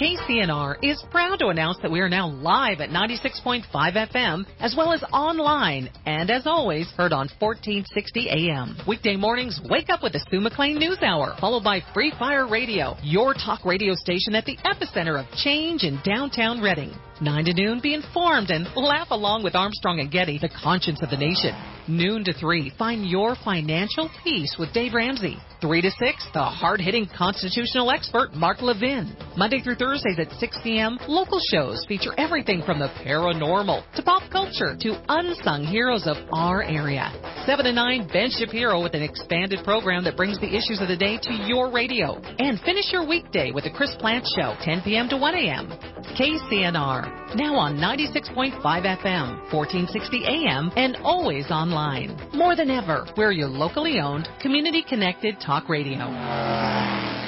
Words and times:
KCNR 0.00 0.76
is 0.82 1.04
proud 1.10 1.40
to 1.40 1.48
announce 1.48 1.76
that 1.82 1.90
we 1.90 2.00
are 2.00 2.08
now 2.08 2.26
live 2.26 2.80
at 2.80 2.88
96.5 2.88 3.64
FM 3.70 4.46
as 4.58 4.74
well 4.74 4.94
as 4.94 5.04
online 5.12 5.90
and 6.06 6.30
as 6.30 6.46
always 6.46 6.88
heard 6.96 7.12
on 7.12 7.28
1460 7.38 8.30
AM. 8.30 8.78
Weekday 8.88 9.16
mornings 9.16 9.60
wake 9.68 9.90
up 9.90 10.02
with 10.02 10.14
the 10.14 10.26
Sue 10.30 10.40
McLean 10.40 10.78
News 10.78 11.02
Hour 11.02 11.36
followed 11.38 11.64
by 11.64 11.82
Free 11.92 12.14
Fire 12.18 12.48
Radio, 12.48 12.96
your 13.02 13.34
talk 13.34 13.66
radio 13.66 13.92
station 13.92 14.34
at 14.34 14.46
the 14.46 14.56
epicenter 14.64 15.20
of 15.20 15.30
change 15.36 15.82
in 15.82 16.00
downtown 16.02 16.62
Redding. 16.62 16.94
9 17.20 17.44
to 17.44 17.52
noon, 17.52 17.80
be 17.80 17.92
informed 17.92 18.48
and 18.48 18.66
laugh 18.74 19.08
along 19.10 19.42
with 19.42 19.54
Armstrong 19.54 20.00
and 20.00 20.10
Getty, 20.10 20.38
the 20.38 20.48
conscience 20.62 21.02
of 21.02 21.10
the 21.10 21.16
nation. 21.18 21.54
Noon 21.86 22.24
to 22.24 22.32
3, 22.32 22.72
find 22.78 23.04
your 23.04 23.36
financial 23.44 24.10
peace 24.24 24.56
with 24.58 24.72
Dave 24.72 24.94
Ramsey. 24.94 25.36
3 25.60 25.82
to 25.82 25.90
6, 25.90 26.26
the 26.32 26.42
hard-hitting 26.42 27.10
constitutional 27.16 27.90
expert 27.90 28.32
Mark 28.32 28.62
Levin. 28.62 29.14
Monday 29.36 29.60
through 29.60 29.76
Thursdays 29.90 30.20
at 30.20 30.30
6 30.38 30.58
p.m., 30.62 31.00
local 31.08 31.40
shows 31.50 31.84
feature 31.88 32.14
everything 32.16 32.62
from 32.64 32.78
the 32.78 32.86
paranormal 33.02 33.82
to 33.96 34.02
pop 34.04 34.22
culture 34.30 34.76
to 34.78 35.02
unsung 35.08 35.64
heroes 35.64 36.06
of 36.06 36.16
our 36.32 36.62
area. 36.62 37.10
7 37.44 37.64
to 37.64 37.72
9, 37.72 38.08
Ben 38.12 38.30
Shapiro 38.30 38.80
with 38.80 38.94
an 38.94 39.02
expanded 39.02 39.64
program 39.64 40.04
that 40.04 40.16
brings 40.16 40.38
the 40.38 40.46
issues 40.46 40.80
of 40.80 40.86
the 40.86 40.96
day 40.96 41.18
to 41.20 41.32
your 41.44 41.72
radio. 41.72 42.22
And 42.38 42.60
finish 42.60 42.92
your 42.92 43.04
weekday 43.04 43.50
with 43.50 43.64
the 43.64 43.70
Chris 43.70 43.90
Plante 43.98 44.28
Show, 44.36 44.54
10 44.62 44.82
p.m. 44.82 45.08
to 45.08 45.16
1 45.16 45.34
a.m. 45.34 45.66
KCNR, 46.14 47.34
now 47.34 47.56
on 47.56 47.74
96.5 47.74 48.62
FM, 48.62 49.52
1460 49.52 50.22
AM, 50.24 50.70
and 50.76 50.98
always 51.02 51.50
online. 51.50 52.16
More 52.32 52.54
than 52.54 52.70
ever, 52.70 53.06
we're 53.16 53.32
your 53.32 53.48
locally 53.48 53.98
owned, 53.98 54.28
community 54.40 54.84
connected 54.88 55.40
talk 55.40 55.68
radio. 55.68 57.19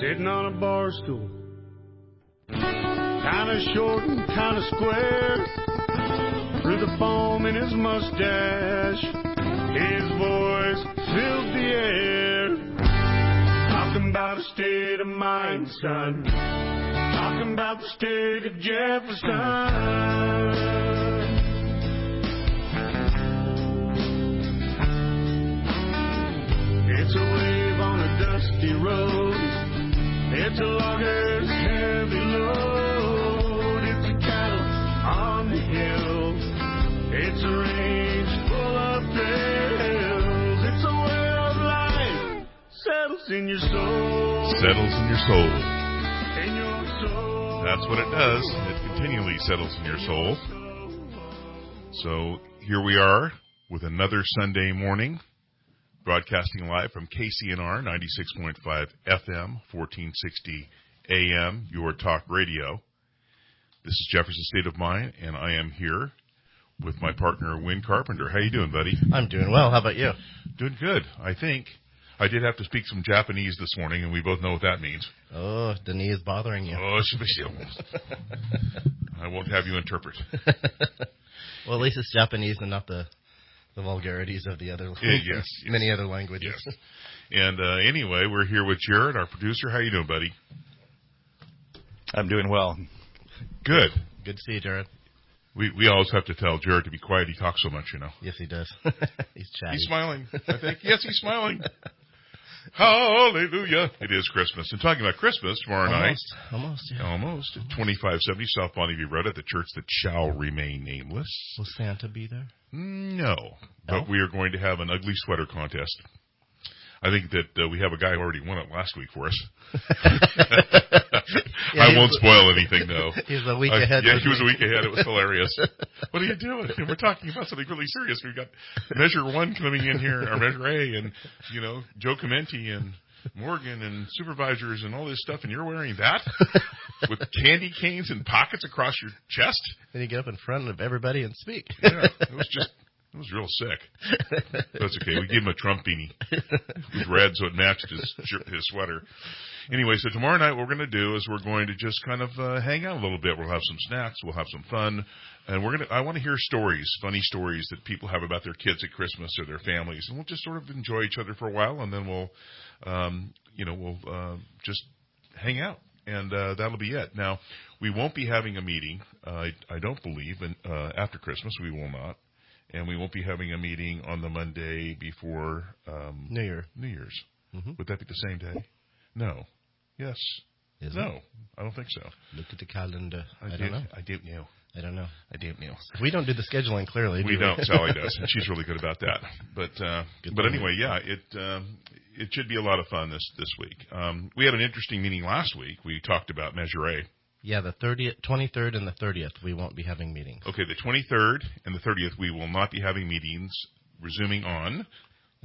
Sitting 0.00 0.26
on 0.26 0.46
a 0.46 0.50
bar 0.58 0.90
stool, 0.90 1.28
kinda 2.48 3.60
short 3.74 4.02
and 4.04 4.26
kinda 4.28 4.62
square, 4.74 5.44
through 6.62 6.80
the 6.80 6.96
foam 6.98 7.44
in 7.44 7.54
his 7.54 7.74
mustache, 7.74 9.02
his 9.02 10.08
voice 10.16 10.82
filled 11.12 11.52
the 11.52 11.68
air. 11.76 12.56
Talking 13.68 14.08
about 14.08 14.38
a 14.38 14.42
state 14.54 15.00
of 15.00 15.06
mind, 15.06 15.68
son. 15.82 16.24
Talking 16.24 17.52
about 17.52 17.80
the 17.80 17.88
state 17.88 18.46
of 18.46 18.58
Jefferson. 18.58 19.28
It's 26.88 27.14
a 27.14 27.22
wave 27.34 27.80
on 27.80 28.00
a 28.00 28.18
dusty 28.18 28.72
road. 28.72 29.59
It's 30.32 30.60
a 30.60 30.64
logger's 30.64 31.50
heavy 31.50 32.22
load. 32.22 33.82
It's 33.82 34.06
a 34.06 34.16
cattle 34.22 34.62
on 35.02 35.50
the 35.50 35.58
hill. 35.58 36.38
It's 37.10 37.42
a 37.42 37.50
range 37.50 38.30
full 38.46 38.76
of 38.78 39.02
thrills. 39.10 40.60
It's 40.70 40.84
a 40.86 40.94
way 41.02 41.34
of 41.34 41.56
life 41.66 42.46
settles 42.70 43.26
in 43.30 43.48
your 43.48 43.58
soul. 43.58 44.54
Settles 44.62 44.94
in 44.94 45.06
your 45.10 45.22
soul. 45.26 45.50
In 46.46 46.54
your 46.54 46.78
soul. 47.02 47.66
That's 47.66 47.86
what 47.90 47.98
it 47.98 48.10
does. 48.14 48.46
It 48.70 48.78
continually 48.86 49.36
settles 49.40 49.74
in 49.80 49.84
your 49.84 49.98
soul. 50.06 50.38
So 52.04 52.38
here 52.60 52.82
we 52.84 52.96
are 52.96 53.32
with 53.68 53.82
another 53.82 54.22
Sunday 54.38 54.70
morning, 54.72 55.18
broadcasting 56.04 56.66
live 56.66 56.92
from 56.92 57.06
KCNR 57.06 57.82
96.5 57.82 58.56
FM, 59.06 59.60
1460 59.72 60.68
AM, 61.10 61.68
your 61.70 61.92
talk 61.92 62.24
radio. 62.28 62.80
This 63.84 63.92
is 63.92 64.08
Jefferson 64.10 64.42
State 64.44 64.66
of 64.66 64.78
Mind, 64.78 65.12
and 65.22 65.36
I 65.36 65.52
am 65.52 65.70
here 65.70 66.12
with 66.82 67.00
my 67.02 67.12
partner 67.12 67.60
Win 67.62 67.82
Carpenter. 67.86 68.30
How 68.30 68.38
you 68.38 68.50
doing, 68.50 68.70
buddy? 68.70 68.94
I'm 69.12 69.28
doing 69.28 69.50
well. 69.50 69.70
How 69.70 69.80
about 69.80 69.96
you? 69.96 70.12
Doing 70.56 70.76
good, 70.80 71.02
I 71.20 71.34
think. 71.34 71.66
I 72.18 72.28
did 72.28 72.42
have 72.42 72.56
to 72.56 72.64
speak 72.64 72.86
some 72.86 73.02
Japanese 73.04 73.56
this 73.58 73.74
morning, 73.76 74.02
and 74.02 74.12
we 74.12 74.22
both 74.22 74.40
know 74.42 74.52
what 74.52 74.62
that 74.62 74.80
means. 74.80 75.06
Oh, 75.34 75.74
the 75.84 75.94
knee 75.94 76.10
is 76.10 76.20
bothering 76.20 76.64
you. 76.66 76.76
Oh, 76.78 77.00
I 79.20 79.28
won't 79.28 79.48
have 79.48 79.66
you 79.66 79.76
interpret. 79.76 80.16
well, 81.66 81.76
at 81.76 81.80
least 81.80 81.98
it's 81.98 82.12
Japanese 82.12 82.56
and 82.60 82.70
not 82.70 82.86
the 82.86 83.06
the 83.76 83.82
vulgarities 83.82 84.46
of 84.46 84.58
the 84.58 84.70
other 84.70 84.92
Yeah, 85.02 85.12
yes, 85.12 85.22
yes. 85.26 85.44
many 85.66 85.90
other 85.90 86.06
languages. 86.06 86.54
Yes. 86.66 86.74
And 87.32 87.60
uh, 87.60 87.76
anyway, 87.88 88.26
we're 88.30 88.46
here 88.46 88.64
with 88.64 88.78
Jared, 88.80 89.16
our 89.16 89.26
producer. 89.26 89.70
How 89.70 89.78
you 89.78 89.90
doing, 89.90 90.06
buddy? 90.06 90.32
I'm 92.12 92.28
doing 92.28 92.48
well. 92.48 92.76
Good. 93.64 93.90
Good 94.24 94.36
to 94.36 94.42
see 94.42 94.52
you, 94.54 94.60
Jared. 94.60 94.86
We 95.54 95.70
we 95.76 95.88
always 95.88 96.10
have 96.12 96.24
to 96.26 96.34
tell 96.34 96.58
Jared 96.58 96.84
to 96.84 96.90
be 96.90 96.98
quiet. 96.98 97.28
He 97.28 97.34
talks 97.34 97.62
so 97.62 97.70
much, 97.70 97.86
you 97.92 97.98
know. 97.98 98.10
Yes, 98.20 98.34
he 98.38 98.46
does. 98.46 98.72
he's 99.34 99.50
chatty. 99.58 99.72
He's 99.76 99.84
smiling. 99.86 100.26
I 100.32 100.58
think. 100.60 100.78
Yes, 100.82 101.02
he's 101.02 101.16
smiling. 101.18 101.60
Hallelujah! 102.72 103.90
It 104.00 104.12
is 104.12 104.28
Christmas. 104.32 104.70
And 104.72 104.80
talking 104.80 105.02
about 105.02 105.16
Christmas 105.16 105.58
tomorrow 105.64 105.90
night, 105.90 106.16
Almost. 106.52 106.52
Almost. 106.52 106.92
Yeah. 106.96 107.10
almost 107.10 107.56
at 107.56 107.62
2570 107.76 108.44
South 108.46 108.74
Bonnyview 108.74 109.10
Road 109.10 109.26
at 109.26 109.34
the 109.34 109.42
church 109.46 109.66
that 109.74 109.84
shall 109.88 110.30
remain 110.30 110.84
nameless. 110.84 111.28
Will 111.58 111.66
Santa 111.76 112.08
be 112.08 112.26
there? 112.26 112.48
No, 112.72 113.36
but 113.88 114.08
we 114.08 114.20
are 114.20 114.28
going 114.28 114.52
to 114.52 114.58
have 114.58 114.80
an 114.80 114.90
ugly 114.90 115.14
sweater 115.16 115.46
contest. 115.46 116.00
I 117.02 117.08
think 117.08 117.30
that 117.30 117.64
uh, 117.64 117.68
we 117.68 117.80
have 117.80 117.92
a 117.92 117.96
guy 117.96 118.12
who 118.12 118.20
already 118.20 118.46
won 118.46 118.58
it 118.58 118.70
last 118.70 118.96
week 118.96 119.08
for 119.14 119.26
us. 119.26 119.38
Yeah, 121.74 121.86
I 121.86 121.96
won't 121.96 122.12
spoil 122.12 122.50
anything 122.50 122.88
though. 122.88 123.12
He 123.26 123.34
was 123.34 123.46
a 123.46 123.56
week 123.58 123.72
I- 123.72 123.82
ahead. 123.82 124.02
Yeah, 124.04 124.18
he 124.18 124.28
was 124.28 124.40
a 124.40 124.44
week 124.44 124.60
ahead. 124.60 124.84
It 124.84 124.90
was 124.90 125.04
hilarious. 125.04 125.56
what 126.10 126.20
are 126.22 126.26
you 126.26 126.34
doing? 126.34 126.68
We're 126.78 126.96
talking 126.96 127.30
about 127.30 127.46
something 127.46 127.66
really 127.68 127.86
serious. 127.86 128.20
We've 128.24 128.34
got 128.34 128.48
Measure 128.96 129.24
One 129.24 129.54
coming 129.54 129.84
in 129.84 129.98
here, 129.98 130.22
or 130.22 130.36
Measure 130.36 130.66
A, 130.66 130.98
and 130.98 131.12
you 131.52 131.60
know 131.60 131.82
Joe 131.98 132.16
Chimenti 132.16 132.74
and 132.74 132.92
Morgan 133.34 133.82
and 133.82 134.06
supervisors 134.10 134.82
and 134.82 134.94
all 134.94 135.06
this 135.06 135.20
stuff, 135.20 135.40
and 135.42 135.52
you're 135.52 135.64
wearing 135.64 135.94
that 135.98 136.22
with 137.08 137.20
candy 137.44 137.70
canes 137.80 138.10
and 138.10 138.24
pockets 138.24 138.64
across 138.64 138.94
your 139.02 139.12
chest. 139.28 139.60
Then 139.92 140.02
you 140.02 140.08
get 140.08 140.18
up 140.20 140.26
in 140.28 140.36
front 140.44 140.68
of 140.68 140.80
everybody 140.80 141.22
and 141.22 141.34
speak. 141.36 141.66
Yeah, 141.82 142.08
it 142.20 142.34
was 142.34 142.48
just. 142.50 142.70
It 143.12 143.16
was 143.18 143.32
real 143.32 143.46
sick. 143.48 143.80
That's 144.78 144.96
okay. 145.02 145.18
We 145.18 145.26
gave 145.26 145.42
him 145.42 145.48
a 145.48 145.54
Trump 145.54 145.84
beanie. 145.84 146.10
It 146.30 146.94
was 146.94 147.08
red, 147.10 147.32
so 147.34 147.46
it 147.46 147.54
matched 147.54 147.90
his 147.90 148.14
shirt- 148.24 148.46
his 148.48 148.64
sweater. 148.68 149.02
Anyway, 149.72 149.94
so 149.96 150.10
tomorrow 150.10 150.36
night 150.36 150.52
what 150.52 150.68
we're 150.68 150.74
going 150.76 150.78
to 150.78 150.98
do 150.98 151.16
is 151.16 151.26
we're 151.28 151.42
going 151.42 151.66
to 151.66 151.74
just 151.74 152.00
kind 152.04 152.22
of 152.22 152.30
uh, 152.38 152.60
hang 152.60 152.86
out 152.86 152.98
a 152.98 153.02
little 153.02 153.18
bit. 153.18 153.36
We'll 153.36 153.50
have 153.50 153.62
some 153.64 153.76
snacks. 153.80 154.22
We'll 154.22 154.34
have 154.34 154.46
some 154.50 154.64
fun, 154.70 155.04
and 155.48 155.64
we're 155.64 155.76
gonna. 155.76 155.90
I 155.90 156.02
want 156.02 156.18
to 156.18 156.22
hear 156.22 156.36
stories, 156.36 156.88
funny 157.02 157.18
stories 157.20 157.66
that 157.70 157.84
people 157.84 158.08
have 158.08 158.22
about 158.22 158.44
their 158.44 158.54
kids 158.54 158.84
at 158.84 158.92
Christmas 158.92 159.36
or 159.40 159.44
their 159.44 159.58
families, 159.58 160.06
and 160.08 160.16
we'll 160.16 160.24
just 160.24 160.44
sort 160.44 160.58
of 160.58 160.70
enjoy 160.70 161.02
each 161.02 161.18
other 161.18 161.34
for 161.34 161.48
a 161.48 161.52
while, 161.52 161.80
and 161.80 161.92
then 161.92 162.06
we'll, 162.06 162.30
um, 162.86 163.34
you 163.56 163.64
know, 163.64 163.74
we'll 163.74 163.98
uh, 164.08 164.36
just 164.64 164.84
hang 165.34 165.60
out, 165.60 165.80
and 166.06 166.32
uh, 166.32 166.54
that'll 166.54 166.78
be 166.78 166.92
it. 166.92 167.16
Now, 167.16 167.40
we 167.80 167.90
won't 167.90 168.14
be 168.14 168.26
having 168.26 168.56
a 168.56 168.62
meeting. 168.62 169.00
Uh, 169.26 169.30
I, 169.30 169.50
I 169.68 169.78
don't 169.80 170.00
believe, 170.00 170.36
and 170.42 170.54
uh, 170.64 170.92
after 170.96 171.18
Christmas 171.18 171.56
we 171.60 171.72
will 171.72 171.90
not 171.90 172.16
and 172.72 172.86
we 172.88 172.96
won't 172.96 173.12
be 173.12 173.22
having 173.22 173.52
a 173.52 173.58
meeting 173.58 174.02
on 174.06 174.20
the 174.22 174.28
Monday 174.28 174.94
before 174.94 175.64
um, 175.88 176.26
New 176.30 176.42
Year. 176.42 176.64
New 176.76 176.88
Year's. 176.88 177.18
Mhm. 177.54 177.76
Would 177.78 177.86
that 177.88 177.98
be 177.98 178.04
the 178.08 178.14
same 178.28 178.38
day? 178.38 178.64
No. 179.14 179.44
Yes. 179.98 180.16
Is 180.80 180.94
no, 180.94 181.16
it? 181.16 181.22
I 181.58 181.62
don't 181.62 181.74
think 181.74 181.88
so. 181.90 182.02
Look 182.36 182.46
at 182.52 182.58
the 182.58 182.64
calendar. 182.66 183.24
I, 183.42 183.48
did- 183.50 183.58
don't 183.58 183.72
know. 183.72 183.82
I 183.94 184.00
don't 184.00 184.24
know. 184.24 184.46
I 184.76 184.80
don't 184.80 184.94
know. 184.94 185.06
I 185.32 185.36
don't 185.36 185.58
know. 185.60 185.74
We 186.00 186.12
don't 186.12 186.26
do 186.26 186.32
the 186.32 186.44
scheduling 186.50 186.86
clearly. 186.86 187.24
We 187.24 187.32
do 187.32 187.38
don't. 187.40 187.60
Sally 187.64 187.92
does, 187.92 188.16
and 188.20 188.28
she's 188.30 188.48
really 188.48 188.62
good 188.68 188.78
about 188.78 189.00
that. 189.00 189.20
But 189.54 189.72
uh, 189.84 190.04
Good 190.22 190.36
but 190.36 190.42
point. 190.42 190.54
anyway, 190.54 190.76
yeah, 190.78 190.96
it 191.02 191.20
um, 191.36 191.76
it 192.16 192.28
should 192.32 192.48
be 192.48 192.54
a 192.56 192.62
lot 192.62 192.78
of 192.78 192.86
fun 192.86 193.10
this 193.10 193.32
this 193.36 193.48
week. 193.58 193.76
Um, 193.90 194.30
we 194.36 194.44
had 194.44 194.54
an 194.54 194.60
interesting 194.60 195.02
meeting 195.02 195.24
last 195.24 195.56
week. 195.58 195.78
We 195.84 196.00
talked 196.06 196.30
about 196.30 196.54
Measure 196.54 196.86
A. 196.86 197.02
Yeah, 197.42 197.60
the 197.62 197.72
30th, 197.72 198.20
23rd 198.28 198.76
and 198.76 198.86
the 198.86 198.92
30th, 198.92 199.42
we 199.42 199.54
won't 199.54 199.74
be 199.74 199.82
having 199.82 200.12
meetings. 200.12 200.42
Okay, 200.46 200.62
the 200.64 200.76
23rd 200.84 201.38
and 201.64 201.74
the 201.74 201.80
30th, 201.80 202.18
we 202.18 202.30
will 202.30 202.48
not 202.48 202.70
be 202.70 202.80
having 202.80 203.08
meetings. 203.08 203.50
Resuming 204.02 204.44
on 204.44 204.86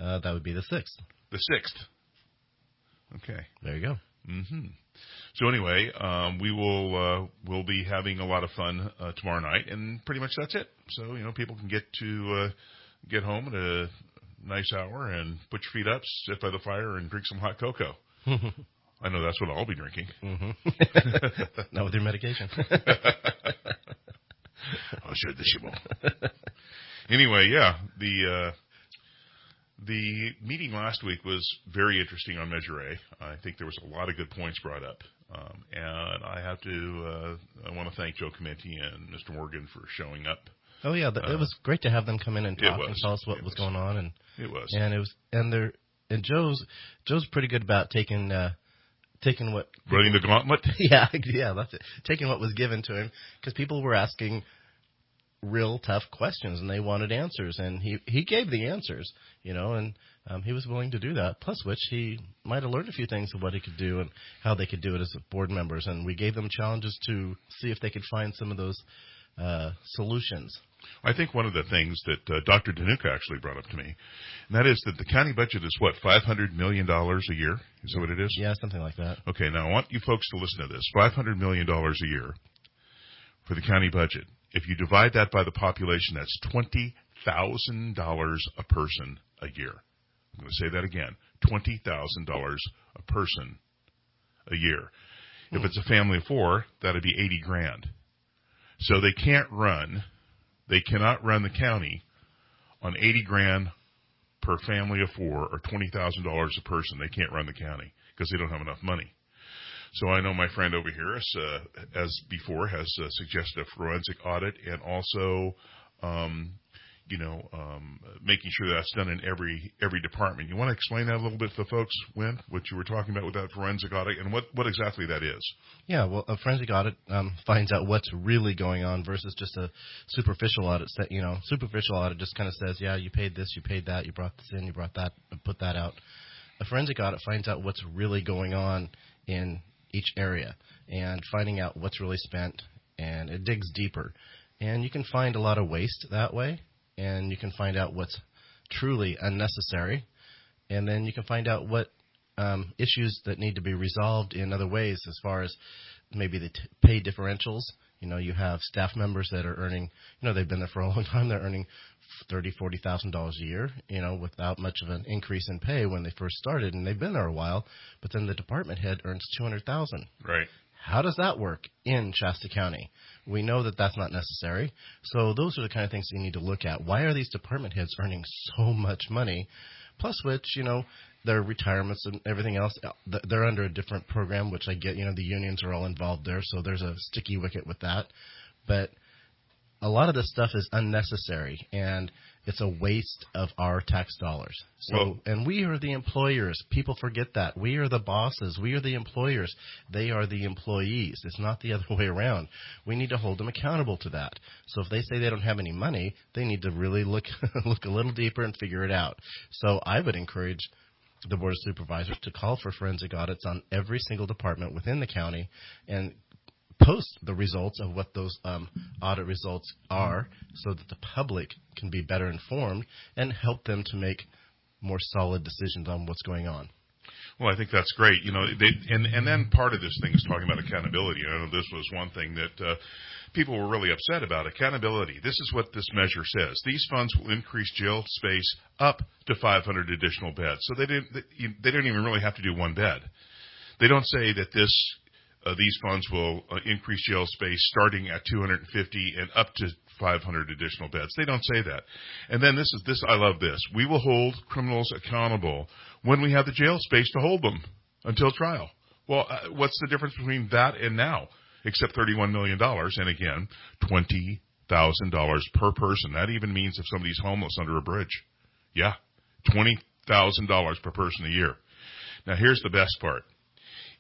Uh, 0.01 0.19
that 0.19 0.33
would 0.33 0.44
be 0.44 0.53
the 0.53 0.62
6th. 0.71 0.95
the 1.31 1.38
6th. 1.38 1.86
Okay. 3.24 3.39
There 3.63 3.75
you 3.77 3.81
go. 3.81 3.95
hmm 4.25 4.68
So 5.36 5.47
anyway, 5.47 5.92
um, 6.00 6.39
we 6.39 6.51
will 6.51 6.95
uh, 6.95 7.27
we'll 7.47 7.63
be 7.65 7.83
having 7.83 8.19
a 8.19 8.25
lot 8.25 8.44
of 8.44 8.50
fun 8.51 8.92
uh, 9.00 9.12
tomorrow 9.18 9.39
night, 9.42 9.68
and 9.69 10.03
pretty 10.06 10.19
much 10.21 10.31
that's 10.38 10.56
it. 10.56 10.68
So 10.89 11.15
you 11.15 11.24
know, 11.24 11.31
people 11.31 11.56
can 11.56 11.68
get 11.68 11.83
to 12.00 12.33
uh, 12.33 12.50
get 13.09 13.24
home 13.24 13.47
at 13.47 13.53
a 13.53 13.89
nice 14.44 14.71
hour 14.74 15.07
and 15.12 15.38
put 15.51 15.62
your 15.63 15.71
feet 15.83 15.89
up, 15.92 16.01
sit 16.25 16.39
by 16.42 16.50
the 16.50 16.59
fire, 16.59 16.97
and 16.97 17.09
drink 17.09 17.25
some 17.27 17.38
hot 17.39 17.59
cocoa. 17.59 17.94
I 19.01 19.09
know 19.09 19.21
that's 19.21 19.39
what 19.42 19.50
I'll 19.50 19.65
be 19.65 19.75
drinking. 19.75 20.07
hmm 20.21 20.51
Not 21.71 21.86
with 21.86 21.94
your 21.94 22.03
medication. 22.03 22.50
oh, 25.06 25.12
sure, 25.13 25.33
this 25.33 25.53
you 25.57 25.59
won't. 25.63 25.77
anyway, 27.09 27.50
yeah, 27.51 27.75
the 28.00 28.25
uh, 28.47 28.51
the 29.86 30.30
meeting 30.44 30.71
last 30.71 31.03
week 31.03 31.24
was 31.25 31.45
very 31.74 32.00
interesting 32.00 32.38
on 32.38 32.50
Measure 32.50 32.80
A. 32.80 33.24
I 33.24 33.36
think 33.44 33.57
there 33.57 33.68
was 33.68 33.77
a 33.83 33.88
lot 33.88 34.09
of 34.09 34.18
good 34.18 34.30
points 34.31 34.59
brought 34.59 34.83
up. 34.83 34.97
Um, 35.33 35.63
and 35.74 36.24
I 36.24 36.39
have 36.39 36.62
to, 36.62 37.06
uh, 37.07 37.68
I 37.69 37.75
want 37.75 37.89
to 37.89 37.95
thank 37.95 38.15
Joe 38.15 38.30
Chimenti 38.30 38.77
and 38.80 39.09
Mr. 39.09 39.33
Morgan 39.33 39.68
for 39.74 39.81
showing 39.97 40.27
up. 40.27 40.38
Oh 40.83 40.94
yeah, 40.94 41.09
the, 41.09 41.19
it 41.31 41.39
was 41.39 41.53
great 41.63 41.81
to 41.81 41.89
have 41.89 42.06
them 42.06 42.19
come 42.19 42.38
in 42.38 42.45
and 42.45 42.56
talk 42.57 42.80
and 42.86 42.95
tell 43.01 43.13
us 43.13 43.25
what 43.25 43.38
was 43.38 43.45
was. 43.45 43.56
going 43.56 43.75
on, 43.75 43.97
and 43.97 44.12
It 44.38 44.51
was. 44.51 44.69
and 44.74 44.94
it 44.94 45.00
was 45.00 45.12
and 45.33 45.51
they're 45.51 45.74
and 46.12 46.24
Joe's 46.24 46.63
Joe's 47.07 47.25
pretty 47.31 47.47
good 47.47 47.63
about 47.63 47.89
taking 47.89 48.31
uh 48.31 48.51
taking 49.25 49.54
what 49.54 49.68
Running 49.92 50.13
the 50.13 50.19
gauntlet. 50.19 50.62
yeah 50.80 51.07
yeah 51.25 51.54
that's 51.54 51.74
it. 51.74 51.81
Taking 52.06 52.27
what 52.30 52.39
was 52.39 52.54
given 52.54 52.81
to 52.83 52.94
him 52.95 53.12
because 53.39 53.54
people 53.54 53.81
were 53.81 53.95
asking 53.95 54.44
real 55.42 55.80
tough 55.80 56.04
questions 56.12 56.60
and 56.60 56.69
they 56.69 56.80
wanted 56.80 57.12
answers 57.12 57.57
and 57.60 57.81
he 57.81 57.98
he 58.07 58.24
gave 58.24 58.50
the 58.50 58.68
answers 58.68 59.12
you 59.44 59.54
know 59.54 59.74
and 59.74 59.94
um, 60.27 60.42
he 60.42 60.54
was 60.54 60.66
willing 60.66 60.92
to 60.92 61.00
do 61.00 61.13
that. 61.13 61.42
Plus 61.42 61.62
which 61.66 61.80
he 61.89 62.19
might 62.44 62.63
have 62.63 62.72
learned 62.72 62.89
a 62.89 62.94
few 62.94 63.06
things 63.06 63.30
of 63.36 63.42
what 63.42 63.54
he 63.54 63.60
could 63.60 63.77
do 63.77 64.00
and 64.00 64.10
how 64.44 64.56
they 64.56 64.66
could 64.66 64.81
do 64.81 64.95
it 64.95 65.01
as 65.01 65.13
board 65.31 65.50
members 65.50 65.86
and 65.88 66.06
we 66.06 66.16
gave 66.16 66.36
them 66.36 66.48
challenges 66.50 66.98
to 67.07 67.36
see 67.60 67.71
if 67.71 67.80
they 67.80 67.89
could 67.89 68.04
find 68.10 68.33
some 68.36 68.51
of 68.51 68.57
those 68.57 68.81
uh, 69.38 69.71
solutions 69.95 70.57
I 71.04 71.14
think 71.14 71.34
one 71.34 71.46
of 71.46 71.54
the 71.54 71.64
things 71.70 72.00
that 72.06 72.36
uh, 72.36 72.40
Dr. 72.46 72.72
Danuka 72.72 73.14
actually 73.14 73.40
brought 73.40 73.58
up 73.58 73.66
to 73.66 73.78
me, 73.78 73.96
and 74.48 74.58
that 74.58 74.66
is 74.66 74.82
that 74.86 74.98
the 74.98 75.06
county 75.06 75.34
budget 75.34 75.64
is 75.64 75.76
what, 75.80 75.96
$500 76.04 76.56
million 76.56 76.90
a 76.90 77.34
year? 77.34 77.54
Is 77.84 77.92
that 77.94 78.00
what 78.00 78.10
it 78.10 78.20
is? 78.20 78.36
yeah 78.40 78.54
something 78.60 78.82
like 78.82 78.96
that 78.98 79.18
Okay, 79.28 79.50
now 79.50 79.68
I 79.68 79.72
want 79.72 79.92
you 79.92 80.00
folks 80.06 80.28
to 80.30 80.38
listen 80.38 80.68
to 80.68 80.74
this. 80.74 80.84
$500 80.96 81.38
million 81.38 81.70
a 81.70 82.08
year 82.08 82.34
for 83.48 83.56
the 83.56 83.62
county 83.62 83.90
budget. 83.90 84.26
If 84.52 84.68
you 84.68 84.76
divide 84.76 85.14
that 85.14 85.32
by 85.32 85.44
the 85.44 85.52
population, 85.52 86.16
that's 86.16 86.40
$20,000 86.54 88.38
a 88.58 88.64
person 88.64 89.20
a 89.42 89.48
year. 89.56 89.74
I'm 90.38 90.42
going 90.42 90.50
to 90.50 90.54
say 90.54 90.70
that 90.70 90.84
again. 90.84 91.16
$20,000 91.50 92.56
a 92.96 93.02
person 93.04 93.60
a 94.52 94.56
year. 94.56 94.92
If 95.52 95.64
it's 95.64 95.78
a 95.78 95.84
family 95.84 96.18
of 96.18 96.24
four, 96.24 96.66
that'd 96.81 97.04
be 97.04 97.14
80 97.18 97.42
grand. 97.44 97.88
So 98.80 99.00
they 99.00 99.14
can't 99.14 99.50
run, 99.52 100.04
they 100.70 100.82
cannot 100.82 101.24
run 101.24 101.44
the 101.44 101.50
county 101.50 102.04
on 102.82 102.96
80 102.98 103.24
grand 103.24 103.68
per 104.42 104.58
family 104.60 105.02
of 105.02 105.10
four 105.12 105.48
or 105.52 105.60
$20,000 105.60 106.50
a 106.58 106.62
person. 106.62 107.00
They 107.00 107.16
can't 107.16 107.32
run 107.32 107.46
the 107.46 107.54
county 107.54 107.94
because 108.16 108.30
they 108.30 108.38
don't 108.38 108.50
have 108.50 108.62
enough 108.62 108.82
money. 108.84 109.12
So 109.94 110.10
I 110.10 110.22
know 110.22 110.34
my 110.34 110.48
friend 110.54 110.76
over 110.76 110.90
here, 110.90 111.16
uh, 111.16 111.60
as 111.96 112.22
before, 112.30 112.68
has 112.68 112.94
uh, 113.02 113.08
suggested 113.10 113.62
a 113.62 113.78
forensic 113.78 114.18
audit 114.26 114.56
and 114.70 114.82
also, 114.82 115.56
um, 116.04 116.52
you 117.07 117.18
know, 117.18 117.48
um, 117.54 118.00
making 118.24 118.50
sure 118.52 118.74
that's 118.74 118.92
done 118.96 119.10
in 119.10 119.24
every 119.24 119.72
every 119.81 120.02
department. 120.02 120.50
You 120.50 120.56
want 120.56 120.69
to 120.69 120.74
explain 120.74 121.06
that 121.07 121.16
a 121.16 121.22
little 121.22 121.38
bit 121.38 121.52
to 121.52 121.57
the 121.57 121.66
folks, 121.66 121.94
Win, 122.16 122.40
what 122.50 122.63
you 122.72 122.78
were 122.78 122.84
talking 122.84 123.12
about 123.12 123.25
with 123.25 123.36
that 123.36 123.52
forensic 123.52 123.94
audit 123.94 124.18
and 124.18 124.34
what, 124.34 124.46
what 124.54 124.66
exactly 124.68 125.06
that 125.06 125.22
is? 125.22 125.54
Yeah, 125.88 126.06
well, 126.06 126.25
a 126.28 126.38
forensic 126.38 126.69
audit 126.72 126.96
um, 127.10 127.36
finds 127.46 127.72
out 127.72 127.88
what's 127.88 128.12
really 128.13 128.56
going 128.56 128.84
on 128.84 129.04
versus 129.06 129.36
just 129.38 129.56
a 129.57 129.69
superficial 130.07 130.66
audit. 130.66 130.88
That 130.98 131.12
you 131.12 131.22
know, 131.22 131.38
superficial 131.44 131.96
audit 131.96 132.18
just 132.18 132.36
kind 132.36 132.48
of 132.48 132.54
says, 132.56 132.78
yeah, 132.80 132.96
you 132.96 133.12
paid 133.12 133.36
this, 133.36 133.54
you 133.56 133.62
paid 133.62 133.86
that, 133.86 134.06
you 134.06 134.12
brought 134.12 134.36
this 134.38 134.50
in, 134.52 134.66
you 134.66 134.74
brought 134.74 134.96
that, 134.96 135.13
put 135.44 135.60
that 135.60 135.75
out. 135.75 135.94
A 136.60 136.66
forensic 136.66 137.00
audit 137.00 137.19
finds 137.25 137.48
out 137.48 137.63
what's 137.63 137.84
really 137.94 138.22
going 138.22 138.54
on 138.54 138.90
in 139.28 139.62
each 139.92 140.12
area 140.18 140.56
and 140.90 141.22
finding 141.31 141.60
out 141.60 141.78
what's 141.78 142.00
really 142.00 142.18
spent, 142.18 142.62
and 142.98 143.30
it 143.30 143.44
digs 143.44 143.72
deeper. 143.74 144.13
And 144.62 144.84
you 144.84 144.90
can 144.90 145.04
find 145.12 145.36
a 145.36 145.40
lot 145.40 145.57
of 145.57 145.69
waste 145.69 146.07
that 146.12 146.34
way, 146.34 146.62
and 146.97 147.31
you 147.31 147.38
can 147.38 147.51
find 147.51 147.77
out 147.77 147.94
what's 147.94 148.19
truly 148.71 149.18
unnecessary, 149.21 150.06
and 150.69 150.88
then 150.88 151.06
you 151.06 151.13
can 151.13 151.24
find 151.24 151.47
out 151.47 151.68
what 151.68 151.89
um, 152.38 152.74
issues 152.77 153.21
that 153.25 153.39
need 153.39 153.56
to 153.56 153.62
be 153.62 153.74
resolved 153.74 154.33
in 154.33 154.53
other 154.53 154.68
ways, 154.68 155.00
as 155.07 155.19
far 155.21 155.42
as 155.42 155.56
maybe 156.13 156.38
the 156.38 156.50
t- 156.50 156.59
pay 156.83 157.01
differentials. 157.01 157.62
You 158.01 158.09
know, 158.09 158.18
you 158.18 158.33
have 158.33 158.59
staff 158.59 158.92
members 158.95 159.30
that 159.31 159.45
are 159.45 159.56
earning, 159.56 159.89
you 160.19 160.27
know, 160.27 160.33
they've 160.33 160.47
been 160.47 160.59
there 160.59 160.69
for 160.74 160.81
a 160.81 160.88
long 160.89 161.06
time. 161.06 161.30
They're 161.30 161.39
earning 161.39 161.65
thirty, 162.30 162.51
forty 162.51 162.77
thousand 162.77 163.12
dollars 163.12 163.39
a 163.42 163.45
year, 163.45 163.69
you 163.88 164.01
know, 164.01 164.15
without 164.15 164.59
much 164.59 164.77
of 164.83 164.89
an 164.89 165.06
increase 165.07 165.47
in 165.50 165.59
pay 165.59 165.86
when 165.86 166.03
they 166.03 166.12
first 166.18 166.36
started, 166.36 166.74
and 166.74 166.86
they've 166.86 167.00
been 167.00 167.13
there 167.13 167.27
a 167.27 167.33
while. 167.33 167.65
But 168.01 168.12
then 168.12 168.27
the 168.27 168.36
department 168.36 168.80
head 168.80 169.01
earns 169.06 169.25
two 169.38 169.44
hundred 169.44 169.65
thousand. 169.65 170.06
Right. 170.27 170.47
How 170.86 171.02
does 171.02 171.16
that 171.16 171.40
work 171.40 171.68
in 171.84 172.14
Shasta 172.14 172.48
County? 172.48 172.92
We 173.26 173.42
know 173.42 173.64
that 173.64 173.76
that's 173.76 173.98
not 173.98 174.12
necessary. 174.12 174.72
So 175.06 175.34
those 175.34 175.58
are 175.58 175.64
the 175.64 175.70
kind 175.70 175.84
of 175.84 175.90
things 175.90 176.10
you 176.12 176.20
need 176.20 176.34
to 176.34 176.40
look 176.40 176.64
at. 176.64 176.84
Why 176.84 177.02
are 177.02 177.14
these 177.14 177.32
department 177.32 177.74
heads 177.74 177.96
earning 178.00 178.24
so 178.56 178.66
much 178.66 179.10
money? 179.10 179.48
Plus, 179.98 180.22
which 180.24 180.56
you 180.56 180.62
know, 180.62 180.84
their 181.24 181.42
retirements 181.42 182.06
and 182.06 182.22
everything 182.28 182.56
else, 182.56 182.78
th- 183.10 183.24
they're 183.28 183.46
under 183.46 183.64
a 183.64 183.74
different 183.74 184.08
program, 184.08 184.52
which 184.52 184.68
I 184.68 184.76
get. 184.76 184.96
You 184.96 185.06
know, 185.06 185.16
the 185.16 185.24
unions 185.24 185.64
are 185.64 185.74
all 185.74 185.88
involved 185.88 186.24
there, 186.24 186.42
so 186.44 186.62
there's 186.62 186.84
a 186.84 186.94
sticky 186.98 187.38
wicket 187.38 187.66
with 187.66 187.80
that. 187.80 188.06
But 188.68 188.92
a 189.81 189.90
lot 189.90 190.08
of 190.10 190.14
this 190.14 190.30
stuff 190.30 190.52
is 190.54 190.70
unnecessary 190.72 191.68
and 191.74 192.12
it's 192.45 192.62
a 192.62 192.68
waste 192.68 193.25
of 193.33 193.50
our 193.57 193.81
tax 193.81 194.15
dollars. 194.18 194.56
So, 194.80 194.95
Well- 194.97 195.19
and 195.25 195.47
we 195.47 195.63
are 195.63 195.77
the 195.77 195.92
employers. 195.94 196.62
People 196.69 196.95
forget 196.95 197.33
that. 197.33 197.57
We 197.57 197.77
are 197.77 197.89
the 197.89 198.00
bosses. 198.00 198.57
We 198.59 198.74
are 198.74 198.80
the 198.80 198.94
employers. 198.94 199.56
They 199.89 200.12
are 200.12 200.25
the 200.25 200.44
employees. 200.44 201.19
It's 201.24 201.39
not 201.39 201.59
the 201.62 201.74
other 201.74 201.86
way 201.89 202.06
around. 202.06 202.47
We 202.86 202.95
need 202.95 203.09
to 203.09 203.18
hold 203.18 203.38
them 203.39 203.47
accountable 203.47 203.97
to 203.97 204.09
that. 204.09 204.39
So 204.68 204.81
if 204.81 204.89
they 204.89 205.01
say 205.01 205.19
they 205.19 205.30
don't 205.30 205.42
have 205.42 205.59
any 205.59 205.71
money, 205.71 206.15
they 206.33 206.45
need 206.45 206.62
to 206.63 206.71
really 206.71 207.03
look 207.03 207.25
look 207.65 207.86
a 207.86 207.89
little 207.89 208.12
deeper 208.12 208.44
and 208.44 208.56
figure 208.57 208.83
it 208.83 208.92
out. 208.92 209.18
So 209.51 209.80
I 209.86 210.00
would 210.01 210.15
encourage 210.15 210.69
the 211.30 211.38
board 211.38 211.53
of 211.53 211.57
supervisors 211.62 212.18
to 212.21 212.31
call 212.31 212.57
for 212.62 212.71
forensic 212.71 213.13
audits 213.13 213.45
on 213.45 213.63
every 213.71 213.97
single 214.00 214.27
department 214.27 214.74
within 214.75 215.00
the 215.00 215.07
county 215.07 215.50
and 215.88 216.13
post 216.83 217.19
the 217.24 217.33
results 217.33 217.80
of 217.80 217.94
what 217.95 218.13
those 218.13 218.38
um, 218.44 218.69
audit 219.01 219.25
results 219.25 219.74
are 219.89 220.30
so 220.54 220.74
that 220.74 220.88
the 220.89 220.98
public 221.16 221.50
can 221.75 221.89
be 221.89 222.01
better 222.01 222.30
informed 222.30 222.86
and 223.16 223.33
help 223.33 223.63
them 223.66 223.83
to 223.86 223.95
make 223.95 224.24
more 224.81 225.00
solid 225.00 225.44
decisions 225.44 225.88
on 225.88 226.06
what's 226.06 226.22
going 226.22 226.48
on. 226.48 226.69
Well, 227.39 227.54
I 227.54 227.57
think 227.57 227.69
that's 227.69 227.92
great. 227.98 228.24
You 228.24 228.31
know, 228.31 228.45
they, 228.48 228.72
and 228.94 229.06
and 229.06 229.27
then 229.27 229.50
part 229.51 229.74
of 229.74 229.81
this 229.81 229.98
thing 230.01 230.13
is 230.13 230.25
talking 230.27 230.45
about 230.45 230.63
accountability. 230.63 231.22
I 231.27 231.38
know 231.38 231.51
this 231.51 231.68
was 231.74 231.89
one 231.92 232.10
thing 232.12 232.36
that 232.36 232.66
uh, 232.66 232.75
people 233.33 233.57
were 233.57 233.68
really 233.68 233.92
upset 233.92 234.24
about. 234.24 234.48
Accountability. 234.48 235.19
This 235.21 235.38
is 235.39 235.51
what 235.54 235.74
this 235.74 235.88
measure 235.94 236.24
says. 236.24 236.62
These 236.66 236.88
funds 236.89 237.13
will 237.16 237.31
increase 237.31 237.71
jail 237.75 238.04
space 238.07 238.56
up 238.80 239.01
to 239.28 239.36
500 239.36 239.89
additional 239.89 240.31
beds. 240.31 240.60
So 240.62 240.75
they 240.75 240.86
didn't. 240.86 241.07
They, 241.13 241.48
they 241.62 241.71
don't 241.71 241.88
even 241.88 242.06
really 242.06 242.21
have 242.21 242.36
to 242.36 242.42
do 242.42 242.56
one 242.56 242.74
bed. 242.74 243.01
They 243.80 243.89
don't 243.89 244.06
say 244.06 244.31
that 244.33 244.54
this. 244.54 244.95
Uh, 245.45 245.54
these 245.57 245.78
funds 245.81 246.07
will 246.11 246.44
uh, 246.49 246.57
increase 246.66 247.07
jail 247.07 247.25
space 247.28 247.59
starting 247.71 248.09
at 248.09 248.21
250 248.25 249.14
and 249.18 249.30
up 249.35 249.54
to 249.56 249.68
500 249.99 250.49
additional 250.49 250.90
beds. 250.90 251.14
They 251.16 251.25
don't 251.25 251.44
say 251.44 251.61
that. 251.61 251.83
And 252.30 252.42
then 252.42 252.56
this 252.56 252.71
is 252.73 252.83
this. 252.85 253.04
I 253.07 253.16
love 253.16 253.40
this. 253.40 253.59
We 253.75 253.85
will 253.85 253.99
hold 253.99 254.35
criminals 254.49 254.92
accountable 254.95 255.68
when 256.04 256.21
we 256.21 256.31
have 256.31 256.45
the 256.45 256.52
jail 256.52 256.78
space 256.80 257.09
to 257.11 257.19
hold 257.19 257.44
them 257.44 257.61
until 258.04 258.31
trial. 258.31 258.69
Well, 259.07 259.28
uh, 259.30 259.52
what's 259.52 259.80
the 259.81 259.87
difference 259.87 260.16
between 260.18 260.49
that 260.52 260.78
and 260.78 260.97
now? 260.97 261.28
Except 261.64 261.95
$31 261.95 262.31
million, 262.31 262.59
and 262.61 263.09
again, 263.09 263.47
$20,000 263.90 265.40
per 265.54 265.71
person. 265.71 266.14
That 266.14 266.30
even 266.30 266.54
means 266.54 266.78
if 266.78 266.85
somebody's 266.92 267.19
homeless 267.23 267.57
under 267.59 267.78
a 267.78 267.81
bridge. 267.81 268.23
Yeah, 268.75 268.94
$20,000 269.52 270.83
per 270.83 270.92
person 270.92 271.25
a 271.25 271.30
year. 271.30 271.56
Now 272.28 272.35
here's 272.35 272.61
the 272.61 272.69
best 272.69 272.97
part. 272.99 273.23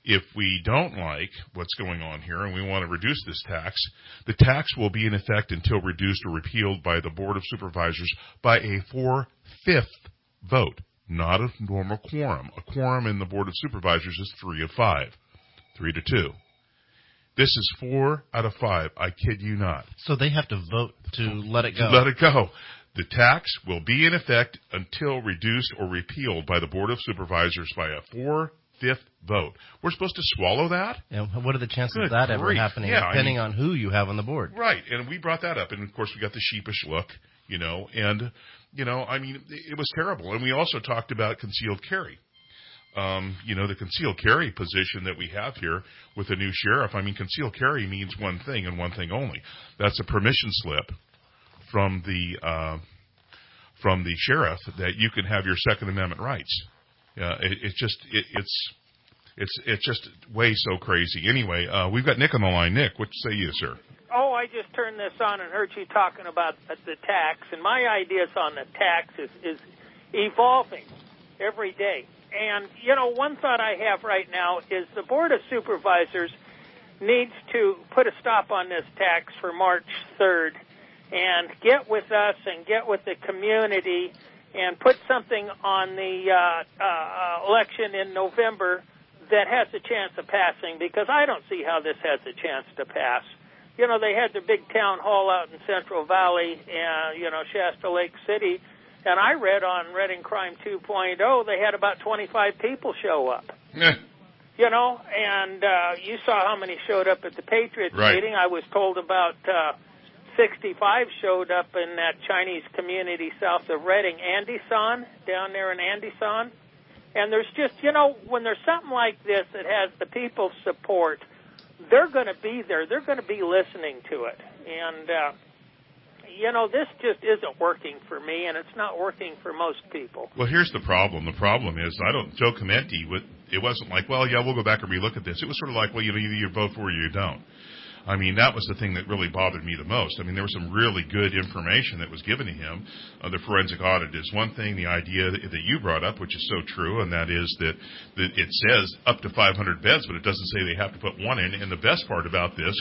If 0.07 0.21
we 0.35 0.61
don't 0.63 0.97
like 0.97 1.31
what's 1.55 1.73
going 1.79 2.03
on 2.03 2.21
here 2.21 2.43
and 2.45 2.53
we 2.53 2.61
want 2.61 2.83
to 2.83 2.91
reduce 2.91 3.23
this 3.25 3.43
tax, 3.47 3.75
the 4.27 4.35
tax 4.37 4.77
will 4.77 4.91
be 4.91 5.07
in 5.07 5.15
effect 5.15 5.51
until 5.51 5.81
reduced 5.81 6.21
or 6.25 6.31
repealed 6.31 6.83
by 6.83 6.99
the 6.99 7.09
Board 7.09 7.37
of 7.37 7.43
Supervisors 7.45 8.13
by 8.43 8.59
a 8.59 8.81
four-fifth 8.91 9.87
vote, 10.47 10.79
not 11.09 11.41
a 11.41 11.49
normal 11.59 11.97
quorum. 11.97 12.51
A 12.55 12.71
quorum 12.71 13.07
in 13.07 13.17
the 13.17 13.25
Board 13.25 13.47
of 13.47 13.55
Supervisors 13.57 14.15
is 14.21 14.33
three 14.39 14.63
of 14.63 14.69
five, 14.77 15.07
three 15.75 15.91
to 15.91 16.01
two. 16.01 16.29
This 17.35 17.49
is 17.49 17.75
four 17.79 18.25
out 18.31 18.45
of 18.45 18.53
five. 18.61 18.91
I 18.97 19.09
kid 19.09 19.41
you 19.41 19.55
not. 19.55 19.85
So 19.97 20.15
they 20.15 20.29
have 20.29 20.47
to 20.49 20.61
vote 20.71 20.93
to 21.13 21.23
let 21.23 21.65
it 21.65 21.75
go. 21.77 21.89
Let 21.91 22.05
it 22.05 22.17
go. 22.21 22.49
The 22.95 23.05
tax 23.09 23.51
will 23.67 23.81
be 23.81 24.05
in 24.05 24.13
effect 24.13 24.59
until 24.71 25.21
reduced 25.21 25.73
or 25.79 25.87
repealed 25.87 26.45
by 26.45 26.59
the 26.59 26.67
Board 26.67 26.91
of 26.91 26.99
Supervisors 27.01 27.73
by 27.75 27.87
a 27.87 28.01
four-fifth 28.79 29.03
vote. 29.27 29.53
We're 29.81 29.91
supposed 29.91 30.15
to 30.15 30.21
swallow 30.23 30.69
that? 30.69 30.97
and 31.09 31.43
what 31.43 31.55
are 31.55 31.59
the 31.59 31.67
chances 31.67 31.95
Good 31.95 32.05
of 32.05 32.09
that 32.11 32.29
ever 32.29 32.53
happening, 32.53 32.89
Yeah, 32.91 33.05
I 33.05 33.11
depending 33.11 33.35
mean- 33.35 33.43
on 33.43 33.53
who 33.53 33.73
you 33.73 33.89
have 33.89 34.09
on 34.09 34.17
the 34.17 34.23
board? 34.23 34.53
Right, 34.55 34.83
and 34.89 35.07
we 35.07 35.17
brought 35.17 35.41
that 35.41 35.57
up, 35.57 35.71
and 35.71 35.83
of 35.83 35.93
course 35.93 36.11
we 36.15 36.21
got 36.21 36.33
the 36.33 36.39
sheepish 36.41 36.85
look, 36.87 37.07
you 37.47 37.57
know, 37.57 37.87
and 37.93 38.31
you 38.73 38.83
know, 38.83 39.05
I 39.05 39.19
mean, 39.19 39.41
it 39.49 39.77
was 39.77 39.89
terrible. 39.95 40.33
And 40.33 40.43
we 40.43 40.51
also 40.51 40.79
talked 40.79 41.11
about 41.13 41.39
concealed 41.39 41.79
carry. 41.87 42.19
Um, 42.97 43.37
you 43.45 43.55
know, 43.55 43.67
the 43.67 43.75
concealed 43.75 44.17
carry 44.21 44.51
position 44.51 45.05
that 45.05 45.17
we 45.17 45.27
have 45.29 45.55
here 45.55 45.81
with 46.17 46.27
the 46.27 46.35
new 46.35 46.49
sheriff. 46.53 46.91
I 46.93 47.01
mean, 47.01 47.13
concealed 47.15 47.55
carry 47.57 47.87
means 47.87 48.13
one 48.19 48.39
thing 48.45 48.65
and 48.67 48.77
one 48.77 48.91
thing 48.91 49.11
only. 49.11 49.41
That's 49.79 49.97
a 50.01 50.03
permission 50.03 50.49
slip 50.51 50.91
from 51.71 52.03
the 52.05 52.45
uh, 52.45 52.77
from 53.81 54.03
the 54.03 54.13
sheriff 54.17 54.59
that 54.77 54.95
you 54.97 55.09
can 55.09 55.23
have 55.25 55.45
your 55.45 55.55
Second 55.57 55.87
Amendment 55.89 56.19
rights. 56.21 56.63
Uh, 57.19 57.35
it, 57.41 57.57
it's 57.63 57.79
just 57.79 57.97
it, 58.11 58.25
it's 58.33 58.73
it's 59.37 59.59
it's 59.65 59.85
just 59.85 60.09
way 60.33 60.53
so 60.53 60.77
crazy. 60.77 61.27
Anyway, 61.29 61.67
uh, 61.67 61.89
we've 61.89 62.05
got 62.05 62.19
Nick 62.19 62.33
on 62.33 62.41
the 62.41 62.47
line. 62.47 62.73
Nick, 62.73 62.97
what 62.97 63.09
say 63.23 63.33
you, 63.33 63.49
sir? 63.53 63.77
Oh, 64.13 64.31
I 64.31 64.45
just 64.45 64.73
turned 64.73 64.97
this 64.97 65.13
on 65.19 65.41
and 65.41 65.51
heard 65.51 65.71
you 65.75 65.85
talking 65.87 66.25
about 66.25 66.55
the 66.67 66.95
tax, 67.05 67.39
and 67.51 67.61
my 67.61 67.85
ideas 67.87 68.29
on 68.37 68.55
the 68.55 68.63
tax 68.77 69.13
is, 69.17 69.29
is 69.43 69.59
evolving 70.13 70.85
every 71.39 71.73
day. 71.73 72.07
And 72.31 72.67
you 72.81 72.95
know, 72.95 73.11
one 73.11 73.35
thought 73.37 73.59
I 73.59 73.75
have 73.89 74.03
right 74.03 74.27
now 74.31 74.59
is 74.59 74.87
the 74.95 75.03
board 75.03 75.31
of 75.31 75.39
supervisors 75.49 76.31
needs 77.01 77.33
to 77.51 77.75
put 77.93 78.07
a 78.07 78.11
stop 78.21 78.51
on 78.51 78.69
this 78.69 78.85
tax 78.97 79.33
for 79.41 79.51
March 79.51 79.85
3rd 80.19 80.51
and 81.11 81.49
get 81.61 81.89
with 81.89 82.09
us 82.11 82.35
and 82.45 82.65
get 82.65 82.87
with 82.87 83.01
the 83.05 83.15
community 83.25 84.11
and 84.57 84.79
put 84.79 84.97
something 85.07 85.49
on 85.63 85.95
the 85.95 86.31
uh, 86.31 86.83
uh, 86.83 87.47
election 87.47 87.95
in 87.95 88.13
November 88.13 88.83
that 89.31 89.47
has 89.47 89.67
a 89.73 89.79
chance 89.79 90.13
of 90.17 90.27
passing 90.27 90.77
because 90.79 91.07
I 91.09 91.25
don't 91.25 91.43
see 91.49 91.63
how 91.65 91.79
this 91.81 91.97
has 92.03 92.19
a 92.27 92.33
chance 92.33 92.65
to 92.77 92.85
pass. 92.85 93.23
You 93.77 93.87
know, 93.87 93.99
they 93.99 94.13
had 94.13 94.31
the 94.33 94.41
big 94.45 94.61
town 94.71 94.99
hall 94.99 95.29
out 95.29 95.51
in 95.51 95.59
Central 95.67 96.05
Valley, 96.05 96.53
and 96.53 97.19
you 97.19 97.29
know, 97.29 97.43
Shasta 97.51 97.89
Lake 97.91 98.13
City, 98.25 98.61
and 99.05 99.19
I 99.19 99.33
read 99.33 99.63
on 99.63 99.93
Redding 99.93 100.23
Crime 100.23 100.55
2.0 100.65 101.45
they 101.45 101.59
had 101.59 101.73
about 101.73 101.99
25 101.99 102.57
people 102.59 102.93
show 103.01 103.27
up. 103.29 103.45
Yeah. 103.75 103.95
You 104.57 104.69
know, 104.69 105.01
and 105.13 105.61
uh, 105.63 105.91
you 106.01 106.17
saw 106.25 106.47
how 106.47 106.55
many 106.55 106.77
showed 106.87 107.09
up 107.09 107.25
at 107.25 107.35
the 107.35 107.41
Patriots 107.41 107.93
Right. 107.93 108.15
meeting. 108.15 108.35
I 108.35 108.47
was 108.47 108.63
told 108.71 108.97
about 108.97 109.35
uh, 109.47 109.73
65 110.37 111.07
showed 111.21 111.51
up 111.51 111.67
in 111.75 111.95
that 111.95 112.15
Chinese 112.27 112.63
community 112.73 113.31
south 113.39 113.69
of 113.69 113.83
Redding, 113.83 114.17
Anderson, 114.19 115.05
down 115.27 115.53
there 115.53 115.71
in 115.71 115.79
Anderson. 115.79 116.51
And 117.15 117.31
there's 117.31 117.49
just, 117.55 117.73
you 117.81 117.91
know, 117.91 118.17
when 118.27 118.43
there's 118.43 118.61
something 118.65 118.91
like 118.91 119.23
this 119.23 119.45
that 119.53 119.65
has 119.65 119.89
the 119.99 120.05
people's 120.05 120.51
support, 120.63 121.19
they're 121.89 122.11
going 122.11 122.27
to 122.27 122.39
be 122.41 122.61
there. 122.67 122.85
They're 122.87 123.05
going 123.05 123.19
to 123.19 123.27
be 123.27 123.41
listening 123.41 124.01
to 124.11 124.25
it. 124.25 124.39
And, 124.67 125.09
uh, 125.09 125.31
you 126.37 126.51
know, 126.51 126.67
this 126.67 126.87
just 126.99 127.23
isn't 127.23 127.59
working 127.59 127.97
for 128.09 128.19
me, 128.19 128.47
and 128.47 128.57
it's 128.57 128.75
not 128.75 128.99
working 128.99 129.35
for 129.41 129.53
most 129.53 129.79
people. 129.91 130.29
Well, 130.37 130.47
here's 130.47 130.71
the 130.73 130.81
problem. 130.81 131.25
The 131.25 131.37
problem 131.39 131.77
is, 131.79 131.97
I 132.05 132.11
don't. 132.11 132.35
Joe 132.35 132.51
Chimenti, 132.51 133.07
it 133.51 133.63
wasn't 133.63 133.89
like, 133.89 134.09
well, 134.09 134.27
yeah, 134.27 134.43
we'll 134.43 134.55
go 134.55 134.63
back 134.63 134.83
and 134.83 134.91
relook 134.91 135.15
at 135.15 135.23
this. 135.23 135.41
It 135.41 135.45
was 135.45 135.57
sort 135.59 135.69
of 135.69 135.75
like, 135.75 135.93
well, 135.93 136.03
you 136.03 136.11
know, 136.11 136.17
either 136.17 136.33
you 136.33 136.49
vote 136.49 136.71
for 136.75 136.81
or 136.81 136.91
you 136.91 137.09
don't. 137.09 137.41
I 138.05 138.15
mean, 138.15 138.35
that 138.35 138.53
was 138.53 138.65
the 138.67 138.75
thing 138.75 138.93
that 138.95 139.07
really 139.07 139.29
bothered 139.29 139.63
me 139.63 139.75
the 139.77 139.83
most. 139.83 140.19
I 140.19 140.23
mean, 140.23 140.35
there 140.35 140.43
was 140.43 140.53
some 140.53 140.71
really 140.71 141.03
good 141.11 141.33
information 141.33 141.99
that 141.99 142.11
was 142.11 142.21
given 142.21 142.45
to 142.45 142.53
him. 142.53 142.85
Uh, 143.21 143.29
the 143.29 143.39
forensic 143.45 143.81
audit 143.81 144.13
is 144.13 144.31
one 144.33 144.53
thing. 144.53 144.75
The 144.75 144.85
idea 144.85 145.31
that, 145.31 145.41
that 145.41 145.61
you 145.65 145.79
brought 145.79 146.03
up, 146.03 146.19
which 146.19 146.35
is 146.35 146.49
so 146.49 146.61
true, 146.75 147.01
and 147.01 147.11
that 147.11 147.29
is 147.29 147.55
that, 147.59 147.73
that 148.17 148.29
it 148.35 148.49
says 148.69 148.95
up 149.05 149.21
to 149.21 149.29
500 149.29 149.81
beds, 149.81 150.05
but 150.05 150.15
it 150.15 150.23
doesn't 150.23 150.47
say 150.47 150.63
they 150.63 150.75
have 150.75 150.93
to 150.93 150.99
put 150.99 151.19
one 151.19 151.39
in. 151.39 151.53
And 151.55 151.71
the 151.71 151.77
best 151.77 152.07
part 152.07 152.27
about 152.27 152.55
this, 152.55 152.79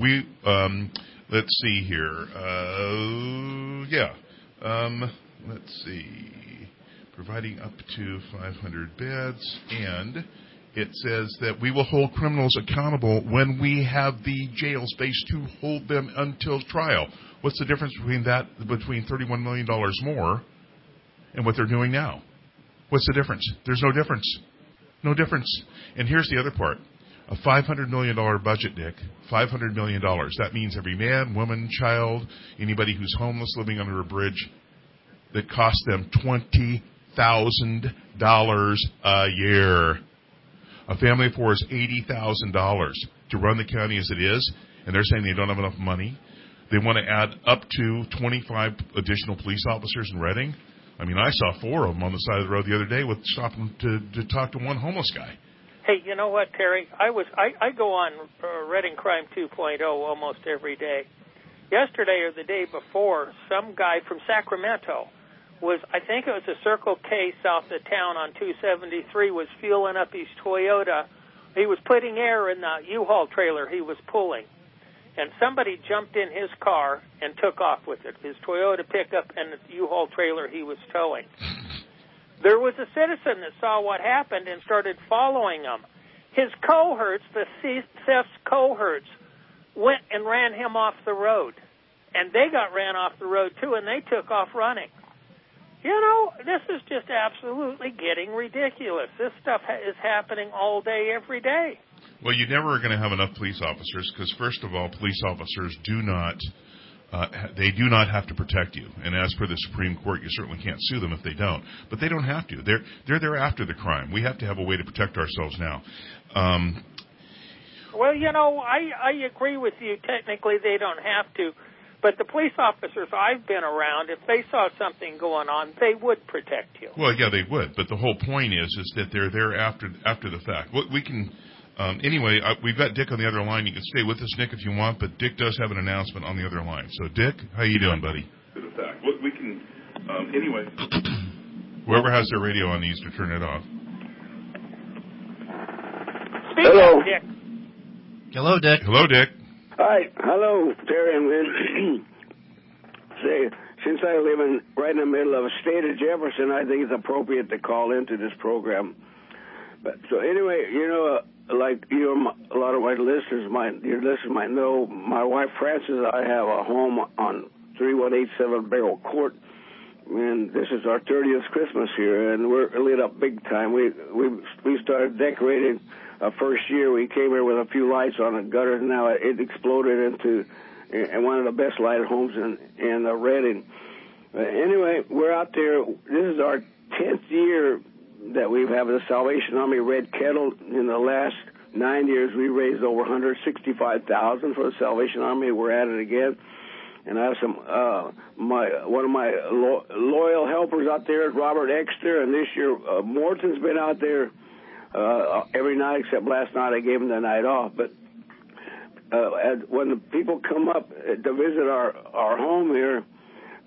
we, 0.00 0.26
um, 0.44 0.90
let's 1.30 1.60
see 1.62 1.84
here. 1.86 2.26
Uh, 2.34 3.86
yeah. 3.88 4.14
Um, 4.62 5.12
let's 5.46 5.84
see 5.84 6.46
providing 7.16 7.58
up 7.60 7.72
to 7.96 8.20
500 8.30 8.96
beds, 8.98 9.58
and 9.70 10.22
it 10.76 10.88
says 10.92 11.34
that 11.40 11.58
we 11.60 11.70
will 11.70 11.84
hold 11.84 12.12
criminals 12.12 12.56
accountable 12.56 13.22
when 13.22 13.58
we 13.60 13.82
have 13.84 14.22
the 14.24 14.48
jail 14.54 14.82
space 14.84 15.24
to 15.30 15.46
hold 15.60 15.88
them 15.88 16.12
until 16.16 16.60
trial. 16.60 17.08
What's 17.40 17.58
the 17.58 17.64
difference 17.64 17.94
between 17.96 18.24
that, 18.24 18.46
between 18.68 19.06
$31 19.06 19.42
million 19.42 19.66
more 20.02 20.42
and 21.34 21.46
what 21.46 21.56
they're 21.56 21.66
doing 21.66 21.90
now? 21.90 22.22
What's 22.90 23.06
the 23.06 23.14
difference? 23.14 23.50
There's 23.64 23.82
no 23.82 23.90
difference. 23.90 24.40
No 25.02 25.14
difference. 25.14 25.64
And 25.96 26.06
here's 26.06 26.28
the 26.28 26.38
other 26.38 26.50
part. 26.50 26.78
A 27.28 27.36
$500 27.36 27.88
million 27.88 28.14
budget, 28.44 28.76
Dick. 28.76 28.94
$500 29.32 29.74
million. 29.74 30.00
That 30.02 30.52
means 30.52 30.76
every 30.76 30.94
man, 30.94 31.34
woman, 31.34 31.68
child, 31.70 32.28
anybody 32.60 32.94
who's 32.96 33.14
homeless 33.18 33.52
living 33.56 33.80
under 33.80 33.98
a 34.00 34.04
bridge, 34.04 34.48
that 35.34 35.50
costs 35.50 35.82
them 35.86 36.10
twenty 36.22 36.82
thousand 37.16 37.92
dollars 38.18 38.84
a 39.04 39.26
year. 39.34 39.98
A 40.88 40.96
family 40.98 41.26
of 41.26 41.32
four 41.34 41.52
is 41.52 41.64
eighty 41.68 42.04
thousand 42.06 42.52
dollars 42.52 42.98
to 43.30 43.38
run 43.38 43.58
the 43.58 43.64
county 43.64 43.98
as 43.98 44.08
it 44.10 44.22
is, 44.22 44.52
and 44.86 44.94
they're 44.94 45.02
saying 45.04 45.24
they 45.24 45.34
don't 45.34 45.48
have 45.48 45.58
enough 45.58 45.78
money. 45.78 46.18
They 46.70 46.78
want 46.78 46.98
to 46.98 47.04
add 47.04 47.34
up 47.46 47.62
to 47.68 48.04
twenty-five 48.18 48.72
additional 48.96 49.36
police 49.36 49.64
officers 49.68 50.10
in 50.12 50.20
Redding. 50.20 50.54
I 50.98 51.04
mean, 51.04 51.18
I 51.18 51.30
saw 51.30 51.60
four 51.60 51.86
of 51.86 51.94
them 51.94 52.02
on 52.02 52.12
the 52.12 52.18
side 52.18 52.40
of 52.40 52.46
the 52.46 52.50
road 52.50 52.66
the 52.66 52.74
other 52.74 52.86
day 52.86 53.04
with 53.04 53.22
stopping 53.24 53.74
to, 53.80 54.00
to 54.14 54.28
talk 54.28 54.52
to 54.52 54.58
one 54.58 54.76
homeless 54.78 55.12
guy. 55.14 55.36
Hey, 55.86 56.02
you 56.04 56.16
know 56.16 56.28
what, 56.28 56.48
Terry? 56.56 56.88
I 56.98 57.10
was 57.10 57.26
I, 57.36 57.66
I 57.66 57.70
go 57.70 57.92
on 57.92 58.12
uh, 58.42 58.66
Redding 58.68 58.96
Crime 58.96 59.24
2.0 59.36 59.80
almost 59.82 60.40
every 60.46 60.76
day. 60.76 61.02
Yesterday 61.70 62.20
or 62.22 62.32
the 62.32 62.44
day 62.44 62.64
before, 62.64 63.32
some 63.48 63.74
guy 63.74 63.98
from 64.08 64.18
Sacramento 64.26 65.08
was 65.60 65.80
I 65.92 66.00
think 66.00 66.26
it 66.26 66.32
was 66.32 66.46
a 66.48 66.62
Circle 66.62 66.96
K 67.08 67.32
south 67.42 67.64
of 67.64 67.84
town 67.88 68.16
on 68.16 68.32
273 68.34 69.30
was 69.30 69.48
fueling 69.60 69.96
up 69.96 70.12
his 70.12 70.26
Toyota. 70.44 71.06
He 71.54 71.66
was 71.66 71.78
putting 71.84 72.18
air 72.18 72.50
in 72.50 72.60
the 72.60 72.78
U-Haul 72.88 73.26
trailer 73.28 73.68
he 73.68 73.80
was 73.80 73.96
pulling. 74.06 74.44
And 75.16 75.30
somebody 75.40 75.80
jumped 75.88 76.14
in 76.14 76.28
his 76.28 76.50
car 76.60 77.02
and 77.22 77.32
took 77.42 77.60
off 77.60 77.86
with 77.86 78.04
it. 78.04 78.16
His 78.22 78.36
Toyota 78.46 78.86
pickup 78.86 79.32
and 79.36 79.52
the 79.52 79.74
U-Haul 79.74 80.08
trailer 80.08 80.46
he 80.46 80.62
was 80.62 80.76
towing. 80.92 81.24
There 82.42 82.58
was 82.58 82.74
a 82.78 82.84
citizen 82.92 83.40
that 83.40 83.52
saw 83.60 83.80
what 83.80 84.02
happened 84.02 84.46
and 84.46 84.60
started 84.62 84.96
following 85.08 85.62
him. 85.62 85.86
His 86.32 86.50
cohorts, 86.60 87.24
the 87.32 87.44
Ceph's 87.62 88.28
cohorts, 88.44 89.08
went 89.74 90.02
and 90.10 90.26
ran 90.26 90.52
him 90.52 90.76
off 90.76 90.94
the 91.06 91.14
road. 91.14 91.54
And 92.14 92.30
they 92.32 92.48
got 92.52 92.74
ran 92.74 92.94
off 92.94 93.12
the 93.18 93.26
road 93.26 93.52
too, 93.60 93.74
and 93.74 93.86
they 93.86 94.04
took 94.10 94.30
off 94.30 94.48
running. 94.54 94.88
You 95.86 96.00
know, 96.00 96.32
this 96.44 96.62
is 96.74 96.82
just 96.88 97.06
absolutely 97.08 97.90
getting 97.90 98.34
ridiculous. 98.34 99.06
This 99.18 99.30
stuff 99.40 99.60
ha- 99.64 99.78
is 99.88 99.94
happening 100.02 100.50
all 100.52 100.82
day, 100.82 101.12
every 101.14 101.40
day. 101.40 101.78
Well, 102.24 102.34
you 102.34 102.48
never 102.48 102.74
are 102.74 102.78
going 102.78 102.90
to 102.90 102.98
have 102.98 103.12
enough 103.12 103.36
police 103.36 103.62
officers 103.62 104.10
because, 104.12 104.34
first 104.36 104.64
of 104.64 104.74
all, 104.74 104.88
police 104.98 105.22
officers 105.24 105.76
do 105.84 106.02
not. 106.02 106.34
Uh, 107.12 107.28
they 107.56 107.70
do 107.70 107.84
not 107.88 108.10
have 108.10 108.26
to 108.26 108.34
protect 108.34 108.74
you, 108.74 108.88
and 109.04 109.14
as 109.14 109.32
per 109.38 109.46
the 109.46 109.54
Supreme 109.70 109.96
Court, 110.02 110.22
you 110.22 110.28
certainly 110.30 110.58
can't 110.60 110.78
sue 110.90 110.98
them 110.98 111.12
if 111.12 111.22
they 111.22 111.34
don't. 111.34 111.62
But 111.88 112.00
they 112.00 112.08
don't 112.08 112.24
have 112.24 112.48
to. 112.48 112.62
They're 112.66 112.82
they're 113.06 113.20
there 113.20 113.36
after 113.36 113.64
the 113.64 113.74
crime. 113.74 114.10
We 114.12 114.22
have 114.22 114.38
to 114.38 114.44
have 114.46 114.58
a 114.58 114.64
way 114.64 114.76
to 114.76 114.82
protect 114.82 115.16
ourselves 115.16 115.56
now. 115.60 115.82
Um, 116.34 116.82
Well, 117.96 118.12
you 118.14 118.32
know, 118.32 118.58
I 118.58 118.90
I 119.00 119.12
agree 119.32 119.56
with 119.56 119.74
you. 119.80 119.96
Technically, 120.04 120.56
they 120.60 120.78
don't 120.78 120.98
have 120.98 121.32
to, 121.34 121.52
but 122.02 122.18
the 122.18 122.24
police 122.24 122.52
officers 122.58 123.08
I've 123.12 123.46
been 123.46 123.64
around, 123.64 124.10
if 124.10 124.18
they 124.26 124.44
saw 124.50 124.68
something 124.78 125.18
going 125.18 125.48
on, 125.48 125.72
they 125.80 125.94
would 126.00 126.26
protect 126.26 126.80
you. 126.80 126.90
well, 126.96 127.12
yeah, 127.14 127.28
they 127.30 127.42
would. 127.50 127.74
But 127.76 127.88
the 127.88 127.96
whole 127.96 128.14
point 128.14 128.52
is 128.54 128.66
is 128.66 128.92
that 128.96 129.08
they're 129.12 129.30
there 129.30 129.56
after 129.56 129.88
after 130.04 130.30
the 130.30 130.38
fact. 130.40 130.72
What 130.72 130.90
we 130.92 131.02
can. 131.02 131.30
Um, 131.78 132.00
anyway, 132.02 132.40
uh, 132.42 132.54
we've 132.64 132.78
got 132.78 132.94
Dick 132.94 133.12
on 133.12 133.18
the 133.18 133.28
other 133.28 133.42
line. 133.44 133.66
You 133.66 133.72
can 133.74 133.82
stay 133.84 134.02
with 134.02 134.16
us, 134.18 134.32
Nick, 134.38 134.54
if 134.54 134.64
you 134.64 134.72
want. 134.72 134.98
But 134.98 135.18
Dick 135.18 135.36
does 135.36 135.58
have 135.60 135.70
an 135.70 135.76
announcement 135.76 136.24
on 136.24 136.34
the 136.36 136.46
other 136.46 136.64
line. 136.64 136.88
So, 136.90 137.08
Dick, 137.08 137.34
how 137.54 137.64
you 137.64 137.78
doing, 137.78 138.00
buddy? 138.00 138.22
To 138.54 138.60
the 138.62 138.70
fact. 138.70 139.04
What 139.04 139.22
we 139.22 139.30
can. 139.30 139.60
Um, 140.08 140.32
anyway. 140.34 140.64
Whoever 141.86 142.10
has 142.10 142.28
their 142.30 142.40
radio 142.40 142.68
on 142.68 142.80
needs 142.80 142.98
to 143.00 143.10
turn 143.10 143.30
it 143.30 143.42
off. 143.42 143.62
Speak 146.52 146.64
Hello. 146.64 147.02
Dick. 147.02 147.22
Hello, 148.32 148.58
Dick. 148.58 148.80
Hello, 148.82 149.06
Dick. 149.06 149.28
Hi, 149.78 150.08
hello, 150.16 150.72
Terry 150.88 151.16
and 151.16 151.28
Lynn. 151.28 152.06
Say, 153.22 153.50
since 153.84 154.00
I 154.02 154.16
live 154.16 154.40
in 154.40 154.62
right 154.74 154.92
in 154.92 154.96
the 154.96 155.04
middle 155.04 155.34
of 155.34 155.44
the 155.44 155.50
state 155.60 155.84
of 155.84 155.98
Jefferson, 155.98 156.50
I 156.50 156.64
think 156.64 156.84
it's 156.84 156.92
appropriate 156.92 157.50
to 157.50 157.58
call 157.58 157.92
into 157.92 158.16
this 158.16 158.32
program. 158.38 158.96
But 159.82 159.96
so 160.08 160.20
anyway, 160.20 160.70
you 160.72 160.88
know, 160.88 161.18
uh, 161.20 161.54
like 161.54 161.84
you, 161.90 162.10
a 162.50 162.56
lot 162.56 162.74
of 162.74 162.80
my 162.80 162.94
listeners 162.94 163.50
might, 163.50 163.84
your 163.84 164.00
listeners 164.00 164.32
might 164.32 164.50
know, 164.50 164.86
my 164.86 165.22
wife 165.22 165.50
Frances 165.58 166.02
I 166.10 166.22
have 166.22 166.48
a 166.48 166.64
home 166.64 166.98
on 167.18 167.50
3187 167.76 168.70
Barrel 168.70 168.96
Court, 168.96 169.36
and 170.08 170.54
this 170.54 170.68
is 170.72 170.86
our 170.86 171.00
30th 171.00 171.50
Christmas 171.50 171.90
here, 171.98 172.32
and 172.32 172.48
we're 172.48 172.70
lit 172.82 172.98
up 172.98 173.20
big 173.20 173.44
time. 173.44 173.74
We 173.74 173.90
we 173.90 174.28
we 174.64 174.80
started 174.82 175.18
decorating 175.18 175.80
uh, 176.20 176.30
first 176.38 176.68
year. 176.70 176.90
We 176.92 177.06
came 177.08 177.30
here 177.30 177.44
with 177.44 177.58
a 177.58 177.70
few 177.70 177.92
lights 177.92 178.16
on 178.20 178.34
the 178.36 178.42
gutters. 178.42 178.82
Now 178.82 179.08
it 179.08 179.40
exploded 179.40 180.14
into 180.14 180.44
uh, 180.92 181.20
one 181.20 181.38
of 181.38 181.44
the 181.44 181.52
best 181.52 181.80
lighted 181.80 182.06
homes 182.06 182.34
in 182.36 182.58
in 182.78 183.06
uh, 183.06 183.12
Redding. 183.14 183.64
Uh, 184.34 184.38
anyway, 184.40 185.02
we're 185.08 185.32
out 185.32 185.52
there. 185.54 185.84
This 185.84 186.34
is 186.34 186.40
our 186.40 186.62
10th 187.00 187.30
year 187.30 187.80
that 188.34 188.50
we 188.50 188.66
have 188.66 188.86
the 188.86 189.00
Salvation 189.08 189.56
Army 189.56 189.78
Red 189.78 190.12
Kettle. 190.12 190.52
In 190.68 190.86
the 190.86 190.98
last 190.98 191.36
nine 191.74 192.06
years, 192.08 192.34
we 192.34 192.48
raised 192.48 192.82
over 192.82 193.02
165,000 193.02 194.54
for 194.54 194.64
the 194.64 194.72
Salvation 194.78 195.22
Army. 195.22 195.50
We're 195.52 195.70
at 195.70 195.88
it 195.88 196.00
again. 196.00 196.36
and 197.06 197.18
I 197.18 197.24
have 197.24 197.36
some 197.40 197.58
uh, 197.66 198.10
my 198.36 198.68
one 198.86 199.04
of 199.04 199.10
my 199.10 199.30
lo- 199.50 199.86
loyal 199.90 200.46
helpers 200.46 200.88
out 200.88 201.06
there 201.06 201.30
Robert 201.30 201.70
Exter, 201.70 202.22
and 202.22 202.34
this 202.34 202.48
year 202.56 202.74
uh, 202.74 203.02
Morton's 203.02 203.60
been 203.62 203.78
out 203.78 204.00
there 204.00 204.30
uh, 204.96 205.44
every 205.54 205.76
night 205.76 206.00
except 206.00 206.26
last 206.26 206.54
night. 206.54 206.72
I 206.72 206.80
gave 206.80 207.02
him 207.02 207.08
the 207.08 207.20
night 207.20 207.44
off, 207.44 207.72
but 207.76 207.92
uh, 209.12 209.30
as, 209.32 209.58
when 209.68 209.90
the 209.90 209.96
people 209.96 210.40
come 210.40 210.68
up 210.68 210.88
to 210.90 211.32
visit 211.34 211.68
our 211.68 211.96
our 212.14 212.36
home 212.36 212.70
here, 212.70 213.04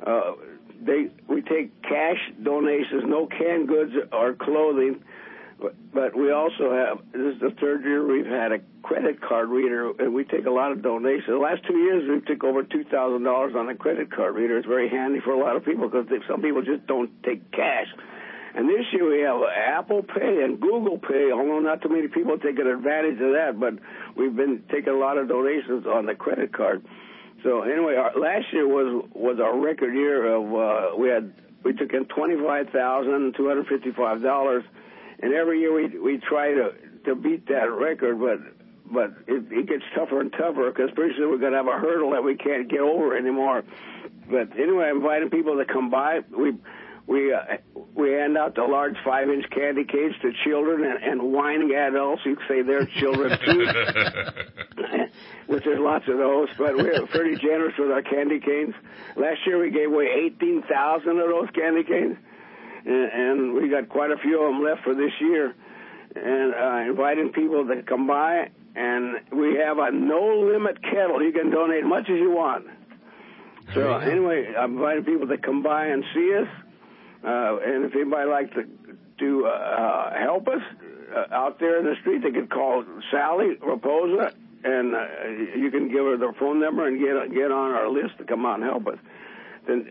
uh, 0.06 0.34
they 0.82 1.08
we 1.28 1.42
take 1.42 1.82
cash 1.84 2.20
donations, 2.42 3.04
no 3.06 3.28
canned 3.28 3.68
goods 3.68 3.94
or 4.12 4.34
clothing. 4.34 5.04
But, 5.62 5.76
but 5.94 6.16
we 6.16 6.32
also 6.32 6.72
have 6.72 7.00
this 7.12 7.36
is 7.36 7.42
the 7.42 7.52
third 7.60 7.84
year 7.84 8.06
we've 8.08 8.26
had 8.26 8.54
a 8.54 8.60
credit 8.82 9.20
card 9.22 9.50
reader, 9.50 9.92
and 10.00 10.14
we 10.14 10.24
take 10.24 10.46
a 10.46 10.50
lot 10.50 10.72
of 10.72 10.82
donations. 10.82 11.28
The 11.28 11.38
last 11.38 11.66
two 11.68 11.78
years 11.78 12.10
we 12.10 12.22
took 12.34 12.46
over 12.46 12.64
two 12.64 12.86
thousand 12.86 13.24
dollars 13.24 13.54
on 13.58 13.68
a 13.68 13.76
credit 13.76 14.10
card 14.10 14.36
reader. 14.36 14.58
It's 14.58 14.68
very 14.68 14.90
handy 14.90 15.20
for 15.20 15.32
a 15.32 15.40
lot 15.40 15.58
of 15.58 15.66
people 15.66 15.90
because 15.90 16.08
some 16.30 16.42
people 16.42 16.62
just 16.62 16.88
don't 16.88 17.12
take 17.24 17.52
cash. 17.52 17.88
This 18.68 18.86
year 18.94 19.10
we 19.10 19.22
have 19.22 19.42
Apple 19.44 20.04
Pay 20.04 20.44
and 20.44 20.60
Google 20.60 20.98
Pay, 20.98 21.32
although 21.32 21.60
not 21.60 21.82
too 21.82 21.90
many 21.90 22.08
people 22.08 22.38
taking 22.38 22.68
advantage 22.68 23.20
of 23.22 23.34
that, 23.34 23.60
but 23.60 23.74
we've 24.16 24.36
been 24.36 24.64
taking 24.72 24.94
a 24.94 24.98
lot 24.98 25.18
of 25.18 25.28
donations 25.28 25.86
on 25.86 26.06
the 26.06 26.16
credit 26.16 26.54
card. 26.54 26.84
So 27.44 27.62
anyway, 27.62 27.96
last 28.16 28.52
year 28.52 28.68
was 28.68 29.06
was 29.14 29.40
our 29.40 29.58
record 29.58 29.94
year 29.94 30.34
of 30.34 30.54
uh, 30.54 30.98
we 30.98 31.10
had 31.10 31.34
we 31.64 31.74
took 31.74 31.94
in 31.94 32.06
twenty 32.06 32.36
five 32.36 32.70
thousand 32.70 33.36
two 33.36 33.48
hundred 33.48 33.68
fifty 33.68 33.92
five 33.92 34.22
dollars, 34.22 34.64
and 35.22 35.34
every 35.34 35.60
year 35.60 35.74
we 35.74 36.00
we 36.00 36.18
try 36.18 36.54
to 36.54 36.74
to 37.06 37.16
beat 37.16 37.48
that 37.48 37.72
record, 37.72 38.20
but 38.20 38.40
but 38.92 39.14
it, 39.28 39.68
gets 39.68 39.84
tougher 39.96 40.20
and 40.20 40.32
tougher 40.34 40.72
because 40.72 40.90
pretty 40.96 41.16
soon 41.16 41.30
we're 41.30 41.38
going 41.38 41.52
to 41.52 41.58
have 41.58 41.68
a 41.68 41.78
hurdle 41.80 42.12
that 42.12 42.24
we 42.24 42.36
can't 42.36 42.68
get 42.70 42.80
over 42.80 43.16
anymore. 43.16 43.64
But 44.30 44.58
anyway, 44.60 44.90
I'm 44.90 44.98
inviting 44.98 45.30
people 45.30 45.58
to 45.58 45.66
come 45.66 45.90
by. 45.90 46.22
We 47.10 47.20
we 47.20 47.34
uh, 47.34 47.58
we 47.96 48.12
hand 48.12 48.38
out 48.38 48.56
the 48.56 48.64
large 48.64 48.96
five 49.04 49.30
inch 49.30 49.46
candy 49.50 49.84
canes 49.84 50.16
to 50.22 50.32
children 50.46 50.84
and, 50.84 51.04
and 51.04 51.34
whining 51.34 51.74
adults. 51.74 52.22
You 52.26 52.36
can 52.36 52.46
say 52.48 52.62
they're 52.62 52.86
children 52.86 53.38
too, 53.46 53.66
which 55.48 55.64
there's 55.64 55.80
lots 55.80 56.08
of 56.08 56.18
those. 56.18 56.50
But 56.58 56.78
we're 56.78 57.06
pretty 57.08 57.36
generous 57.36 57.74
with 57.78 57.92
our 57.92 58.04
candy 58.04 58.40
canes. 58.40 58.76
Last 59.16 59.40
year 59.46 59.60
we 59.60 59.72
gave 59.72 59.88
away 59.88 60.08
eighteen 60.26 60.64
thousand 60.70 61.20
of 61.20 61.30
those 61.30 61.50
candy 61.54 61.84
canes, 61.84 62.18
and, 62.86 63.12
and 63.12 63.54
we 63.54 63.70
got 63.70 63.90
quite 63.90 64.12
a 64.12 64.18
few 64.18 64.42
of 64.42 64.54
them 64.54 64.64
left 64.64 64.84
for 64.84 64.94
this 64.94 65.12
year. 65.20 65.56
And 66.16 66.54
uh, 66.56 66.90
inviting 66.90 67.30
people 67.30 67.68
to 67.68 67.84
come 67.84 68.08
by, 68.08 68.50
and 68.76 69.18
we 69.32 69.58
have 69.58 69.78
a 69.78 69.92
no 69.92 70.42
limit 70.52 70.82
kettle. 70.82 71.22
You 71.24 71.32
can 71.32 71.52
donate 71.52 71.84
as 71.84 71.90
much 71.90 72.10
as 72.10 72.18
you 72.18 72.32
want. 72.32 72.66
So 73.76 73.98
anyway, 73.98 74.52
I'm 74.58 74.74
inviting 74.74 75.06
people 75.06 75.28
to 75.28 75.38
come 75.38 75.62
by 75.62 75.88
and 75.88 76.04
see 76.16 76.36
us. 76.42 76.48
Uh, 77.24 77.58
and 77.66 77.86
if 77.86 77.96
anybody 77.96 78.30
like 78.30 78.54
to 78.54 78.68
to 79.20 79.46
uh, 79.46 80.18
help 80.18 80.48
us 80.48 80.62
uh, 81.14 81.34
out 81.34 81.60
there 81.60 81.80
in 81.80 81.86
the 81.86 81.96
street, 82.02 82.24
they 82.24 82.32
could 82.32 82.50
call 82.50 82.86
Sally 83.12 83.56
Raposa, 83.62 84.34
and 84.64 84.94
you 85.62 85.70
can 85.72 85.90
give 85.90 86.06
her 86.06 86.18
their 86.18 86.34
phone 86.34 86.60
number 86.62 86.88
and 86.88 87.00
get 87.00 87.34
get 87.34 87.52
on 87.52 87.72
our 87.72 87.90
list 87.90 88.18
to 88.20 88.24
come 88.24 88.46
out 88.46 88.56
and 88.56 88.64
help 88.64 88.88
us. 88.88 88.98
Then 89.68 89.86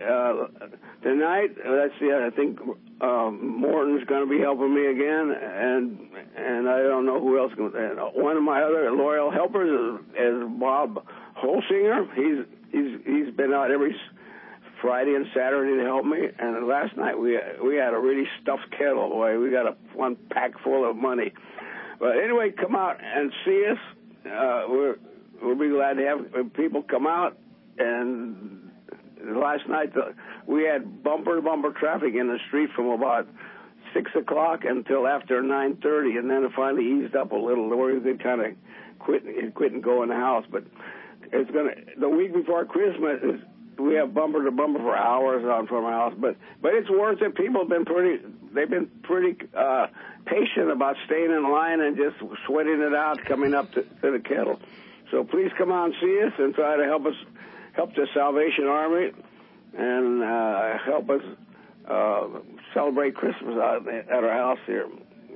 tonight, 1.02 1.50
let's 1.64 1.94
see, 2.00 2.10
I 2.10 2.30
think 2.34 2.58
um, 3.00 3.60
Morton's 3.60 4.04
going 4.08 4.26
to 4.26 4.30
be 4.30 4.40
helping 4.40 4.74
me 4.74 4.86
again, 4.86 5.30
and 5.30 5.98
and 6.36 6.68
I 6.68 6.82
don't 6.82 7.06
know 7.06 7.20
who 7.20 7.38
else. 7.38 7.52
And 7.56 7.98
one 8.14 8.36
of 8.36 8.42
my 8.42 8.62
other 8.62 8.90
loyal 8.90 9.30
helpers 9.30 9.68
is, 9.70 10.16
is 10.16 10.48
Bob 10.58 11.04
Holsinger. 11.36 12.12
He's 12.14 12.44
he's 12.72 12.98
he's 13.04 13.34
been 13.34 13.52
out 13.52 13.70
every 13.70 13.94
Friday 14.80 15.14
and 15.14 15.26
Saturday 15.34 15.76
to 15.76 15.84
help 15.84 16.04
me. 16.04 16.28
And 16.38 16.66
last 16.66 16.96
night 16.96 17.18
we 17.18 17.38
we 17.62 17.76
had 17.76 17.94
a 17.94 17.98
really 17.98 18.26
stuffed 18.40 18.70
kettle. 18.70 19.08
Boy, 19.08 19.38
we 19.38 19.50
got 19.50 19.66
a 19.66 19.76
one 19.94 20.16
pack 20.30 20.52
full 20.62 20.88
of 20.88 20.96
money. 20.96 21.32
But 21.98 22.18
anyway, 22.18 22.52
come 22.52 22.76
out 22.76 22.98
and 23.02 23.32
see 23.44 23.66
us. 23.70 23.78
Uh, 24.26 24.64
we're 24.68 24.96
we'll 25.42 25.56
be 25.58 25.68
glad 25.68 25.94
to 25.94 26.04
have 26.04 26.52
people 26.54 26.82
come 26.82 27.06
out. 27.06 27.36
And 27.78 28.70
last 29.24 29.68
night 29.68 29.94
the, 29.94 30.14
we 30.46 30.64
had 30.64 31.02
bumper 31.02 31.36
to 31.36 31.42
bumper 31.42 31.72
traffic 31.72 32.14
in 32.14 32.28
the 32.28 32.38
street 32.48 32.70
from 32.74 32.86
about 32.86 33.26
six 33.94 34.10
o'clock 34.14 34.64
until 34.64 35.06
after 35.06 35.42
nine 35.42 35.76
thirty, 35.82 36.16
and 36.16 36.30
then 36.30 36.44
it 36.44 36.52
finally 36.54 36.84
eased 36.84 37.16
up 37.16 37.32
a 37.32 37.36
little. 37.36 37.68
Where 37.68 37.94
we 37.94 38.00
could 38.00 38.22
kind 38.22 38.40
of 38.40 38.52
quit 38.98 39.22
quit 39.54 39.72
and 39.72 39.82
go 39.82 40.02
in 40.02 40.08
the 40.08 40.16
house, 40.16 40.44
but. 40.50 40.64
It's 41.30 41.50
gonna 41.50 41.72
the 42.00 42.08
week 42.08 42.32
before 42.32 42.64
Christmas 42.64 43.20
is 43.22 43.40
we 43.78 43.94
have 43.94 44.12
bumper 44.14 44.44
to 44.44 44.50
bumper 44.50 44.80
for 44.80 44.96
hours 44.96 45.44
on 45.44 45.66
from 45.66 45.84
our 45.84 45.92
house, 45.92 46.14
but 46.18 46.36
but 46.60 46.74
it's 46.74 46.90
worth 46.90 47.22
it. 47.22 47.34
People 47.34 47.60
have 47.62 47.68
been 47.68 47.84
pretty 47.84 48.22
they've 48.54 48.68
been 48.70 48.90
pretty 49.02 49.36
uh, 49.56 49.86
patient 50.26 50.70
about 50.70 50.96
staying 51.06 51.30
in 51.30 51.50
line 51.50 51.80
and 51.80 51.96
just 51.96 52.16
sweating 52.46 52.80
it 52.80 52.94
out 52.94 53.18
coming 53.26 53.54
up 53.54 53.70
to, 53.72 53.82
to 53.82 54.10
the 54.12 54.20
kettle. 54.22 54.58
So 55.10 55.24
please 55.24 55.50
come 55.56 55.72
out 55.72 55.86
and 55.86 55.94
see 56.00 56.20
us 56.26 56.32
and 56.38 56.54
try 56.54 56.76
to 56.76 56.84
help 56.84 57.06
us 57.06 57.14
help 57.74 57.94
the 57.94 58.06
Salvation 58.14 58.66
Army 58.66 59.10
and 59.76 60.22
uh, 60.22 60.78
help 60.84 61.08
us 61.10 61.22
uh, 61.88 62.40
celebrate 62.74 63.14
Christmas 63.14 63.54
out 63.56 63.86
at 63.88 64.24
our 64.24 64.32
house 64.32 64.58
here. 64.66 64.86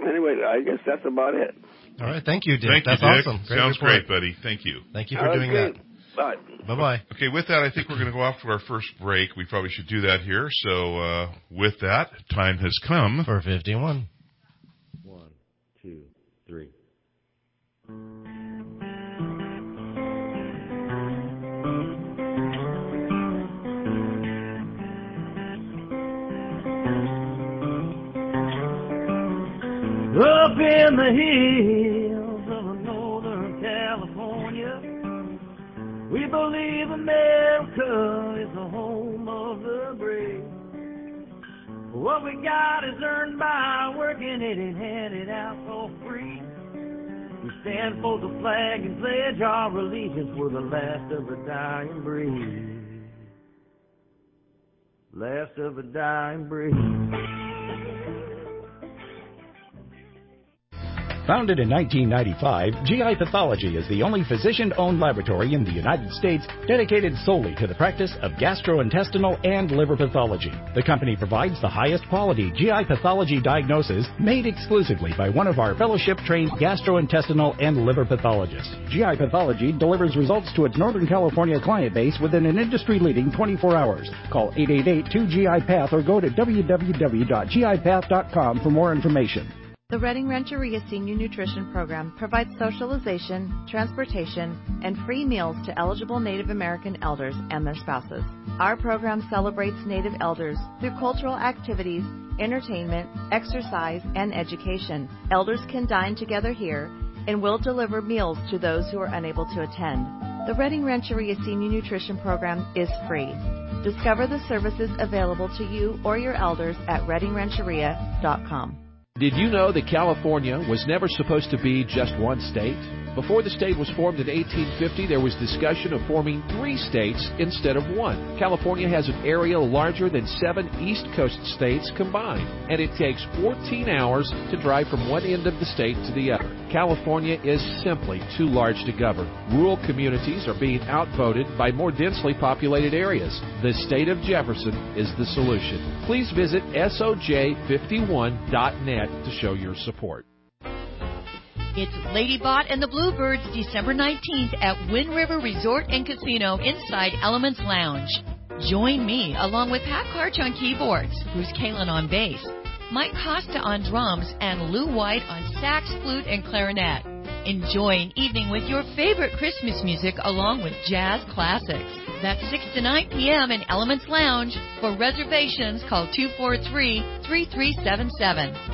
Anyway, 0.07 0.43
I 0.45 0.63
guess 0.63 0.79
that's 0.87 1.05
about 1.07 1.35
it. 1.35 1.55
All 2.01 2.07
right, 2.07 2.23
thank 2.25 2.47
you, 2.47 2.57
Dick. 2.57 2.69
Thank 2.71 2.85
That's 2.87 3.03
you, 3.03 3.09
Dick. 3.09 3.27
awesome. 3.27 3.45
Great 3.47 3.59
Sounds 3.59 3.77
report. 3.81 4.07
great, 4.07 4.09
buddy. 4.09 4.37
Thank 4.43 4.65
you. 4.65 4.81
Thank 4.93 5.11
you 5.11 5.19
for 5.19 5.33
doing 5.33 5.51
Okay. 5.51 5.73
that. 5.73 5.92
Bye. 6.17 6.35
Bye 6.67 6.77
bye. 6.77 7.03
Okay, 7.15 7.29
with 7.29 7.49
that, 7.49 7.63
I 7.63 7.71
think 7.71 7.89
we're 7.89 7.97
going 7.97 8.07
to 8.07 8.13
go 8.13 8.21
off 8.21 8.41
to 8.43 8.49
our 8.49 8.61
first 8.61 8.87
break. 9.01 9.31
We 9.37 9.45
probably 9.47 9.71
should 9.71 9.89
do 9.89 10.03
that 10.03 10.21
here. 10.21 10.49
So, 10.51 10.99
uh, 10.99 11.33
with 11.51 11.75
that, 11.81 12.11
time 12.35 12.59
has 12.59 12.79
come. 12.87 13.23
For 13.25 13.41
51. 13.41 14.09
One, 15.05 15.31
two, 15.83 16.03
three. 16.47 16.69
Up 30.15 30.59
in 30.59 30.97
the 30.97 31.11
hills 31.17 32.02
believe 36.33 36.91
America 36.91 38.41
is 38.41 38.49
the 38.55 38.67
home 38.69 39.29
of 39.29 39.61
the 39.61 39.95
brave. 39.99 40.43
What 41.93 42.25
we 42.25 42.33
got 42.43 42.85
is 42.85 42.99
earned 43.05 43.39
by 43.39 43.95
working 43.97 44.41
it 44.41 44.57
and 44.57 44.75
handed 44.75 45.29
out 45.29 45.59
for 45.67 45.91
free. 46.09 46.41
We 47.45 47.51
stand 47.61 48.01
for 48.01 48.19
the 48.19 48.35
flag 48.41 48.81
and 48.81 48.99
pledge 48.99 49.43
our 49.43 49.77
allegiance. 49.77 50.31
We're 50.35 50.49
the 50.49 50.61
last 50.61 51.13
of 51.13 51.29
a 51.29 51.47
dying 51.47 52.01
breed. 52.03 52.81
Last 55.13 55.59
of 55.59 55.77
a 55.77 55.83
dying 55.83 56.49
breed. 56.49 57.42
Founded 61.27 61.59
in 61.61 61.71
1995, 61.71 62.85
GI 62.85 63.15
Pathology 63.15 63.77
is 63.77 63.89
the 63.89 64.03
only 64.03 64.25
physician 64.25 64.73
owned 64.77 64.99
laboratory 64.99 65.55
in 65.55 65.63
the 65.63 65.71
United 65.71 66.11
States 66.11 66.45
dedicated 66.67 67.15
solely 67.25 67.55
to 67.57 67.69
the 67.69 67.77
practice 67.77 68.13
of 68.23 68.33
gastrointestinal 68.33 69.39
and 69.47 69.71
liver 69.71 69.97
pathology. 69.97 70.51
The 70.75 70.83
company 70.83 71.15
provides 71.15 71.61
the 71.61 71.69
highest 71.69 72.09
quality 72.09 72.51
GI 72.57 72.87
pathology 72.89 73.41
diagnosis 73.41 74.09
made 74.19 74.47
exclusively 74.47 75.13
by 75.17 75.29
one 75.29 75.47
of 75.47 75.61
our 75.61 75.77
fellowship 75.77 76.19
trained 76.27 76.51
gastrointestinal 76.59 77.55
and 77.63 77.87
liver 77.87 78.05
pathologists. 78.05 78.75
GI 78.91 79.15
Pathology 79.17 79.71
delivers 79.71 80.17
results 80.17 80.53
to 80.57 80.65
its 80.65 80.77
Northern 80.77 81.07
California 81.07 81.61
client 81.61 81.95
base 81.95 82.19
within 82.21 82.47
an 82.47 82.59
industry 82.59 82.99
leading 82.99 83.31
24 83.31 83.77
hours. 83.77 84.11
Call 84.33 84.53
888 84.57 85.05
2GI 85.05 85.69
Path 85.69 85.93
or 85.93 86.03
go 86.03 86.21
to 86.21 86.31
www.gipath.com 86.31 88.61
for 88.61 88.71
more 88.71 88.93
information. 88.93 89.62
The 89.93 89.99
Redding 89.99 90.27
Rancheria 90.27 90.81
Senior 90.89 91.15
Nutrition 91.17 91.71
Program 91.71 92.15
provides 92.17 92.49
socialization, 92.59 93.67
transportation, 93.69 94.59
and 94.83 94.97
free 95.05 95.23
meals 95.23 95.55
to 95.67 95.79
eligible 95.79 96.19
Native 96.19 96.49
American 96.49 96.97
elders 97.03 97.35
and 97.51 97.67
their 97.67 97.75
spouses. 97.75 98.25
Our 98.59 98.75
program 98.75 99.23
celebrates 99.29 99.77
Native 99.85 100.15
elders 100.23 100.57
through 100.81 100.99
cultural 100.99 101.37
activities, 101.37 102.05
entertainment, 102.41 103.07
exercise, 103.33 104.01
and 104.15 104.35
education. 104.35 105.11
Elders 105.31 105.61
can 105.71 105.85
dine 105.85 106.17
together 106.17 106.55
here 106.55 106.91
and 107.29 107.43
will 107.43 107.59
deliver 107.59 108.01
meals 108.01 108.39
to 108.51 108.59
those 108.59 108.91
who 108.91 108.99
are 108.99 109.15
unable 109.15 109.45
to 109.45 109.61
attend. 109.61 110.07
The 110.49 110.55
Redding 110.57 110.87
Rancheria 110.87 111.35
Senior 111.45 111.69
Nutrition 111.69 112.17
Program 112.21 112.65
is 112.75 112.89
free. 113.07 113.29
Discover 113.85 114.29
the 114.29 114.43
services 114.49 114.91
available 114.99 115.51
to 115.59 115.65
you 115.65 116.01
or 116.03 116.17
your 116.17 116.33
elders 116.33 116.77
at 116.89 117.03
reddingrancheria.com. 117.03 118.82
Did 119.19 119.35
you 119.35 119.51
know 119.51 119.71
that 119.73 119.87
California 119.91 120.57
was 120.57 120.87
never 120.89 121.07
supposed 121.07 121.51
to 121.51 121.63
be 121.63 121.85
just 121.85 122.19
one 122.19 122.41
state? 122.51 123.02
Before 123.15 123.43
the 123.43 123.51
state 123.51 123.77
was 123.77 123.91
formed 123.91 124.21
in 124.21 124.27
1850, 124.27 125.07
there 125.07 125.21
was 125.21 125.35
discussion 125.35 125.93
of 125.93 126.01
forming 126.09 126.43
three 126.57 126.79
states 126.79 127.29
instead 127.39 127.77
of 127.77 127.95
one. 127.95 128.39
California 128.39 128.89
has 128.89 129.07
an 129.07 129.27
area 129.27 129.61
larger 129.61 130.09
than 130.09 130.27
seven 130.41 130.71
East 130.81 131.05
Coast 131.15 131.37
states 131.53 131.93
combined, 131.95 132.49
and 132.73 132.81
it 132.81 132.97
takes 132.97 133.23
14 133.43 133.91
hours 133.91 134.33
to 134.51 134.57
drive 134.63 134.89
from 134.89 135.11
one 135.11 135.25
end 135.25 135.47
of 135.47 135.53
the 135.61 135.67
state 135.67 135.97
to 136.09 136.13
the 136.17 136.33
other. 136.33 136.49
California 136.73 137.39
is 137.45 137.61
simply 137.85 138.19
too 138.39 138.49
large 138.49 138.83
to 138.87 138.93
govern. 138.97 139.29
Rural 139.53 139.77
communities 139.85 140.49
are 140.49 140.59
being 140.59 140.81
outvoted 140.89 141.47
by 141.59 141.71
more 141.71 141.93
densely 141.93 142.33
populated 142.33 142.95
areas. 142.95 143.39
The 143.63 143.75
state 143.75 144.09
of 144.09 144.23
Jefferson 144.23 144.73
is 144.97 145.13
the 145.19 145.27
solution. 145.37 146.01
Please 146.07 146.33
visit 146.33 146.63
SOJ51.net 146.73 149.25
to 149.25 149.31
show 149.39 149.53
your 149.53 149.75
support. 149.77 150.25
It's 151.75 151.97
Ladybot 152.13 152.69
and 152.69 152.83
the 152.83 152.87
Bluebirds 152.87 153.41
December 153.57 153.95
19th 153.95 154.53
at 154.61 154.77
Win-River 154.93 155.41
Resort 155.41 155.87
and 155.89 156.05
Casino 156.05 156.61
inside 156.61 157.17
Elements 157.23 157.61
Lounge. 157.65 158.13
Join 158.69 159.07
me 159.07 159.35
along 159.39 159.71
with 159.71 159.81
Pat 159.89 160.05
Karch 160.13 160.37
on 160.37 160.53
keyboards, 160.53 161.17
Bruce 161.33 161.51
Kalen 161.57 161.89
on 161.89 162.13
bass, 162.13 162.45
Mike 162.93 163.17
Costa 163.25 163.57
on 163.65 163.89
drums, 163.89 164.29
and 164.45 164.69
Lou 164.69 164.93
White 164.95 165.25
on 165.33 165.49
sax, 165.65 165.89
flute, 166.05 166.29
and 166.29 166.45
clarinet. 166.45 167.09
Enjoy 167.49 168.05
an 168.05 168.13
evening 168.21 168.51
with 168.51 168.69
your 168.69 168.85
favorite 168.95 169.33
Christmas 169.39 169.81
music 169.83 170.17
along 170.29 170.63
with 170.63 170.77
jazz 170.85 171.25
classics. 171.33 171.89
That's 172.21 172.45
6 172.53 172.69
to 172.75 172.83
9 172.83 173.09
p.m. 173.17 173.51
in 173.51 173.65
Elements 173.73 174.05
Lounge. 174.13 174.53
For 174.85 174.93
reservations, 174.93 175.81
call 175.89 176.05
243 176.13 177.01
3377. 177.25 178.72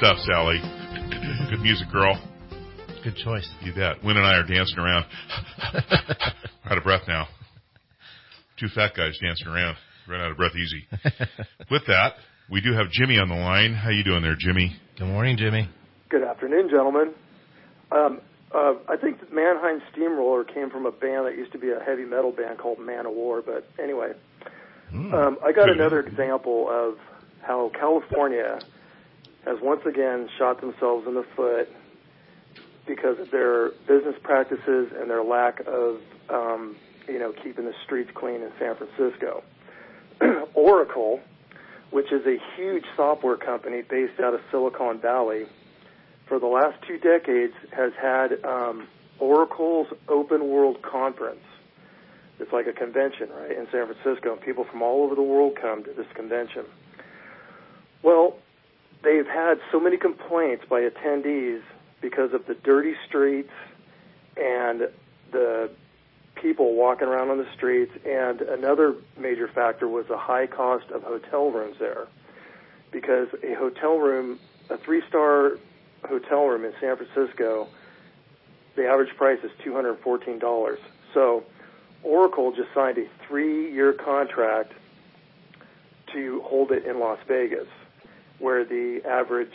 Stuff, 0.00 0.16
Sally. 0.20 0.56
Good 1.50 1.60
music, 1.60 1.92
girl. 1.92 2.18
Good 3.04 3.16
choice. 3.16 3.46
You 3.60 3.74
bet. 3.74 4.02
Win 4.02 4.16
and 4.16 4.24
I 4.24 4.36
are 4.36 4.46
dancing 4.46 4.78
around. 4.78 5.04
out 6.64 6.78
of 6.78 6.84
breath 6.84 7.02
now. 7.06 7.28
Two 8.58 8.68
fat 8.74 8.92
guys 8.96 9.18
dancing 9.22 9.48
around. 9.48 9.76
Run 10.08 10.22
out 10.22 10.30
of 10.30 10.38
breath 10.38 10.56
easy. 10.56 10.86
With 11.70 11.82
that, 11.88 12.14
we 12.50 12.62
do 12.62 12.72
have 12.72 12.90
Jimmy 12.90 13.18
on 13.18 13.28
the 13.28 13.34
line. 13.34 13.74
How 13.74 13.90
you 13.90 14.02
doing 14.02 14.22
there, 14.22 14.36
Jimmy? 14.38 14.74
Good 14.98 15.06
morning, 15.06 15.36
Jimmy. 15.36 15.68
Good 16.08 16.24
afternoon, 16.24 16.70
gentlemen. 16.70 17.12
Um, 17.92 18.22
uh, 18.54 18.76
I 18.88 18.96
think 18.96 19.20
that 19.20 19.34
Mannheim 19.34 19.82
Steamroller 19.92 20.44
came 20.44 20.70
from 20.70 20.86
a 20.86 20.92
band 20.92 21.26
that 21.26 21.36
used 21.36 21.52
to 21.52 21.58
be 21.58 21.72
a 21.72 21.78
heavy 21.84 22.06
metal 22.06 22.32
band 22.32 22.58
called 22.58 22.78
Man 22.78 23.04
of 23.04 23.12
War. 23.12 23.42
But 23.44 23.68
anyway, 23.78 24.12
um, 24.94 25.36
I 25.44 25.52
got 25.52 25.68
another 25.68 26.00
example 26.00 26.68
of 26.70 26.96
how 27.42 27.70
California 27.78 28.60
has 29.44 29.58
once 29.60 29.82
again 29.86 30.28
shot 30.38 30.60
themselves 30.60 31.06
in 31.06 31.14
the 31.14 31.24
foot 31.36 31.68
because 32.86 33.18
of 33.18 33.30
their 33.30 33.70
business 33.86 34.16
practices 34.22 34.90
and 34.98 35.08
their 35.08 35.22
lack 35.22 35.60
of, 35.66 36.00
um, 36.28 36.76
you 37.08 37.18
know, 37.18 37.32
keeping 37.32 37.64
the 37.64 37.74
streets 37.84 38.10
clean 38.14 38.42
in 38.42 38.50
San 38.58 38.76
Francisco. 38.76 39.42
Oracle, 40.54 41.20
which 41.90 42.12
is 42.12 42.26
a 42.26 42.36
huge 42.56 42.84
software 42.96 43.36
company 43.36 43.82
based 43.82 44.20
out 44.20 44.34
of 44.34 44.40
Silicon 44.50 45.00
Valley, 45.00 45.46
for 46.26 46.38
the 46.38 46.46
last 46.46 46.76
two 46.86 46.98
decades 46.98 47.54
has 47.72 47.92
had 48.00 48.44
um, 48.44 48.86
Oracle's 49.18 49.88
Open 50.08 50.48
World 50.48 50.82
Conference. 50.82 51.40
It's 52.38 52.52
like 52.52 52.66
a 52.66 52.72
convention, 52.72 53.28
right, 53.30 53.50
in 53.50 53.66
San 53.70 53.86
Francisco, 53.86 54.32
and 54.32 54.40
people 54.40 54.64
from 54.64 54.80
all 54.80 55.04
over 55.04 55.14
the 55.14 55.22
world 55.22 55.58
come 55.60 55.84
to 55.84 55.92
this 55.92 56.06
convention. 56.14 56.64
Well, 58.02 58.38
they've 59.02 59.26
had 59.26 59.60
so 59.70 59.80
many 59.80 59.96
complaints 59.96 60.64
by 60.68 60.82
attendees 60.82 61.62
because 62.00 62.32
of 62.32 62.46
the 62.46 62.54
dirty 62.54 62.94
streets 63.06 63.52
and 64.36 64.88
the 65.32 65.70
people 66.34 66.74
walking 66.74 67.06
around 67.06 67.30
on 67.30 67.38
the 67.38 67.46
streets, 67.54 67.92
and 68.06 68.40
another 68.40 68.94
major 69.18 69.48
factor 69.48 69.86
was 69.86 70.06
the 70.06 70.16
high 70.16 70.46
cost 70.46 70.90
of 70.90 71.02
hotel 71.02 71.50
rooms 71.50 71.76
there. 71.78 72.06
Because 72.90 73.28
a 73.42 73.54
hotel 73.54 73.98
room, 73.98 74.38
a 74.68 74.78
three 74.78 75.02
star 75.08 75.58
hotel 76.08 76.46
room 76.46 76.64
in 76.64 76.72
San 76.80 76.96
Francisco, 76.96 77.68
the 78.76 78.86
average 78.86 79.14
price 79.16 79.38
is 79.44 79.50
$214. 79.64 80.78
So 81.12 81.44
Oracle 82.02 82.52
just 82.52 82.72
signed 82.74 82.98
a 82.98 83.06
three 83.26 83.72
year 83.72 83.92
contract 83.92 84.72
to 86.12 86.40
hold 86.44 86.72
it 86.72 86.84
in 86.86 86.98
Las 86.98 87.18
Vegas, 87.28 87.68
where 88.40 88.64
the 88.64 89.00
average 89.08 89.52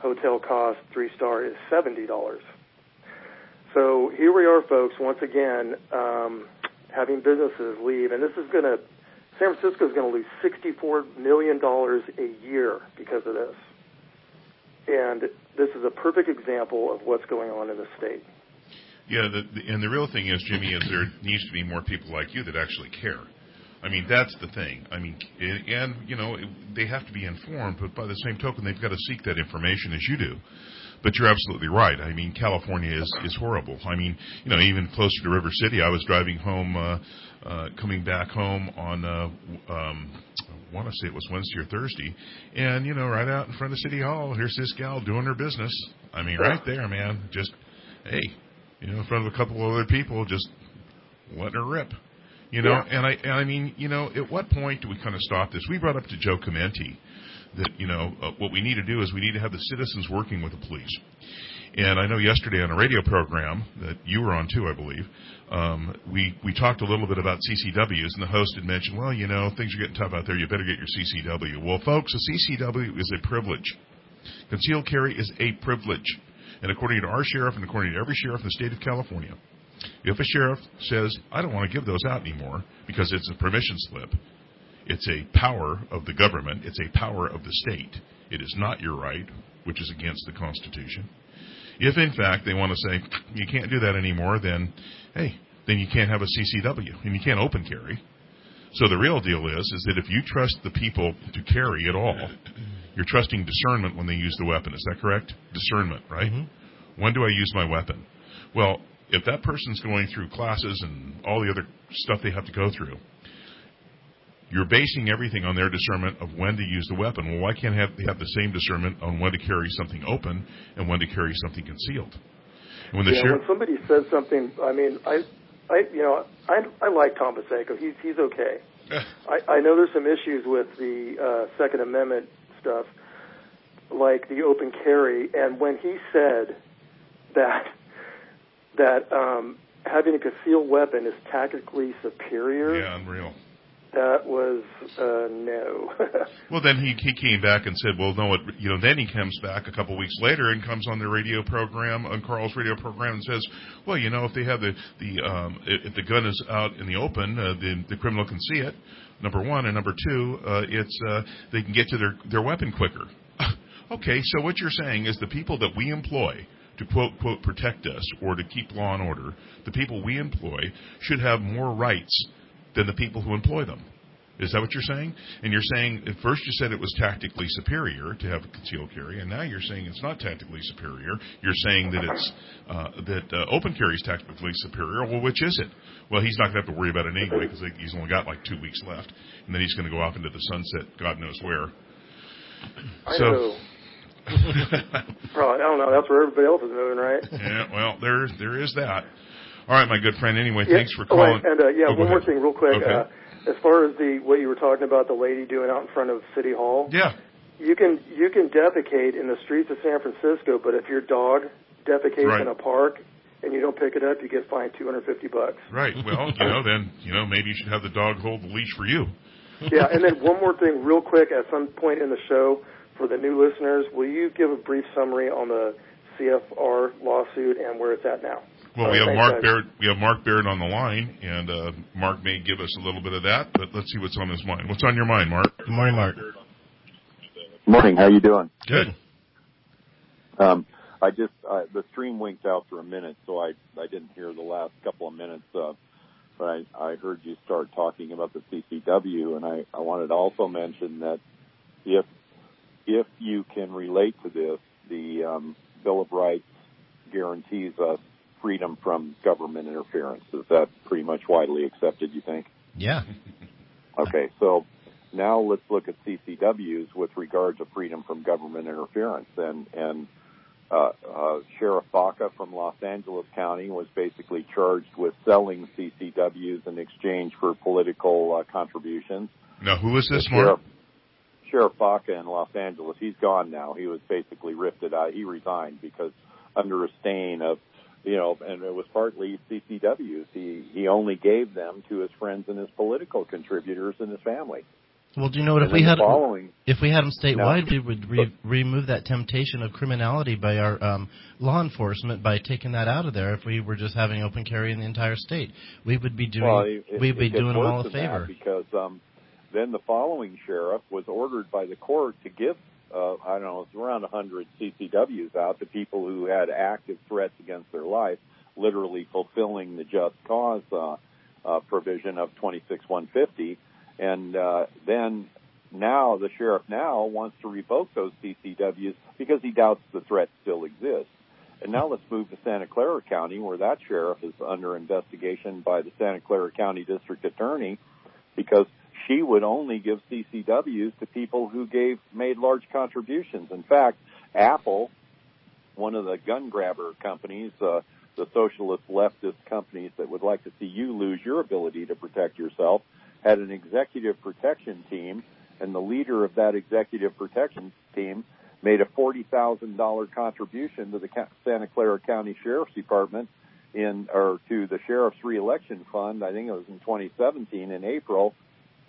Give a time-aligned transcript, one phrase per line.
[0.00, 2.38] hotel cost three star is $70.
[3.74, 6.46] So here we are, folks, once again, um,
[6.94, 8.78] having businesses leave, and this is going to,
[9.38, 13.54] San Francisco is going to lose $64 million a year because of this.
[14.88, 15.22] And
[15.56, 18.24] this is a perfect example of what's going on in the state.
[19.08, 21.82] Yeah, the, the, and the real thing is, Jimmy, is there needs to be more
[21.82, 23.20] people like you that actually care.
[23.82, 24.86] I mean, that's the thing.
[24.90, 26.36] I mean, and you know,
[26.74, 29.38] they have to be informed, but by the same token, they've got to seek that
[29.38, 30.36] information as you do.
[31.02, 32.00] But you're absolutely right.
[32.00, 33.78] I mean, California is is horrible.
[33.84, 36.98] I mean, you know, even closer to River City, I was driving home, uh,
[37.46, 39.28] uh, coming back home on, uh,
[39.72, 42.16] um, I want to say it was Wednesday or Thursday,
[42.56, 45.34] and you know, right out in front of City Hall, here's this gal doing her
[45.34, 45.72] business.
[46.12, 47.28] I mean, right there, man.
[47.30, 47.52] Just
[48.04, 48.22] hey,
[48.80, 50.48] you know, in front of a couple of other people, just
[51.36, 51.92] letting her rip.
[52.50, 52.84] You know, Yeah.
[52.98, 55.52] and I and I mean, you know, at what point do we kind of stop
[55.52, 55.62] this?
[55.68, 56.96] We brought up to Joe Chimenti
[57.56, 59.58] that you know uh, what we need to do is we need to have the
[59.58, 60.98] citizens working with the police.
[61.76, 65.04] And I know yesterday on a radio program that you were on too, I believe,
[65.50, 69.12] um, we we talked a little bit about CCWs, and the host had mentioned, well,
[69.12, 70.36] you know, things are getting tough out there.
[70.36, 71.62] You better get your CCW.
[71.62, 72.18] Well, folks, a
[72.62, 73.76] CCW is a privilege.
[74.50, 76.04] Concealed carry is a privilege,
[76.62, 79.34] and according to our sheriff and according to every sheriff in the state of California,
[80.04, 83.34] if a sheriff says, I don't want to give those out anymore because it's a
[83.34, 84.10] permission slip,
[84.86, 87.96] it's a power of the government, it's a power of the state.
[88.30, 89.26] It is not your right,
[89.64, 91.08] which is against the Constitution.
[91.80, 93.00] If in fact they want to say,
[93.34, 94.72] you can't do that anymore, then,
[95.14, 98.02] hey, then you can't have a CCW and you can't open carry.
[98.74, 101.94] So the real deal is, is that if you trust the people to carry at
[101.94, 102.28] all,
[102.94, 104.74] you're trusting discernment when they use the weapon.
[104.74, 105.32] Is that correct?
[105.54, 106.30] Discernment, right?
[106.30, 107.02] Mm-hmm.
[107.02, 108.04] When do I use my weapon?
[108.54, 112.52] Well, if that person's going through classes and all the other stuff they have to
[112.52, 112.96] go through,
[114.50, 117.30] you're basing everything on their discernment of when to use the weapon.
[117.30, 120.46] Well, why can't have, they have the same discernment on when to carry something open
[120.76, 122.16] and when to carry something concealed?
[122.90, 125.20] And when the yeah, sheriff, when somebody says something, I mean, I,
[125.70, 127.78] I, you know, I, I like Tom Bosenko.
[127.78, 128.58] He's he's okay.
[129.28, 132.26] I, I know there's some issues with the uh, Second Amendment
[132.60, 132.86] stuff,
[133.90, 136.56] like the open carry, and when he said
[137.34, 137.66] that
[138.76, 143.32] that um, having a concealed weapon is tactically superior, yeah, unreal.
[143.94, 144.62] that was
[144.98, 145.92] uh, no.
[146.50, 149.06] Well, then he he came back and said, "Well, no, it, you know." Then he
[149.12, 152.74] comes back a couple weeks later and comes on the radio program on Carl's radio
[152.76, 153.46] program and says,
[153.86, 156.86] "Well, you know, if they have the the um, if the gun is out in
[156.86, 158.74] the open, uh, the the criminal can see it.
[159.22, 162.72] Number one, and number two, uh, it's uh, they can get to their their weapon
[162.72, 163.04] quicker."
[163.90, 166.46] okay, so what you're saying is the people that we employ
[166.78, 170.60] to quote quote protect us or to keep law and order, the people we employ
[171.00, 172.28] should have more rights
[172.74, 173.82] than the people who employ them.
[174.40, 175.12] Is that what you're saying?
[175.42, 178.90] And you're saying at first you said it was tactically superior to have a concealed
[178.94, 181.18] carry, and now you're saying it's not tactically superior.
[181.42, 182.32] You're saying that it's
[182.70, 185.04] uh, that uh, open carry is tactically superior.
[185.10, 185.66] Well, which is it?
[186.08, 188.26] Well, he's not going to have to worry about it anyway because he's only got
[188.28, 189.12] like two weeks left,
[189.46, 191.72] and then he's going to go off into the sunset, God knows where.
[193.06, 193.56] I So- know.
[195.34, 195.90] Probably, I don't know.
[195.90, 197.22] That's where everybody else is moving, right?
[197.32, 199.04] Yeah, well, there there is that.
[199.68, 200.38] All right, my good friend.
[200.38, 200.76] Anyway, Yeah.
[200.76, 201.42] thanks for Oh, calling.
[201.44, 202.76] and uh, yeah, Oh, one more thing, real quick.
[202.82, 202.90] Okay.
[202.90, 203.04] Uh,
[203.50, 206.10] as far as the what you were talking about, the lady doing out in front
[206.10, 206.88] of City Hall.
[206.92, 207.12] Yeah.
[207.58, 211.42] You can you can defecate in the streets of San Francisco, but if your dog
[211.86, 212.40] defecates Right.
[212.40, 212.98] in a park
[213.42, 215.58] and you don't pick it up, you get fined two hundred fifty bucks.
[215.72, 215.94] Right.
[216.04, 218.72] Well, you know, then you know maybe you should have the dog hold the leash
[218.76, 219.06] for you.
[219.72, 222.60] yeah, and then one more thing, real quick, at some point in the show,
[222.98, 225.74] for the new listeners, will you give a brief summary on the
[226.18, 228.42] CFR lawsuit and where it's at now?
[228.76, 229.42] Well, we have thanks, Mark guys.
[229.42, 229.64] Baird.
[229.80, 233.00] We have Mark Baird on the line, and uh, Mark may give us a little
[233.00, 233.48] bit of that.
[233.54, 234.68] But let's see what's on his mind.
[234.68, 235.56] What's on your mind, Mark?
[235.56, 236.16] Good morning, Mark.
[237.66, 237.96] Morning.
[237.96, 238.50] How are you doing?
[238.66, 238.94] Good.
[240.38, 240.66] Um,
[241.00, 244.32] I just uh, the stream winked out for a minute, so I I didn't hear
[244.32, 245.44] the last couple of minutes.
[245.54, 245.72] Uh,
[246.38, 250.14] but I, I heard you start talking about the CCW, and I, I wanted to
[250.14, 251.18] also mention that
[251.84, 252.06] if
[252.88, 256.42] if you can relate to this, the um, Bill of Rights
[257.12, 258.00] guarantees us
[258.40, 260.24] freedom from government interference.
[260.32, 262.12] Is that pretty much widely accepted?
[262.12, 262.46] You think?
[262.76, 263.02] Yeah.
[263.98, 264.64] Okay, so
[265.12, 269.26] now let's look at CCWs with regard to freedom from government interference.
[269.36, 270.06] And and
[270.70, 276.78] uh, uh, Sheriff Baca from Los Angeles County was basically charged with selling CCWs in
[276.78, 279.30] exchange for political uh, contributions.
[279.60, 280.60] Now, who is this, Mark?
[281.50, 283.74] Sheriff, Baca in Los Angeles, he's gone now.
[283.74, 285.12] He was basically rifted out.
[285.12, 286.12] He resigned because
[286.56, 287.58] under a stain of,
[288.04, 290.26] you know, and it was partly CCWs.
[290.32, 294.64] He he only gave them to his friends and his political contributors and his family.
[295.16, 295.62] Well, do you know what?
[295.62, 297.70] If we had following, if we had them statewide, No.
[297.70, 301.08] we would re- remove that temptation of criminality by our um,
[301.40, 303.34] law enforcement by taking that out of there.
[303.34, 305.50] If we were just having open carry in the entire state,
[305.84, 308.26] we would be doing well, it, it, we'd be it doing them all a favor.
[308.28, 309.00] because um,
[309.52, 312.56] then the following sheriff was ordered by the court to give
[312.94, 317.34] uh, I don't know, it's around 100 CCWs out to people who had active threats
[317.40, 318.18] against their life,
[318.56, 320.96] literally fulfilling the just cause uh,
[321.44, 323.58] uh, provision of 26150.
[323.98, 325.28] And uh, then
[325.70, 330.64] now the sheriff now wants to revoke those CCWs because he doubts the threat still
[330.64, 331.12] exists.
[331.60, 335.82] And now let's move to Santa Clara County, where that sheriff is under investigation by
[335.82, 337.78] the Santa Clara County District Attorney
[338.36, 338.66] because
[339.06, 343.50] she would only give CCWs to people who gave made large contributions.
[343.50, 343.98] In fact,
[344.34, 344.90] Apple,
[345.74, 347.80] one of the gun grabber companies, uh,
[348.16, 352.38] the socialist leftist companies that would like to see you lose your ability to protect
[352.38, 352.82] yourself,
[353.22, 355.22] had an executive protection team,
[355.60, 358.24] and the leader of that executive protection team
[358.62, 361.08] made a forty thousand dollar contribution to the
[361.44, 363.28] Santa Clara County Sheriff's Department
[363.74, 366.24] in or to the sheriff's reelection fund.
[366.24, 368.34] I think it was in 2017 in April,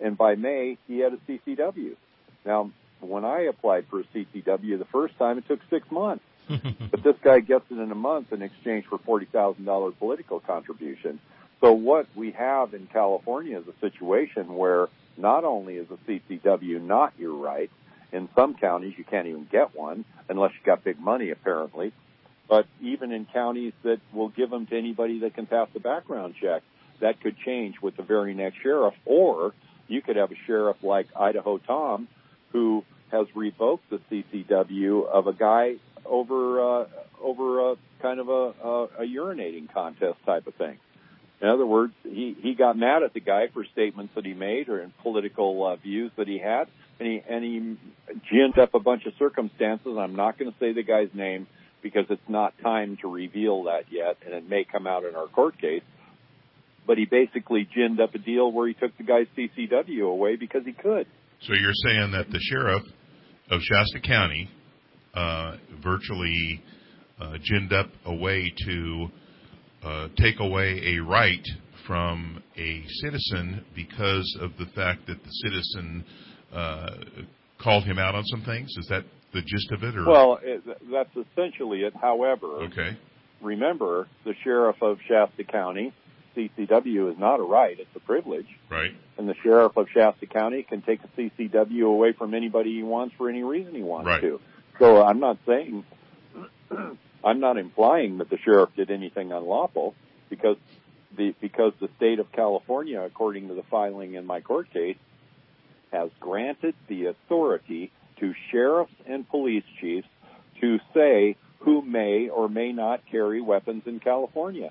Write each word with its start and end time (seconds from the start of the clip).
and 0.00 0.16
by 0.16 0.34
May 0.34 0.78
he 0.86 0.98
had 0.98 1.12
a 1.12 1.18
CCW. 1.28 1.96
Now, 2.44 2.70
when 3.00 3.24
I 3.24 3.42
applied 3.42 3.86
for 3.88 4.00
a 4.00 4.04
CCW 4.04 4.78
the 4.78 4.86
first 4.92 5.16
time, 5.18 5.38
it 5.38 5.48
took 5.48 5.60
six 5.70 5.90
months, 5.90 6.24
but 6.48 7.02
this 7.02 7.16
guy 7.22 7.40
gets 7.40 7.64
it 7.70 7.78
in 7.78 7.90
a 7.90 7.96
month 7.96 8.32
in 8.32 8.42
exchange 8.42 8.86
for 8.86 8.98
forty 8.98 9.26
thousand 9.26 9.64
dollar 9.64 9.90
political 9.92 10.40
contribution. 10.40 11.20
So 11.60 11.72
what 11.72 12.06
we 12.14 12.32
have 12.32 12.72
in 12.72 12.86
California 12.86 13.58
is 13.58 13.64
a 13.68 13.78
situation 13.80 14.54
where 14.54 14.88
not 15.18 15.44
only 15.44 15.74
is 15.74 15.86
a 15.90 16.10
CCW 16.10 16.82
not 16.82 17.12
your 17.18 17.34
right, 17.34 17.70
in 18.12 18.28
some 18.34 18.54
counties 18.54 18.94
you 18.96 19.04
can't 19.04 19.28
even 19.28 19.46
get 19.50 19.74
one 19.74 20.04
unless 20.28 20.52
you 20.52 20.60
got 20.64 20.82
big 20.82 20.98
money 20.98 21.30
apparently, 21.30 21.92
but 22.48 22.66
even 22.80 23.12
in 23.12 23.26
counties 23.26 23.72
that 23.84 24.00
will 24.12 24.30
give 24.30 24.50
them 24.50 24.66
to 24.66 24.76
anybody 24.76 25.20
that 25.20 25.34
can 25.34 25.46
pass 25.46 25.68
the 25.72 25.80
background 25.80 26.34
check, 26.40 26.62
that 27.00 27.20
could 27.20 27.36
change 27.38 27.76
with 27.80 27.96
the 27.96 28.02
very 28.02 28.34
next 28.34 28.60
sheriff. 28.62 28.94
Or 29.04 29.54
you 29.90 30.02
could 30.02 30.16
have 30.16 30.30
a 30.30 30.36
sheriff 30.46 30.76
like 30.82 31.08
Idaho 31.16 31.58
Tom 31.58 32.08
who 32.52 32.84
has 33.10 33.26
revoked 33.34 33.90
the 33.90 34.00
CCW 34.10 35.06
of 35.06 35.26
a 35.26 35.32
guy 35.32 35.74
over 36.04 36.82
uh, 36.82 36.86
over 37.20 37.72
a 37.72 37.76
kind 38.00 38.20
of 38.20 38.28
a, 38.28 38.32
a, 38.32 38.84
a 38.84 39.06
urinating 39.06 39.72
contest 39.72 40.18
type 40.24 40.46
of 40.46 40.54
thing. 40.54 40.78
In 41.40 41.48
other 41.48 41.66
words, 41.66 41.92
he 42.02 42.36
he 42.40 42.54
got 42.54 42.76
mad 42.76 43.02
at 43.02 43.14
the 43.14 43.20
guy 43.20 43.48
for 43.48 43.64
statements 43.72 44.14
that 44.14 44.24
he 44.24 44.34
made 44.34 44.68
or 44.68 44.80
in 44.80 44.92
political 45.02 45.66
uh, 45.66 45.76
views 45.76 46.12
that 46.16 46.28
he 46.28 46.38
had, 46.38 46.68
and 46.98 47.08
he 47.08 47.22
and 47.28 47.44
he 47.44 47.76
ginned 48.32 48.58
up 48.58 48.74
a 48.74 48.80
bunch 48.80 49.06
of 49.06 49.14
circumstances. 49.18 49.96
I'm 49.98 50.16
not 50.16 50.38
going 50.38 50.52
to 50.52 50.58
say 50.58 50.72
the 50.72 50.82
guy's 50.82 51.10
name 51.14 51.46
because 51.82 52.04
it's 52.10 52.28
not 52.28 52.52
time 52.62 52.98
to 53.00 53.08
reveal 53.08 53.64
that 53.64 53.84
yet, 53.90 54.18
and 54.24 54.34
it 54.34 54.48
may 54.48 54.64
come 54.64 54.86
out 54.86 55.04
in 55.04 55.16
our 55.16 55.26
court 55.26 55.58
case. 55.58 55.82
But 56.90 56.98
he 56.98 57.04
basically 57.04 57.68
ginned 57.72 58.00
up 58.00 58.16
a 58.16 58.18
deal 58.18 58.50
where 58.50 58.66
he 58.66 58.74
took 58.74 58.98
the 58.98 59.04
guy's 59.04 59.28
CCW 59.38 60.10
away 60.10 60.34
because 60.34 60.62
he 60.64 60.72
could. 60.72 61.06
So 61.42 61.52
you're 61.54 61.70
saying 61.86 62.10
that 62.10 62.28
the 62.32 62.40
sheriff 62.40 62.82
of 63.48 63.60
Shasta 63.60 64.00
County 64.00 64.50
uh, 65.14 65.58
virtually 65.84 66.60
uh, 67.20 67.34
ginned 67.48 67.72
up 67.72 67.86
a 68.06 68.12
way 68.12 68.52
to 68.66 69.06
uh, 69.84 70.08
take 70.16 70.40
away 70.40 70.96
a 70.96 70.98
right 70.98 71.46
from 71.86 72.42
a 72.56 72.82
citizen 73.02 73.64
because 73.76 74.36
of 74.40 74.50
the 74.58 74.66
fact 74.74 75.06
that 75.06 75.22
the 75.22 75.30
citizen 75.44 76.04
uh, 76.52 76.90
called 77.62 77.84
him 77.84 78.00
out 78.00 78.16
on 78.16 78.24
some 78.24 78.42
things. 78.42 78.68
Is 78.76 78.88
that 78.88 79.04
the 79.32 79.42
gist 79.42 79.70
of 79.70 79.84
it? 79.84 79.96
Or? 79.96 80.08
Well, 80.08 80.40
it, 80.42 80.64
that's 80.90 81.28
essentially 81.28 81.82
it. 81.82 81.94
However, 81.94 82.64
okay. 82.64 82.98
remember 83.40 84.08
the 84.24 84.34
sheriff 84.42 84.82
of 84.82 84.98
Shasta 85.06 85.44
County, 85.44 85.92
CCW 86.36 87.12
is 87.12 87.18
not 87.18 87.40
a 87.40 87.42
right; 87.42 87.78
it's 87.78 87.94
a 87.94 88.00
privilege. 88.00 88.46
Right. 88.68 88.92
And 89.18 89.28
the 89.28 89.34
sheriff 89.42 89.76
of 89.76 89.88
Shasta 89.92 90.26
County 90.26 90.62
can 90.62 90.82
take 90.82 91.00
a 91.04 91.08
CCW 91.20 91.84
away 91.84 92.12
from 92.12 92.34
anybody 92.34 92.74
he 92.74 92.82
wants 92.82 93.14
for 93.16 93.28
any 93.28 93.42
reason 93.42 93.74
he 93.74 93.82
wants 93.82 94.06
right. 94.06 94.20
to. 94.20 94.40
So 94.78 95.02
I'm 95.02 95.20
not 95.20 95.38
saying, 95.46 95.84
I'm 97.24 97.40
not 97.40 97.58
implying 97.58 98.18
that 98.18 98.30
the 98.30 98.38
sheriff 98.38 98.70
did 98.76 98.90
anything 98.90 99.32
unlawful 99.32 99.94
because 100.30 100.56
the 101.16 101.34
because 101.40 101.72
the 101.80 101.88
state 101.96 102.18
of 102.18 102.32
California, 102.32 103.00
according 103.00 103.48
to 103.48 103.54
the 103.54 103.64
filing 103.70 104.14
in 104.14 104.26
my 104.26 104.40
court 104.40 104.72
case, 104.72 104.96
has 105.92 106.10
granted 106.20 106.74
the 106.88 107.06
authority 107.06 107.90
to 108.20 108.34
sheriffs 108.50 108.92
and 109.06 109.28
police 109.28 109.64
chiefs 109.80 110.08
to 110.60 110.78
say 110.94 111.36
who 111.60 111.82
may 111.82 112.28
or 112.28 112.48
may 112.48 112.72
not 112.72 113.02
carry 113.10 113.40
weapons 113.40 113.82
in 113.86 114.00
California. 114.00 114.70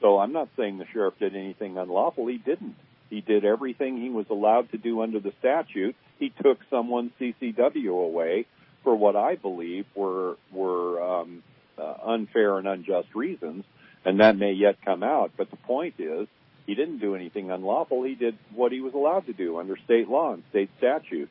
So 0.00 0.18
I'm 0.18 0.32
not 0.32 0.48
saying 0.56 0.78
the 0.78 0.86
sheriff 0.92 1.14
did 1.18 1.34
anything 1.34 1.78
unlawful. 1.78 2.26
He 2.26 2.38
didn't. 2.38 2.76
He 3.10 3.20
did 3.20 3.44
everything 3.44 3.96
he 3.96 4.10
was 4.10 4.26
allowed 4.30 4.70
to 4.72 4.78
do 4.78 5.02
under 5.02 5.20
the 5.20 5.32
statute. 5.38 5.94
He 6.18 6.30
took 6.30 6.58
someone's 6.70 7.12
CCW 7.20 8.04
away 8.04 8.46
for 8.82 8.94
what 8.96 9.16
I 9.16 9.36
believe 9.36 9.86
were 9.94 10.36
were 10.52 11.02
um, 11.02 11.42
uh, 11.78 11.94
unfair 12.04 12.58
and 12.58 12.66
unjust 12.66 13.08
reasons, 13.14 13.64
and 14.04 14.20
that 14.20 14.36
may 14.36 14.52
yet 14.52 14.76
come 14.84 15.02
out. 15.02 15.32
But 15.36 15.50
the 15.50 15.56
point 15.56 15.94
is, 15.98 16.28
he 16.66 16.74
didn't 16.74 16.98
do 16.98 17.14
anything 17.14 17.50
unlawful. 17.50 18.02
He 18.02 18.14
did 18.14 18.38
what 18.54 18.72
he 18.72 18.80
was 18.80 18.94
allowed 18.94 19.26
to 19.26 19.32
do 19.32 19.58
under 19.58 19.76
state 19.84 20.08
law 20.08 20.32
and 20.32 20.42
state 20.50 20.70
statute. 20.78 21.30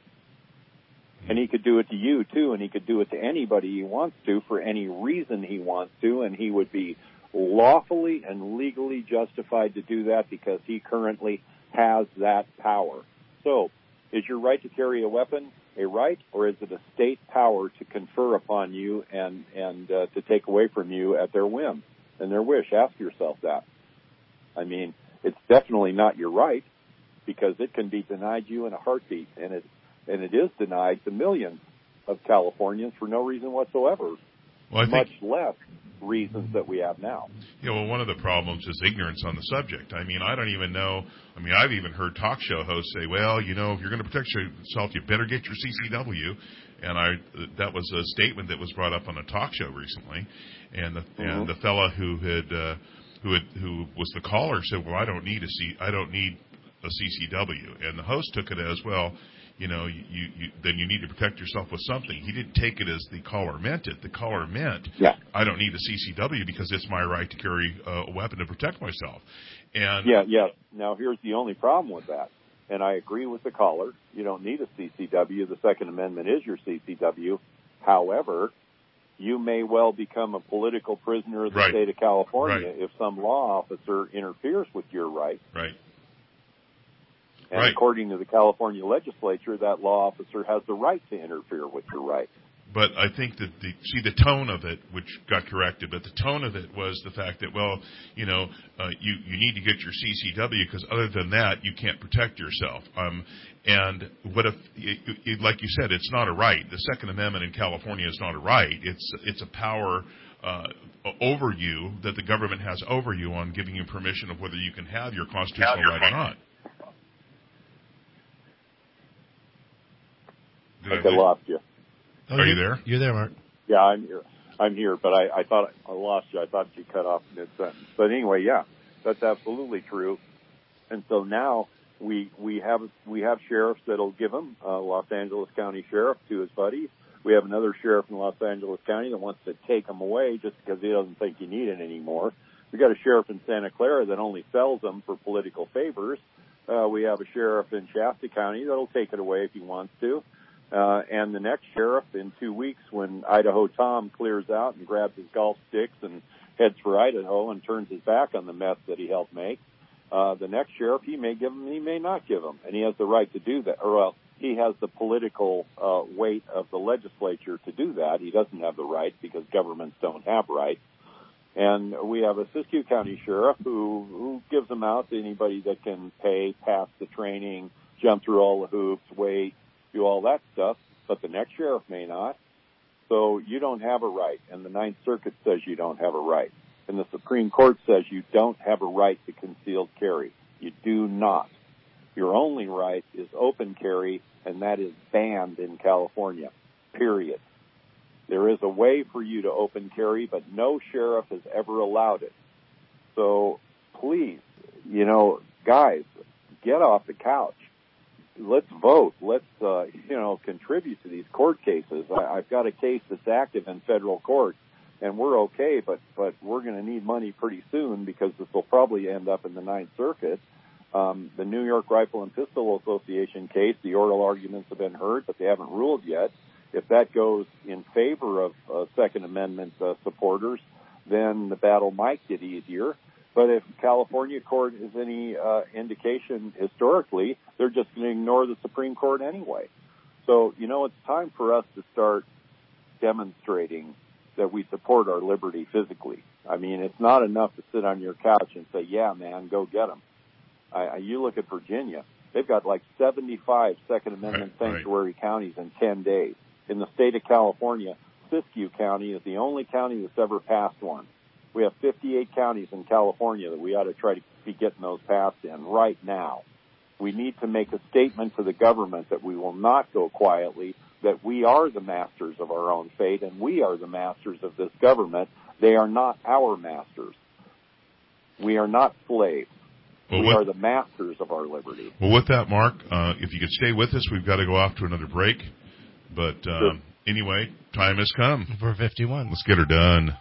And 1.28 1.38
he 1.38 1.48
could 1.48 1.64
do 1.64 1.80
it 1.80 1.90
to 1.90 1.96
you 1.96 2.26
too, 2.26 2.52
and 2.52 2.62
he 2.62 2.68
could 2.68 2.86
do 2.86 3.00
it 3.00 3.10
to 3.12 3.18
anybody 3.18 3.72
he 3.72 3.84
wants 3.84 4.18
to 4.26 4.42
for 4.48 4.60
any 4.60 4.88
reason 4.88 5.42
he 5.42 5.58
wants 5.58 5.94
to, 6.02 6.24
and 6.24 6.36
he 6.36 6.52
would 6.52 6.72
be 6.72 6.98
lawfully 7.34 8.24
and 8.28 8.58
legally 8.58 9.06
justified 9.08 9.76
to 9.76 9.82
do 9.82 10.06
that 10.06 10.30
because 10.30 10.60
he 10.66 10.80
currently 10.80 11.42
has 11.72 12.08
that 12.18 12.46
power. 12.58 13.02
So, 13.44 13.72
is 14.12 14.24
your 14.28 14.40
right 14.40 14.62
to 14.62 14.70
carry 14.70 15.04
a 15.04 15.10
weapon 15.10 15.52
a 15.78 15.86
right, 15.86 16.20
or 16.32 16.48
is 16.48 16.56
it 16.62 16.72
a 16.72 16.80
state 16.94 17.20
power 17.30 17.70
to 17.70 17.86
confer 17.86 18.36
upon 18.36 18.74
you 18.74 19.06
and 19.12 19.46
and 19.56 19.90
uh, 19.90 20.06
to 20.14 20.22
take 20.22 20.48
away 20.48 20.68
from 20.68 20.92
you 20.92 21.18
at 21.18 21.34
their 21.34 21.46
whim 21.46 21.84
and 22.20 22.32
their 22.32 22.42
wish? 22.42 22.68
Ask 22.72 23.00
yourself 23.00 23.38
that. 23.42 23.64
I 24.56 24.66
mean, 24.66 24.94
it's 25.24 25.38
definitely 25.50 25.94
not 25.94 26.18
your 26.18 26.32
right 26.32 26.64
because 27.26 27.56
it 27.60 27.74
can 27.74 27.90
be 27.90 28.04
denied 28.04 28.46
you 28.48 28.68
in 28.68 28.74
a 28.74 28.78
heartbeat, 28.78 29.30
and 29.38 29.54
it 29.54 29.66
and 30.08 30.22
it 30.22 30.34
is 30.34 30.50
denied 30.60 31.00
to 31.06 31.12
millions 31.12 31.60
of 32.08 32.20
Californians 32.26 32.94
for 33.00 33.08
no 33.08 33.26
reason 33.26 33.52
whatsoever. 33.52 34.16
Well, 34.72 34.82
I 34.82 34.86
much 34.86 35.10
think, 35.10 35.22
less 35.22 35.56
reasons 36.04 36.52
that 36.54 36.68
we 36.68 36.80
have 36.80 37.00
now. 37.00 37.28
Yeah, 37.62 37.72
well, 37.72 37.86
one 37.88 38.02
of 38.02 38.08
the 38.08 38.16
problems 38.16 38.66
is 38.68 38.82
ignorance 38.86 39.24
on 39.26 39.36
the 39.36 39.42
subject. 39.44 39.94
I 39.94 40.04
mean, 40.04 40.22
I 40.22 40.36
don't 40.36 40.50
even 40.50 40.72
know. 40.72 41.04
I 41.36 41.40
mean, 41.40 41.54
I've 41.54 41.72
even 41.72 41.92
heard 41.92 42.16
talk 42.16 42.40
show 42.42 42.64
hosts 42.64 42.94
say, 42.98 43.08
"Well, 43.08 43.42
you 43.42 43.56
know, 43.56 43.74
if 43.74 43.80
you're 43.80 43.90
going 43.90 44.04
to 44.04 44.10
protect 44.10 44.30
yourself, 44.34 44.92
you 44.94 45.02
better 45.02 45.26
get 45.26 45.44
your 45.46 45.56
CCW." 45.56 46.36
And 46.84 46.98
I, 46.98 47.14
that 47.58 47.74
was 47.74 47.90
a 47.96 48.04
statement 48.16 48.50
that 48.50 48.60
was 48.60 48.72
brought 48.74 48.92
up 48.92 49.08
on 49.08 49.18
a 49.18 49.24
talk 49.24 49.54
show 49.54 49.70
recently, 49.70 50.28
and 50.74 50.96
the 50.96 51.02
Mm-hmm. 51.02 51.22
and 51.22 51.48
the 51.48 51.56
fella 51.56 51.90
who 51.92 52.18
had 52.18 52.52
uh, 52.52 52.76
who 53.24 53.34
had 53.34 53.44
who 53.62 53.86
was 53.98 54.12
the 54.16 54.22
caller 54.22 54.60
said, 54.64 54.86
"Well, 54.86 54.96
I 54.96 55.06
don't 55.06 55.24
need 55.24 55.44
a 55.44 55.48
C, 55.48 55.74
I 55.80 55.92
don't 55.92 56.12
need 56.12 56.38
a 56.84 56.88
CCW," 56.88 57.88
and 57.88 57.98
the 57.98 58.04
host 58.04 58.34
took 58.34 58.52
it 58.52 58.60
as 58.60 58.82
well 58.86 59.14
you 59.58 59.68
know, 59.68 59.86
you, 59.86 60.04
you 60.10 60.52
then 60.64 60.78
you 60.78 60.88
need 60.88 61.02
to 61.02 61.08
protect 61.08 61.40
yourself 61.40 61.72
with 61.72 61.82
something. 61.84 62.16
He 62.16 62.32
didn't 62.32 62.54
take 62.56 62.80
it 62.80 62.90
as 62.90 63.06
the 63.12 63.22
caller 63.22 63.60
meant 63.60 63.88
it. 63.88 64.02
The 64.02 64.10
caller 64.10 64.48
meant, 64.48 64.88
yeah. 64.98 65.16
I 65.34 65.44
don't 65.44 65.58
need 65.58 65.74
a 65.74 65.78
CCW 65.78 66.46
because 66.46 66.72
it's 66.72 66.88
my 66.90 67.04
right 67.04 67.30
to 67.30 67.38
carry 67.38 67.76
a 67.86 68.12
weapon 68.12 68.40
to 68.40 68.46
protect 68.46 68.82
myself. 68.82 69.22
And 69.76 70.08
yeah, 70.08 70.24
yeah. 70.28 70.48
Now 70.72 70.96
here's 70.96 71.20
the 71.24 71.36
only 71.36 71.54
problem 71.54 71.94
with 71.94 72.08
that, 72.08 72.30
and 72.70 72.84
I 72.84 72.94
agree 72.94 73.26
with 73.26 73.44
the 73.44 73.52
caller. 73.52 73.92
You 74.14 74.24
don't 74.24 74.44
need 74.44 74.60
a 74.62 74.68
CCW. 74.80 75.48
The 75.48 75.58
Second 75.62 75.90
Amendment 75.90 76.28
is 76.28 76.46
your 76.46 76.58
CCW. 76.66 77.40
However, 77.86 78.52
you 79.18 79.38
may 79.38 79.64
well 79.64 79.92
become 79.92 80.36
a 80.36 80.40
political 80.40 80.96
prisoner 80.98 81.46
of 81.46 81.54
the 81.54 81.60
right. 81.60 81.72
state 81.72 81.90
of 81.90 81.96
California 81.98 82.68
right. 82.68 82.80
if 82.80 82.90
some 82.98 83.22
law 83.22 83.60
officer 83.60 84.08
interferes 84.14 84.68
with 84.74 84.86
your 84.92 85.10
right. 85.10 85.40
Right. 85.54 85.74
And 87.54 87.62
right. 87.62 87.72
according 87.72 88.10
to 88.10 88.18
the 88.18 88.26
California 88.26 88.84
legislature, 88.84 89.56
that 89.58 89.80
law 89.80 90.08
officer 90.08 90.44
has 90.44 90.64
the 90.66 90.74
right 90.74 91.04
to 91.12 91.24
interfere 91.24 91.68
with 91.68 91.86
your 91.94 92.02
right. 92.02 92.28
But 92.74 92.98
I 92.98 93.16
think 93.16 93.38
that 93.38 93.52
the 93.62 93.72
see 93.84 94.02
the 94.02 94.24
tone 94.24 94.50
of 94.50 94.64
it, 94.66 94.80
which 94.92 95.06
got 95.30 95.46
corrected, 95.46 95.92
but 95.92 96.02
the 96.02 96.24
tone 96.24 96.44
of 96.44 96.56
it 96.56 96.76
was 96.76 97.00
the 97.06 97.12
fact 97.12 97.42
that 97.42 97.54
well, 97.54 97.80
you 98.16 98.26
know, 98.26 98.48
uh, 98.80 98.90
you 99.00 99.14
you 99.28 99.38
need 99.38 99.54
to 99.54 99.62
get 99.62 99.76
your 99.82 99.92
CCW 99.92 100.66
because 100.66 100.84
other 100.92 101.08
than 101.10 101.30
that, 101.30 101.64
you 101.64 101.74
can't 101.80 102.00
protect 102.00 102.40
yourself. 102.40 102.82
Um, 102.98 103.24
and 103.68 104.10
what 104.34 104.48
if, 104.48 104.56
it, 104.76 105.20
it, 105.24 105.42
like 105.42 105.62
you 105.62 105.68
said, 105.80 105.92
it's 105.92 106.10
not 106.12 106.28
a 106.28 106.34
right. 106.34 106.68
The 106.72 106.80
Second 106.92 107.10
Amendment 107.10 107.46
in 107.46 107.54
California 107.54 108.08
is 108.08 108.18
not 108.20 108.34
a 108.34 108.40
right. 108.40 108.80
It's 108.82 109.14
it's 109.26 109.44
a 109.44 109.48
power 109.56 110.04
uh, 110.44 110.70
over 111.22 111.52
you 111.52 111.92
that 112.02 112.16
the 112.16 112.24
government 112.24 112.62
has 112.62 112.82
over 112.90 113.14
you 113.14 113.32
on 113.34 113.54
giving 113.54 113.76
you 113.76 113.86
permission 113.86 114.32
of 114.32 114.42
whether 114.42 114.56
you 114.56 114.72
can 114.72 114.88
have 114.88 115.14
your 115.14 115.28
constitutional 115.28 115.78
your 115.78 115.90
right 115.90 116.02
or 116.02 116.10
not. 116.10 116.38
I 120.86 120.90
think 120.90 121.06
I 121.06 121.10
lost 121.10 121.42
you. 121.46 121.60
Oh, 122.30 122.38
Are 122.38 122.46
you 122.46 122.56
there? 122.56 122.80
You're 122.86 123.00
there, 123.00 123.14
Mark. 123.14 123.32
Yeah, 123.68 123.82
I'm 123.82 124.06
here. 124.06 124.22
I'm 124.60 124.76
here, 124.76 124.96
but 124.96 125.14
I, 125.14 125.40
I 125.40 125.44
thought 125.44 125.74
I 125.88 125.92
lost 125.92 126.28
you. 126.32 126.40
I 126.42 126.46
thought 126.46 126.68
you 126.76 126.86
cut 126.92 127.06
off 127.06 127.24
mid 127.36 127.50
sentence. 127.58 127.78
But 127.98 128.12
anyway, 128.12 128.44
yeah, 128.44 128.64
that's 129.04 129.24
absolutely 129.24 129.82
true. 129.82 130.20
And 130.90 131.04
so 131.10 131.24
now 131.24 131.68
we 132.00 132.32
we 132.38 132.60
have 132.60 132.82
we 133.06 133.22
have 133.22 133.40
sheriffs 133.48 133.82
that'll 133.88 134.12
give 134.12 134.32
him 134.32 134.56
uh, 134.64 134.80
Los 134.80 135.12
Angeles 135.12 135.50
County 135.56 135.86
sheriff 135.90 136.18
to 136.30 136.42
his 136.42 136.50
buddies. 136.52 136.90
We 137.24 137.34
have 137.34 137.46
another 137.46 137.74
sheriff 137.82 138.06
in 138.10 138.18
Los 138.18 138.36
Angeles 138.42 138.80
County 138.86 139.10
that 139.10 139.18
wants 139.18 139.40
to 139.46 139.56
take 139.66 139.88
them 139.88 140.02
away 140.02 140.38
just 140.38 140.56
because 140.58 140.82
he 140.82 140.90
doesn't 140.92 141.18
think 141.18 141.38
you 141.40 141.48
need 141.48 141.70
it 141.70 141.80
anymore. 141.80 142.34
We 142.72 142.80
got 142.80 142.92
a 142.92 142.98
sheriff 143.04 143.30
in 143.30 143.40
Santa 143.48 143.70
Clara 143.70 144.06
that 144.08 144.20
only 144.20 144.46
sells 144.52 144.82
them 144.82 145.04
for 145.06 145.16
political 145.16 145.68
favors. 145.74 146.20
Uh, 146.68 146.88
we 146.88 147.04
have 147.04 147.22
a 147.22 147.26
sheriff 147.34 147.72
in 147.72 147.88
Shasta 147.94 148.28
County 148.30 148.66
that'll 148.66 148.88
take 148.88 149.14
it 149.14 149.20
away 149.20 149.46
if 149.46 149.52
he 149.54 149.60
wants 149.62 149.94
to. 150.02 150.24
Uh, 150.72 151.04
and 151.12 151.36
the 151.36 151.40
next 151.40 151.66
sheriff 151.74 152.06
in 152.14 152.32
two 152.40 152.52
weeks 152.52 152.82
when 152.90 153.24
Idaho 153.28 153.68
Tom 153.68 154.10
clears 154.10 154.50
out 154.50 154.76
and 154.76 154.88
grabs 154.88 155.16
his 155.16 155.28
golf 155.34 155.58
sticks 155.70 155.96
and 156.02 156.22
heads 156.58 156.76
for 156.82 157.00
Idaho 157.00 157.52
and 157.52 157.64
turns 157.64 157.90
his 157.90 158.02
back 158.02 158.34
on 158.34 158.46
the 158.46 158.54
mess 158.54 158.78
that 158.88 158.98
he 158.98 159.08
helped 159.08 159.34
make, 159.34 159.60
uh, 160.12 160.36
the 160.36 160.48
next 160.48 160.72
sheriff 160.78 161.02
he 161.04 161.18
may 161.18 161.36
give 161.36 161.52
him, 161.52 161.68
he 161.68 161.80
may 161.80 162.00
not 162.00 162.28
give 162.28 162.44
him, 162.44 162.60
and 162.66 162.76
he 162.76 162.82
has 162.82 162.96
the 162.98 163.06
right 163.06 163.32
to 163.34 163.40
do 163.40 163.64
that. 163.64 163.84
Or 163.84 163.96
well, 163.96 164.16
he 164.38 164.56
has 164.56 164.76
the 164.80 164.88
political 164.88 165.66
uh, 165.82 166.04
weight 166.18 166.44
of 166.54 166.70
the 166.70 166.78
legislature 166.78 167.60
to 167.66 167.72
do 167.72 167.94
that. 167.94 168.20
He 168.20 168.30
doesn't 168.30 168.60
have 168.60 168.76
the 168.76 168.84
right 168.84 169.16
because 169.22 169.44
governments 169.52 169.96
don't 170.02 170.24
have 170.26 170.50
rights. 170.50 170.82
And 171.56 171.96
we 172.04 172.22
have 172.22 172.40
a 172.40 172.46
Siskiyou 172.46 172.88
County 172.90 173.22
sheriff 173.26 173.58
who 173.64 174.06
who 174.10 174.42
gives 174.50 174.68
them 174.68 174.84
out 174.84 175.10
to 175.12 175.20
anybody 175.20 175.62
that 175.62 175.84
can 175.84 176.12
pay, 176.22 176.56
pass 176.66 176.88
the 177.00 177.06
training, 177.06 177.70
jump 178.02 178.24
through 178.24 178.40
all 178.40 178.62
the 178.62 178.68
hoops, 178.68 179.04
wait, 179.16 179.54
do 179.94 180.06
all 180.06 180.22
that 180.22 180.42
stuff, 180.54 180.78
but 181.08 181.22
the 181.22 181.28
next 181.28 181.56
sheriff 181.56 181.84
may 181.88 182.06
not. 182.06 182.38
So 183.10 183.38
you 183.38 183.60
don't 183.60 183.82
have 183.82 184.04
a 184.04 184.08
right, 184.08 184.42
and 184.52 184.66
the 184.66 184.70
Ninth 184.70 184.98
Circuit 185.06 185.34
says 185.44 185.60
you 185.66 185.76
don't 185.76 186.00
have 186.00 186.16
a 186.16 186.20
right, 186.20 186.52
and 186.88 186.98
the 186.98 187.06
Supreme 187.12 187.50
Court 187.50 187.78
says 187.86 188.04
you 188.10 188.24
don't 188.34 188.58
have 188.60 188.82
a 188.82 188.86
right 188.86 189.20
to 189.26 189.32
concealed 189.34 189.90
carry. 190.00 190.34
You 190.60 190.72
do 190.84 191.08
not. 191.08 191.50
Your 192.16 192.36
only 192.36 192.68
right 192.68 193.04
is 193.14 193.28
open 193.38 193.76
carry, 193.80 194.22
and 194.46 194.62
that 194.62 194.80
is 194.80 194.94
banned 195.12 195.60
in 195.60 195.78
California. 195.78 196.50
Period. 196.94 197.40
There 198.30 198.50
is 198.50 198.60
a 198.62 198.70
way 198.70 199.04
for 199.04 199.22
you 199.22 199.44
to 199.44 199.52
open 199.52 199.92
carry, 199.94 200.26
but 200.26 200.52
no 200.52 200.80
sheriff 200.92 201.26
has 201.30 201.42
ever 201.54 201.80
allowed 201.80 202.24
it. 202.24 202.34
So 203.16 203.60
please, 204.00 204.40
you 204.90 205.06
know, 205.06 205.42
guys, 205.66 206.04
get 206.64 206.82
off 206.82 207.06
the 207.06 207.14
couch. 207.14 207.56
Let's 208.38 208.70
vote. 208.70 209.14
Let's, 209.22 209.46
uh, 209.62 209.84
you 210.10 210.16
know, 210.16 210.40
contribute 210.44 211.02
to 211.04 211.10
these 211.10 211.26
court 211.32 211.62
cases. 211.64 212.06
I, 212.12 212.24
I've 212.24 212.50
got 212.50 212.66
a 212.68 212.72
case 212.72 213.02
that's 213.10 213.28
active 213.28 213.68
in 213.68 213.82
federal 213.82 214.20
court, 214.20 214.56
and 215.02 215.18
we're 215.18 215.40
okay, 215.42 215.82
but 215.86 216.00
but 216.16 216.36
we're 216.42 216.62
going 216.62 216.76
to 216.76 216.84
need 216.84 217.06
money 217.06 217.32
pretty 217.32 217.64
soon 217.72 218.06
because 218.06 218.32
this 218.40 218.48
will 218.54 218.64
probably 218.64 219.10
end 219.10 219.28
up 219.28 219.46
in 219.46 219.54
the 219.54 219.62
Ninth 219.62 219.90
Circuit. 219.98 220.40
Um, 220.94 221.32
the 221.38 221.46
New 221.46 221.64
York 221.64 221.90
Rifle 221.90 222.22
and 222.22 222.34
Pistol 222.36 222.80
Association 222.80 223.48
case, 223.48 223.76
the 223.82 223.96
oral 223.96 224.22
arguments 224.22 224.70
have 224.70 224.78
been 224.78 224.94
heard, 224.94 225.26
but 225.26 225.40
they 225.40 225.46
haven't 225.46 225.72
ruled 225.72 226.04
yet. 226.06 226.32
If 226.72 226.88
that 226.90 227.12
goes 227.14 227.46
in 227.68 227.84
favor 227.96 228.42
of 228.42 228.54
uh, 228.72 228.86
Second 228.96 229.26
Amendment 229.26 229.74
uh, 229.82 229.96
supporters, 230.04 230.60
then 231.08 231.50
the 231.50 231.56
battle 231.56 231.92
might 231.92 232.26
get 232.28 232.44
easier. 232.44 232.96
But 233.36 233.50
if 233.50 233.64
California 233.82 234.40
court 234.42 234.76
is 234.76 234.92
any 234.96 235.36
uh, 235.36 235.62
indication 235.74 236.54
historically, 236.58 237.38
they're 237.58 237.70
just 237.70 237.94
going 237.96 238.06
to 238.06 238.12
ignore 238.12 238.46
the 238.46 238.58
Supreme 238.62 238.96
Court 238.96 239.22
anyway. 239.22 239.70
So, 240.28 240.54
you 240.58 240.68
know, 240.68 240.86
it's 240.86 240.96
time 241.08 241.32
for 241.36 241.54
us 241.54 241.66
to 241.76 241.84
start 241.94 242.26
demonstrating 243.02 243.96
that 244.38 244.52
we 244.54 244.66
support 244.70 245.08
our 245.08 245.22
liberty 245.22 245.68
physically. 245.72 246.24
I 246.48 246.58
mean, 246.58 246.82
it's 246.82 247.00
not 247.00 247.24
enough 247.24 247.56
to 247.56 247.64
sit 247.72 247.86
on 247.86 248.02
your 248.02 248.14
couch 248.14 248.52
and 248.56 248.66
say, 248.72 248.82
yeah, 248.82 249.14
man, 249.14 249.48
go 249.48 249.66
get 249.66 249.88
them. 249.88 250.02
I, 250.72 250.84
I, 250.86 250.98
you 250.98 251.22
look 251.22 251.38
at 251.38 251.50
Virginia, 251.50 252.04
they've 252.34 252.48
got 252.48 252.66
like 252.66 252.82
75 252.98 253.78
Second 253.88 254.14
Amendment 254.14 254.54
Right, 254.60 254.68
right. 254.68 254.76
sanctuary 254.76 255.16
counties 255.20 255.54
in 255.58 255.72
10 255.80 256.04
days. 256.04 256.36
In 256.70 256.80
the 256.80 256.88
state 256.96 257.16
of 257.16 257.24
California, 257.24 257.96
Siskiyou 258.32 258.76
County 258.78 259.12
is 259.14 259.22
the 259.24 259.38
only 259.38 259.64
county 259.66 260.02
that's 260.02 260.18
ever 260.18 260.40
passed 260.40 260.82
one. 260.82 261.08
We 261.54 261.64
have 261.64 261.74
58 261.82 262.34
counties 262.36 262.68
in 262.72 262.84
California 262.84 263.50
that 263.50 263.60
we 263.60 263.76
ought 263.76 263.84
to 263.84 263.94
try 263.94 264.16
to 264.16 264.22
be 264.46 264.54
getting 264.54 264.82
those 264.82 265.00
passed 265.08 265.38
in 265.44 265.66
right 265.66 265.98
now. 266.04 266.42
We 267.00 267.12
need 267.12 267.36
to 267.42 267.48
make 267.48 267.72
a 267.74 267.80
statement 267.90 268.36
to 268.38 268.44
the 268.44 268.54
government 268.54 269.10
that 269.10 269.24
we 269.24 269.36
will 269.36 269.54
not 269.54 269.92
go 269.94 270.10
quietly, 270.10 270.76
that 271.04 271.24
we 271.24 271.44
are 271.44 271.70
the 271.70 271.82
masters 271.82 272.36
of 272.40 272.52
our 272.52 272.72
own 272.72 272.90
fate 272.98 273.22
and 273.24 273.40
we 273.40 273.62
are 273.62 273.78
the 273.78 273.88
masters 273.88 274.40
of 274.42 274.56
this 274.58 274.70
government. 274.82 275.30
They 275.62 275.76
are 275.76 275.88
not 275.88 276.18
our 276.26 276.58
masters. 276.58 277.16
We 278.42 278.58
are 278.58 278.68
not 278.68 278.96
slaves. 279.08 279.50
Well, 280.10 280.22
we 280.22 280.28
what- 280.28 280.38
are 280.38 280.46
the 280.46 280.54
masters 280.54 281.18
of 281.20 281.32
our 281.32 281.46
liberty. 281.46 281.94
Well, 282.00 282.12
with 282.12 282.28
that, 282.28 282.50
Mark, 282.50 282.76
uh, 282.92 283.14
if 283.20 283.34
you 283.34 283.40
could 283.40 283.50
stay 283.50 283.72
with 283.72 283.94
us, 283.94 284.10
we've 284.12 284.26
got 284.26 284.38
to 284.38 284.46
go 284.46 284.56
off 284.56 284.76
to 284.78 284.86
another 284.86 285.08
break. 285.08 285.38
But 286.16 286.38
uh, 286.48 286.60
Sure. 286.60 286.74
anyway, 287.08 287.50
time 287.74 287.98
has 287.98 288.12
come. 288.16 288.46
For 288.60 288.74
51. 288.76 289.30
Let's 289.30 289.44
get 289.44 289.58
her 289.58 289.66
done. 289.66 290.16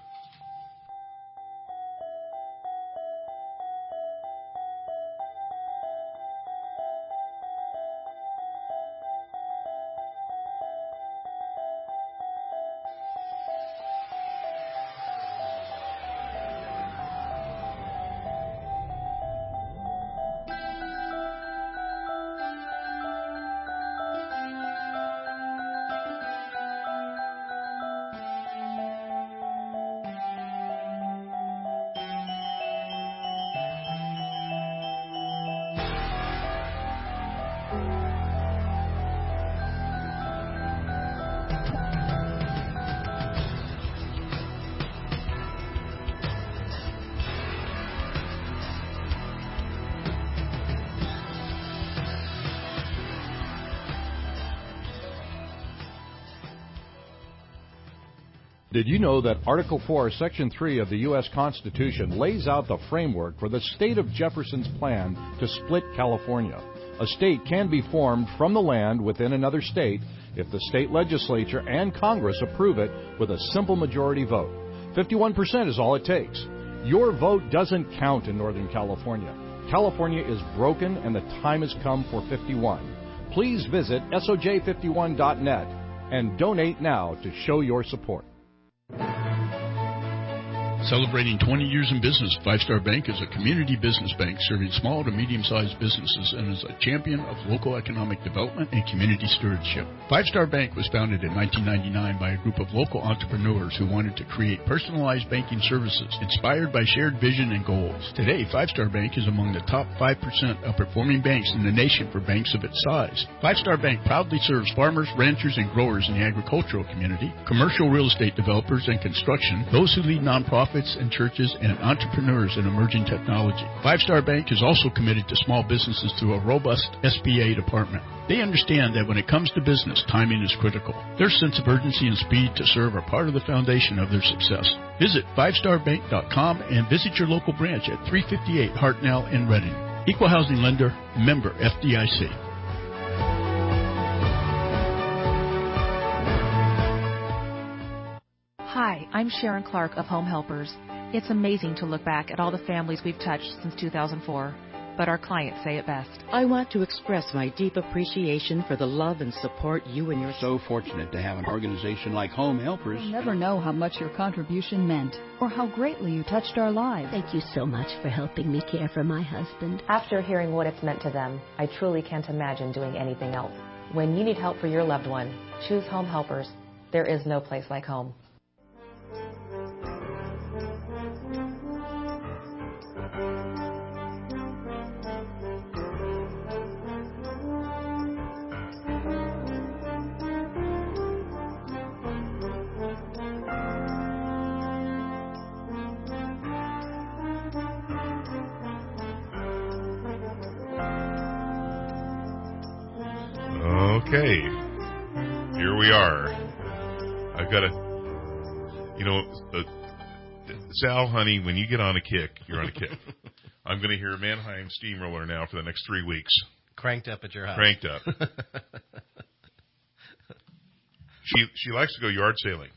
Know 59.02 59.20
that 59.20 59.38
Article 59.48 59.82
4, 59.84 60.12
Section 60.12 60.48
3 60.48 60.78
of 60.78 60.88
the 60.88 60.98
U.S. 60.98 61.28
Constitution 61.34 62.18
lays 62.18 62.46
out 62.46 62.68
the 62.68 62.78
framework 62.88 63.36
for 63.40 63.48
the 63.48 63.60
state 63.60 63.98
of 63.98 64.08
Jefferson's 64.12 64.68
plan 64.78 65.16
to 65.40 65.48
split 65.48 65.82
California? 65.96 66.62
A 67.00 67.06
state 67.08 67.40
can 67.48 67.68
be 67.68 67.82
formed 67.90 68.28
from 68.38 68.54
the 68.54 68.60
land 68.60 69.04
within 69.04 69.32
another 69.32 69.60
state 69.60 70.00
if 70.36 70.48
the 70.52 70.60
state 70.68 70.92
legislature 70.92 71.68
and 71.68 71.92
Congress 71.92 72.40
approve 72.42 72.78
it 72.78 72.92
with 73.18 73.32
a 73.32 73.38
simple 73.52 73.74
majority 73.74 74.24
vote. 74.24 74.52
51% 74.96 75.68
is 75.68 75.80
all 75.80 75.96
it 75.96 76.04
takes. 76.04 76.46
Your 76.84 77.10
vote 77.10 77.42
doesn't 77.50 77.98
count 77.98 78.28
in 78.28 78.38
Northern 78.38 78.68
California. 78.68 79.34
California 79.68 80.22
is 80.24 80.40
broken 80.56 80.96
and 80.98 81.12
the 81.12 81.20
time 81.42 81.62
has 81.62 81.74
come 81.82 82.06
for 82.08 82.24
51. 82.28 83.30
Please 83.32 83.66
visit 83.66 84.00
SOJ51.net 84.12 85.66
and 86.12 86.38
donate 86.38 86.80
now 86.80 87.16
to 87.24 87.34
show 87.44 87.62
your 87.62 87.82
support. 87.82 88.24
Celebrating 90.90 91.38
20 91.38 91.62
years 91.62 91.86
in 91.94 92.02
business, 92.02 92.34
Five 92.42 92.58
Star 92.58 92.80
Bank 92.80 93.08
is 93.08 93.14
a 93.22 93.30
community 93.30 93.78
business 93.78 94.12
bank 94.18 94.36
serving 94.50 94.70
small 94.82 95.04
to 95.04 95.12
medium 95.12 95.44
sized 95.44 95.78
businesses 95.78 96.34
and 96.36 96.50
is 96.50 96.64
a 96.64 96.74
champion 96.82 97.20
of 97.20 97.38
local 97.46 97.76
economic 97.76 98.18
development 98.24 98.68
and 98.72 98.82
community 98.90 99.30
stewardship. 99.30 99.86
Five 100.10 100.26
Star 100.26 100.44
Bank 100.44 100.74
was 100.74 100.90
founded 100.90 101.22
in 101.22 101.38
1999 101.38 102.18
by 102.18 102.34
a 102.34 102.42
group 102.42 102.58
of 102.58 102.66
local 102.74 102.98
entrepreneurs 102.98 103.78
who 103.78 103.86
wanted 103.86 104.16
to 104.16 104.26
create 104.34 104.58
personalized 104.66 105.30
banking 105.30 105.62
services 105.62 106.10
inspired 106.20 106.72
by 106.72 106.82
shared 106.84 107.14
vision 107.22 107.54
and 107.54 107.62
goals. 107.62 108.02
Today, 108.18 108.42
Five 108.50 108.74
Star 108.74 108.90
Bank 108.90 109.14
is 109.14 109.30
among 109.30 109.54
the 109.54 109.62
top 109.70 109.86
5% 110.02 110.18
of 110.66 110.74
performing 110.74 111.22
banks 111.22 111.52
in 111.54 111.62
the 111.62 111.70
nation 111.70 112.10
for 112.10 112.18
banks 112.18 112.58
of 112.58 112.66
its 112.66 112.82
size. 112.82 113.22
Five 113.38 113.56
Star 113.62 113.78
Bank 113.78 114.02
proudly 114.02 114.42
serves 114.42 114.72
farmers, 114.74 115.08
ranchers, 115.14 115.54
and 115.62 115.70
growers 115.70 116.10
in 116.10 116.18
the 116.18 116.26
agricultural 116.26 116.82
community, 116.90 117.30
commercial 117.46 117.86
real 117.86 118.10
estate 118.10 118.34
developers 118.34 118.90
and 118.90 118.98
construction, 118.98 119.62
those 119.70 119.94
who 119.94 120.02
lead 120.02 120.26
nonprofits 120.26 120.71
and 120.74 121.10
churches, 121.10 121.54
and 121.60 121.78
entrepreneurs 121.78 122.56
in 122.56 122.66
emerging 122.66 123.04
technology. 123.04 123.66
Five 123.82 124.00
Star 124.00 124.22
Bank 124.22 124.50
is 124.50 124.62
also 124.62 124.88
committed 124.88 125.28
to 125.28 125.36
small 125.36 125.62
businesses 125.62 126.12
through 126.18 126.34
a 126.34 126.44
robust 126.44 126.88
SBA 127.04 127.56
department. 127.56 128.02
They 128.28 128.40
understand 128.40 128.94
that 128.94 129.06
when 129.06 129.18
it 129.18 129.28
comes 129.28 129.50
to 129.52 129.60
business, 129.60 130.04
timing 130.10 130.42
is 130.42 130.56
critical. 130.60 130.94
Their 131.18 131.28
sense 131.28 131.58
of 131.60 131.68
urgency 131.68 132.08
and 132.08 132.16
speed 132.16 132.56
to 132.56 132.64
serve 132.64 132.94
are 132.94 133.02
part 133.02 133.28
of 133.28 133.34
the 133.34 133.44
foundation 133.44 133.98
of 133.98 134.10
their 134.10 134.22
success. 134.22 134.64
Visit 134.98 135.24
5starbank.com 135.36 136.62
and 136.62 136.88
visit 136.88 137.14
your 137.18 137.28
local 137.28 137.52
branch 137.52 137.84
at 137.90 138.00
358 138.08 138.72
Hartnell 138.72 139.30
in 139.32 139.48
Redding. 139.48 139.74
Equal 140.08 140.28
housing 140.28 140.58
lender, 140.58 140.90
member 141.16 141.50
FDIC. 141.60 142.51
I'm 149.14 149.28
Sharon 149.28 149.62
Clark 149.62 149.98
of 149.98 150.06
Home 150.06 150.24
Helpers. 150.24 150.74
It's 151.12 151.28
amazing 151.28 151.74
to 151.76 151.84
look 151.84 152.02
back 152.02 152.30
at 152.30 152.40
all 152.40 152.50
the 152.50 152.56
families 152.56 153.02
we've 153.04 153.18
touched 153.18 153.52
since 153.60 153.74
2004, 153.78 154.54
but 154.96 155.06
our 155.06 155.18
clients 155.18 155.62
say 155.62 155.76
it 155.76 155.86
best. 155.86 156.24
I 156.32 156.46
want 156.46 156.70
to 156.70 156.80
express 156.80 157.26
my 157.34 157.50
deep 157.50 157.76
appreciation 157.76 158.64
for 158.66 158.74
the 158.74 158.86
love 158.86 159.20
and 159.20 159.30
support 159.34 159.86
you 159.86 160.12
and 160.12 160.20
your 160.22 160.32
So 160.40 160.58
fortunate 160.66 161.12
to 161.12 161.20
have 161.20 161.36
an 161.36 161.44
organization 161.44 162.14
like 162.14 162.30
Home 162.30 162.58
Helpers. 162.58 163.02
You'll 163.02 163.12
never 163.12 163.34
know 163.34 163.60
how 163.60 163.70
much 163.70 164.00
your 164.00 164.08
contribution 164.16 164.88
meant 164.88 165.14
or 165.42 165.48
how 165.50 165.66
greatly 165.66 166.12
you 166.12 166.22
touched 166.22 166.56
our 166.56 166.72
lives. 166.72 167.10
Thank 167.10 167.34
you 167.34 167.42
so 167.54 167.66
much 167.66 167.88
for 168.00 168.08
helping 168.08 168.50
me 168.50 168.62
care 168.62 168.88
for 168.88 169.04
my 169.04 169.20
husband. 169.20 169.82
After 169.88 170.22
hearing 170.22 170.54
what 170.54 170.66
it's 170.66 170.82
meant 170.82 171.02
to 171.02 171.10
them, 171.10 171.38
I 171.58 171.66
truly 171.66 172.00
can't 172.00 172.30
imagine 172.30 172.72
doing 172.72 172.96
anything 172.96 173.34
else. 173.34 173.52
When 173.92 174.16
you 174.16 174.24
need 174.24 174.38
help 174.38 174.58
for 174.58 174.68
your 174.68 174.84
loved 174.84 175.06
one, 175.06 175.38
choose 175.68 175.86
Home 175.88 176.06
Helpers. 176.06 176.48
There 176.92 177.04
is 177.04 177.26
no 177.26 177.40
place 177.40 177.66
like 177.68 177.84
home. 177.84 178.14
Okay, 204.14 204.42
here 205.56 205.74
we 205.74 205.90
are. 205.90 206.28
I've 207.34 207.50
got 207.50 207.64
a, 207.64 207.70
you 208.98 209.06
know, 209.06 209.22
uh, 209.54 209.62
Sal, 210.72 211.06
honey, 211.06 211.40
when 211.42 211.56
you 211.56 211.66
get 211.66 211.80
on 211.80 211.96
a 211.96 212.00
kick, 212.02 212.32
you're 212.46 212.60
on 212.60 212.68
a 212.68 212.72
kick. 212.72 212.90
I'm 213.64 213.78
going 213.78 213.88
to 213.88 213.96
hear 213.96 214.10
a 214.10 214.18
Mannheim 214.18 214.66
Steamroller 214.68 215.24
now 215.24 215.46
for 215.50 215.56
the 215.56 215.62
next 215.62 215.86
three 215.86 216.02
weeks. 216.02 216.30
Cranked 216.76 217.08
up 217.08 217.24
at 217.24 217.34
your 217.34 217.46
house. 217.46 217.56
Cranked 217.56 217.86
up. 217.86 218.02
she 221.24 221.46
she 221.54 221.70
likes 221.70 221.94
to 221.94 222.02
go 222.02 222.08
yard 222.08 222.34
sailing, 222.44 222.68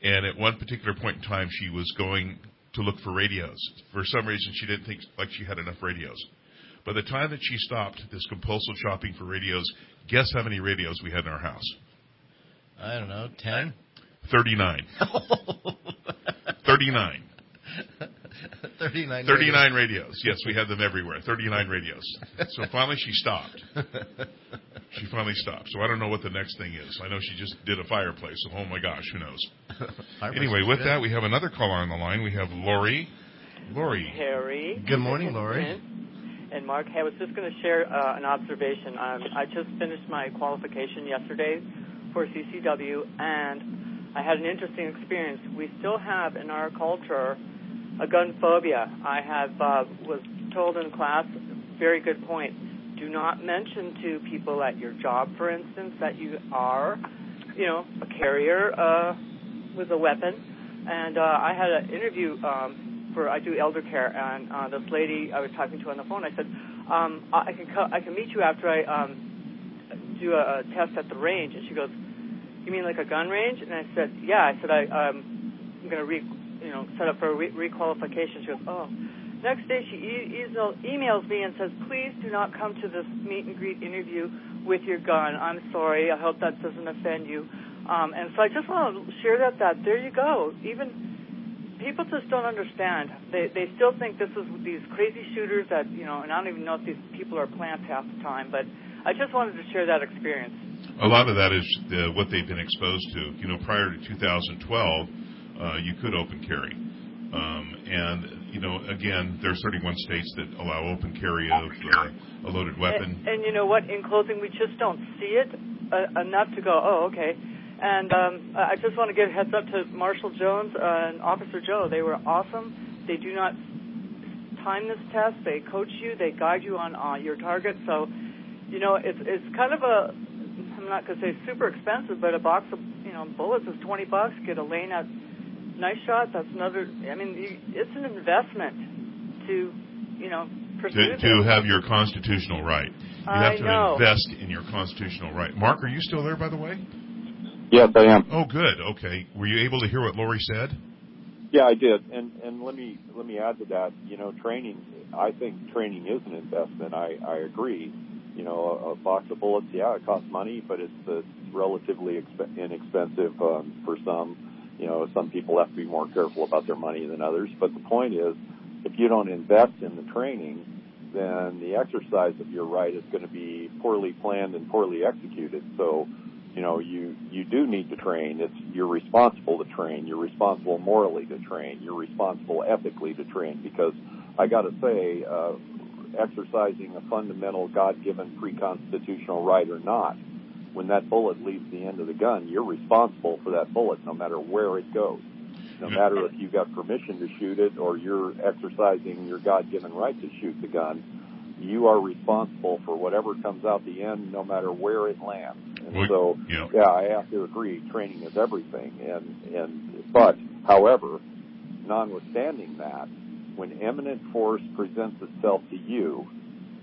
and 0.00 0.24
at 0.24 0.38
one 0.38 0.60
particular 0.60 0.94
point 0.94 1.16
in 1.16 1.22
time, 1.24 1.48
she 1.50 1.70
was 1.70 1.92
going 1.98 2.38
to 2.74 2.82
look 2.82 3.00
for 3.00 3.12
radios. 3.12 3.58
For 3.92 4.04
some 4.04 4.28
reason, 4.28 4.52
she 4.54 4.66
didn't 4.66 4.84
think 4.84 5.00
like 5.18 5.30
she 5.32 5.44
had 5.44 5.58
enough 5.58 5.82
radios. 5.82 6.24
By 6.84 6.92
the 6.92 7.02
time 7.02 7.30
that 7.30 7.38
she 7.40 7.56
stopped 7.58 8.02
this 8.10 8.26
compulsive 8.28 8.74
shopping 8.82 9.14
for 9.18 9.24
radios, 9.24 9.64
guess 10.08 10.30
how 10.34 10.42
many 10.42 10.60
radios 10.60 11.00
we 11.04 11.10
had 11.10 11.26
in 11.26 11.28
our 11.28 11.38
house? 11.38 11.74
I 12.80 12.98
don't 12.98 13.08
know, 13.08 13.28
ten. 13.38 13.74
39. 14.30 14.86
39. 16.66 17.22
39. 18.78 19.26
39 19.26 19.72
radios. 19.72 20.22
Yes, 20.24 20.36
we 20.46 20.54
had 20.54 20.68
them 20.68 20.80
everywhere. 20.80 21.18
39 21.24 21.68
radios. 21.68 22.02
So 22.50 22.64
finally 22.72 22.96
she 22.98 23.12
stopped. 23.12 23.62
She 24.94 25.06
finally 25.10 25.32
stopped. 25.36 25.70
So 25.70 25.80
I 25.80 25.86
don't 25.86 25.98
know 25.98 26.08
what 26.08 26.22
the 26.22 26.28
next 26.28 26.58
thing 26.58 26.74
is. 26.74 27.00
I 27.02 27.08
know 27.08 27.16
she 27.18 27.34
just 27.38 27.54
did 27.64 27.78
a 27.78 27.84
fireplace. 27.84 28.36
So 28.44 28.58
oh 28.58 28.66
my 28.66 28.78
gosh, 28.78 29.02
who 29.12 29.20
knows? 29.20 29.38
anyway, 30.36 30.62
with 30.66 30.80
that, 30.84 31.00
we 31.00 31.10
have 31.10 31.22
another 31.22 31.48
caller 31.48 31.76
on 31.76 31.88
the 31.88 31.96
line. 31.96 32.22
We 32.22 32.32
have 32.32 32.50
Lori. 32.50 33.08
Lori. 33.70 34.12
Harry. 34.14 34.84
Good 34.86 34.98
morning, 34.98 35.32
Lori. 35.32 35.80
And 36.52 36.66
Mark, 36.66 36.86
hey, 36.92 37.00
I 37.00 37.02
was 37.02 37.14
just 37.18 37.34
going 37.34 37.50
to 37.50 37.62
share 37.62 37.90
uh, 37.90 38.16
an 38.16 38.26
observation. 38.26 38.98
Um, 38.98 39.22
I 39.34 39.46
just 39.46 39.70
finished 39.78 40.06
my 40.10 40.28
qualification 40.36 41.06
yesterday 41.06 41.62
for 42.12 42.26
CCW, 42.26 43.08
and 43.18 44.12
I 44.14 44.22
had 44.22 44.36
an 44.36 44.44
interesting 44.44 44.88
experience. 44.88 45.40
We 45.56 45.70
still 45.78 45.98
have 45.98 46.36
in 46.36 46.50
our 46.50 46.68
culture 46.70 47.38
a 48.02 48.06
gun 48.06 48.36
phobia. 48.38 48.84
I 49.02 49.22
have 49.22 49.50
uh, 49.60 49.84
was 50.04 50.20
told 50.52 50.76
in 50.76 50.90
class, 50.90 51.24
very 51.78 52.00
good 52.00 52.22
point. 52.26 52.98
Do 52.98 53.08
not 53.08 53.42
mention 53.42 53.94
to 54.02 54.20
people 54.30 54.62
at 54.62 54.76
your 54.78 54.92
job, 55.00 55.30
for 55.38 55.50
instance, 55.50 55.94
that 56.00 56.18
you 56.18 56.36
are, 56.52 56.98
you 57.56 57.64
know, 57.64 57.86
a 58.02 58.06
carrier 58.18 58.78
uh, 58.78 59.16
with 59.74 59.90
a 59.90 59.96
weapon. 59.96 60.84
And 60.86 61.16
uh, 61.16 61.22
I 61.22 61.54
had 61.56 61.70
an 61.70 61.94
interview 61.94 62.36
um, 62.44 62.91
for 63.14 63.28
I 63.28 63.40
do 63.40 63.58
elder 63.58 63.82
care, 63.82 64.16
and 64.16 64.48
uh, 64.52 64.68
this 64.68 64.82
lady 64.92 65.30
I 65.34 65.40
was 65.40 65.50
talking 65.56 65.78
to 65.80 65.90
on 65.90 65.96
the 65.98 66.04
phone. 66.04 66.24
I 66.24 66.30
said, 66.36 66.46
um, 66.90 67.24
I 67.32 67.52
can 67.52 67.66
co- 67.74 67.88
I 67.92 68.00
can 68.00 68.14
meet 68.14 68.30
you 68.34 68.42
after 68.42 68.68
I 68.68 68.84
um, 68.84 69.16
do 70.20 70.32
a, 70.34 70.60
a 70.60 70.64
test 70.74 70.96
at 70.98 71.08
the 71.08 71.16
range, 71.16 71.54
and 71.54 71.64
she 71.68 71.74
goes, 71.74 71.90
You 72.66 72.72
mean 72.72 72.84
like 72.84 72.98
a 72.98 73.08
gun 73.08 73.28
range? 73.28 73.60
And 73.62 73.72
I 73.74 73.84
said, 73.94 74.10
Yeah. 74.22 74.42
I 74.42 74.54
said 74.60 74.70
I 74.70 74.82
um, 74.88 75.24
I'm 75.84 75.90
to 75.90 76.04
re 76.06 76.22
you 76.62 76.70
know 76.72 76.86
set 76.98 77.08
up 77.08 77.18
for 77.18 77.30
a 77.32 77.36
re- 77.36 77.52
requalification. 77.52 78.42
She 78.42 78.48
goes, 78.48 78.64
Oh. 78.68 78.88
Next 79.42 79.68
day 79.68 79.80
she 79.90 79.96
e- 79.98 80.46
email, 80.46 80.74
emails 80.86 81.28
me 81.28 81.42
and 81.42 81.54
says, 81.58 81.70
Please 81.88 82.12
do 82.22 82.30
not 82.30 82.56
come 82.58 82.74
to 82.82 82.88
this 82.88 83.06
meet 83.26 83.46
and 83.46 83.56
greet 83.56 83.82
interview 83.82 84.30
with 84.66 84.82
your 84.86 85.00
gun. 85.00 85.34
I'm 85.36 85.60
sorry. 85.72 86.12
I 86.12 86.18
hope 86.18 86.40
that 86.40 86.62
doesn't 86.62 86.88
offend 86.88 87.26
you. 87.26 87.46
Um, 87.88 88.14
and 88.14 88.30
so 88.36 88.42
I 88.42 88.48
just 88.48 88.68
want 88.68 88.94
to 88.96 89.12
share 89.22 89.38
that. 89.38 89.58
That 89.58 89.82
there 89.84 89.98
you 89.98 90.12
go. 90.12 90.52
Even 90.64 91.11
people 91.82 92.06
just 92.06 92.30
don't 92.30 92.46
understand. 92.46 93.10
They 93.30 93.50
they 93.52 93.66
still 93.76 93.92
think 93.98 94.18
this 94.18 94.30
is 94.38 94.46
these 94.64 94.80
crazy 94.94 95.26
shooters 95.34 95.66
that 95.70 95.90
you 95.90 96.06
know, 96.06 96.22
and 96.22 96.32
I 96.32 96.38
don't 96.38 96.48
even 96.48 96.64
know 96.64 96.78
if 96.78 96.86
these 96.86 97.00
people 97.18 97.38
are 97.38 97.46
plants 97.46 97.84
half 97.88 98.06
the 98.06 98.22
time. 98.22 98.50
But 98.50 98.64
I 99.04 99.12
just 99.12 99.34
wanted 99.34 99.58
to 99.58 99.64
share 99.72 99.86
that 99.86 100.02
experience. 100.02 100.54
A 101.02 101.06
lot 101.06 101.28
of 101.28 101.34
that 101.36 101.52
is 101.52 101.66
the, 101.90 102.12
what 102.14 102.30
they've 102.30 102.46
been 102.46 102.62
exposed 102.62 103.06
to. 103.14 103.34
You 103.42 103.48
know, 103.48 103.58
prior 103.66 103.90
to 103.90 103.98
2012, 103.98 104.62
uh, 104.62 105.76
you 105.82 105.94
could 106.00 106.14
open 106.14 106.38
carry. 106.46 106.74
Um, 107.32 107.72
and, 107.88 108.52
you 108.52 108.60
know, 108.60 108.76
again, 108.92 109.38
there's 109.40 109.60
31 109.64 109.96
states 110.04 110.34
that 110.36 110.52
allow 110.60 110.84
open 110.92 111.16
carry 111.16 111.48
of 111.50 111.64
uh, 111.64 112.48
a 112.48 112.50
loaded 112.50 112.78
weapon. 112.78 113.16
And, 113.24 113.26
and 113.26 113.44
you 113.44 113.52
know 113.52 113.64
what? 113.64 113.88
In 113.88 114.02
closing, 114.04 114.38
we 114.40 114.48
just 114.48 114.76
don't 114.78 115.00
see 115.18 115.40
it 115.40 115.48
uh, 115.90 116.20
enough 116.20 116.48
to 116.54 116.60
go, 116.60 116.76
oh, 116.76 117.08
okay. 117.10 117.32
And 117.82 118.12
um, 118.12 118.54
I 118.56 118.76
just 118.76 118.96
want 118.96 119.10
to 119.10 119.14
give 119.14 119.28
a 119.28 119.32
heads 119.32 119.50
up 119.52 119.66
to 119.66 119.84
Marshall 119.90 120.30
Jones 120.38 120.72
and 120.80 121.20
Officer 121.20 121.60
Joe. 121.60 121.88
They 121.90 122.02
were 122.02 122.14
awesome. 122.14 123.04
They 123.08 123.16
do 123.16 123.34
not 123.34 123.54
time 124.62 124.86
this 124.86 125.02
test. 125.12 125.34
They 125.44 125.58
coach 125.60 125.90
you. 126.00 126.14
They 126.16 126.30
guide 126.30 126.62
you 126.62 126.78
on 126.78 126.94
uh, 126.94 127.16
your 127.16 127.34
target. 127.34 127.74
So, 127.84 128.06
you 128.68 128.78
know, 128.78 128.94
it's 128.94 129.18
it's 129.22 129.56
kind 129.56 129.74
of 129.74 129.82
a 129.82 130.14
I'm 130.78 130.88
not 130.88 131.06
going 131.06 131.18
to 131.18 131.26
say 131.26 131.36
super 131.44 131.68
expensive, 131.68 132.20
but 132.20 132.34
a 132.34 132.38
box 132.38 132.66
of 132.72 132.78
you 133.04 133.12
know 133.12 133.26
bullets 133.36 133.66
is 133.66 133.74
20 133.82 134.04
bucks. 134.04 134.34
Get 134.46 134.58
a 134.58 134.62
lane 134.62 134.92
at 134.92 135.06
nice 135.76 135.98
shot. 136.06 136.32
That's 136.32 136.46
another. 136.54 136.86
I 137.10 137.14
mean, 137.14 137.34
you, 137.34 137.58
it's 137.74 137.90
an 137.96 138.04
investment 138.04 139.46
to 139.48 139.72
you 140.18 140.30
know 140.30 140.48
pursue 140.80 141.16
To, 141.16 141.16
to 141.18 141.42
have 141.50 141.64
your 141.66 141.82
constitutional 141.82 142.62
right. 142.62 142.90
You 142.90 143.26
I 143.26 143.42
have 143.42 143.58
to 143.58 143.64
know. 143.64 143.94
invest 143.94 144.28
in 144.40 144.50
your 144.50 144.62
constitutional 144.70 145.32
right. 145.32 145.54
Mark, 145.56 145.82
are 145.82 145.88
you 145.88 146.00
still 146.00 146.22
there, 146.22 146.36
by 146.36 146.48
the 146.48 146.56
way? 146.56 146.78
Yes, 147.72 147.88
I 147.96 148.04
am. 148.04 148.28
Oh, 148.30 148.44
good. 148.44 148.80
Okay. 148.92 149.26
Were 149.34 149.46
you 149.46 149.64
able 149.64 149.80
to 149.80 149.88
hear 149.88 150.02
what 150.02 150.14
Lori 150.14 150.38
said? 150.40 150.76
Yeah, 151.52 151.64
I 151.64 151.74
did, 151.74 152.10
and 152.12 152.30
and 152.44 152.62
let 152.62 152.74
me 152.74 152.98
let 153.16 153.26
me 153.26 153.38
add 153.38 153.58
to 153.58 153.64
that. 153.66 153.92
You 154.06 154.18
know, 154.18 154.32
training. 154.42 154.76
I 155.16 155.32
think 155.32 155.72
training 155.72 156.06
is 156.06 156.20
an 156.26 156.34
investment. 156.34 156.92
I 156.92 157.16
I 157.26 157.38
agree. 157.38 157.90
You 158.36 158.44
know, 158.44 158.80
a, 158.84 158.90
a 158.90 158.94
box 158.96 159.26
of 159.30 159.40
bullets, 159.40 159.66
yeah, 159.72 159.94
it 159.96 160.04
costs 160.06 160.26
money, 160.30 160.62
but 160.66 160.80
it's 160.80 160.92
uh, 161.08 161.20
relatively 161.52 162.14
exp- 162.14 162.56
inexpensive 162.56 163.40
um, 163.42 163.82
for 163.84 163.96
some. 164.04 164.74
You 164.78 164.86
know, 164.86 165.08
some 165.14 165.30
people 165.30 165.58
have 165.58 165.68
to 165.68 165.76
be 165.76 165.84
more 165.84 166.08
careful 166.08 166.44
about 166.44 166.66
their 166.66 166.76
money 166.76 167.06
than 167.06 167.20
others. 167.20 167.50
But 167.60 167.74
the 167.74 167.80
point 167.80 168.14
is, 168.14 168.34
if 168.84 168.98
you 168.98 169.08
don't 169.08 169.28
invest 169.28 169.72
in 169.82 169.96
the 169.96 170.10
training, 170.12 170.64
then 171.14 171.60
the 171.60 171.76
exercise 171.76 172.34
of 172.40 172.50
your 172.50 172.64
right 172.64 172.94
is 172.94 173.04
going 173.12 173.22
to 173.22 173.32
be 173.32 173.70
poorly 173.80 174.12
planned 174.22 174.54
and 174.54 174.68
poorly 174.70 175.04
executed. 175.04 175.62
So, 175.76 176.08
you 176.54 176.60
know, 176.60 176.78
you 176.78 177.16
you 177.30 177.44
do 177.44 177.66
need 177.66 177.90
to 177.90 177.96
train. 177.96 178.40
It's 178.40 178.54
you're 178.72 178.86
responsible 178.86 179.64
to 179.64 179.70
train. 179.72 180.06
You're 180.06 180.18
responsible 180.18 180.78
morally 180.78 181.26
to 181.26 181.38
train. 181.38 181.80
You're 181.82 181.98
responsible 181.98 182.64
ethically 182.66 183.14
to 183.14 183.24
train. 183.24 183.60
Because 183.62 183.94
I 184.38 184.46
got 184.46 184.62
to 184.62 184.74
say, 184.80 185.24
uh, 185.24 185.52
exercising 186.18 186.94
a 186.96 187.00
fundamental 187.08 187.68
God-given 187.68 188.38
pre-constitutional 188.38 189.44
right 189.44 189.68
or 189.70 189.78
not, 189.78 190.16
when 190.74 190.88
that 190.88 191.08
bullet 191.08 191.42
leaves 191.42 191.70
the 191.70 191.86
end 191.86 192.00
of 192.00 192.06
the 192.06 192.14
gun, 192.14 192.48
you're 192.48 192.64
responsible 192.64 193.40
for 193.42 193.52
that 193.52 193.72
bullet, 193.72 194.04
no 194.04 194.12
matter 194.12 194.38
where 194.38 194.78
it 194.78 194.92
goes. 194.92 195.20
No 195.80 195.88
matter 195.90 196.26
if 196.26 196.32
you 196.38 196.48
got 196.48 196.72
permission 196.74 197.18
to 197.18 197.28
shoot 197.38 197.58
it 197.58 197.78
or 197.78 197.96
you're 197.96 198.34
exercising 198.46 199.26
your 199.26 199.38
God-given 199.38 199.92
right 199.92 200.18
to 200.20 200.30
shoot 200.40 200.60
the 200.60 200.68
gun, 200.68 201.02
you 201.58 201.88
are 201.88 202.00
responsible 202.00 202.80
for 202.84 202.96
whatever 202.96 203.34
comes 203.36 203.64
out 203.64 203.84
the 203.84 204.02
end, 204.02 204.32
no 204.32 204.44
matter 204.44 204.70
where 204.70 205.08
it 205.08 205.20
lands. 205.20 205.71
And 205.86 205.94
Well, 205.96 206.06
so, 206.08 206.38
yeah. 206.48 206.68
yeah, 206.72 206.88
I 206.90 207.04
have 207.04 207.28
to 207.30 207.44
agree. 207.44 207.80
Training 207.90 208.22
is 208.22 208.36
everything, 208.36 208.92
and 209.02 209.54
and 209.54 210.04
but, 210.12 210.36
however, 210.66 211.18
notwithstanding 211.86 212.76
that, 212.78 213.08
when 213.56 213.72
eminent 213.82 214.22
force 214.32 214.62
presents 214.76 215.16
itself 215.22 215.62
to 215.70 215.76
you, 215.76 216.26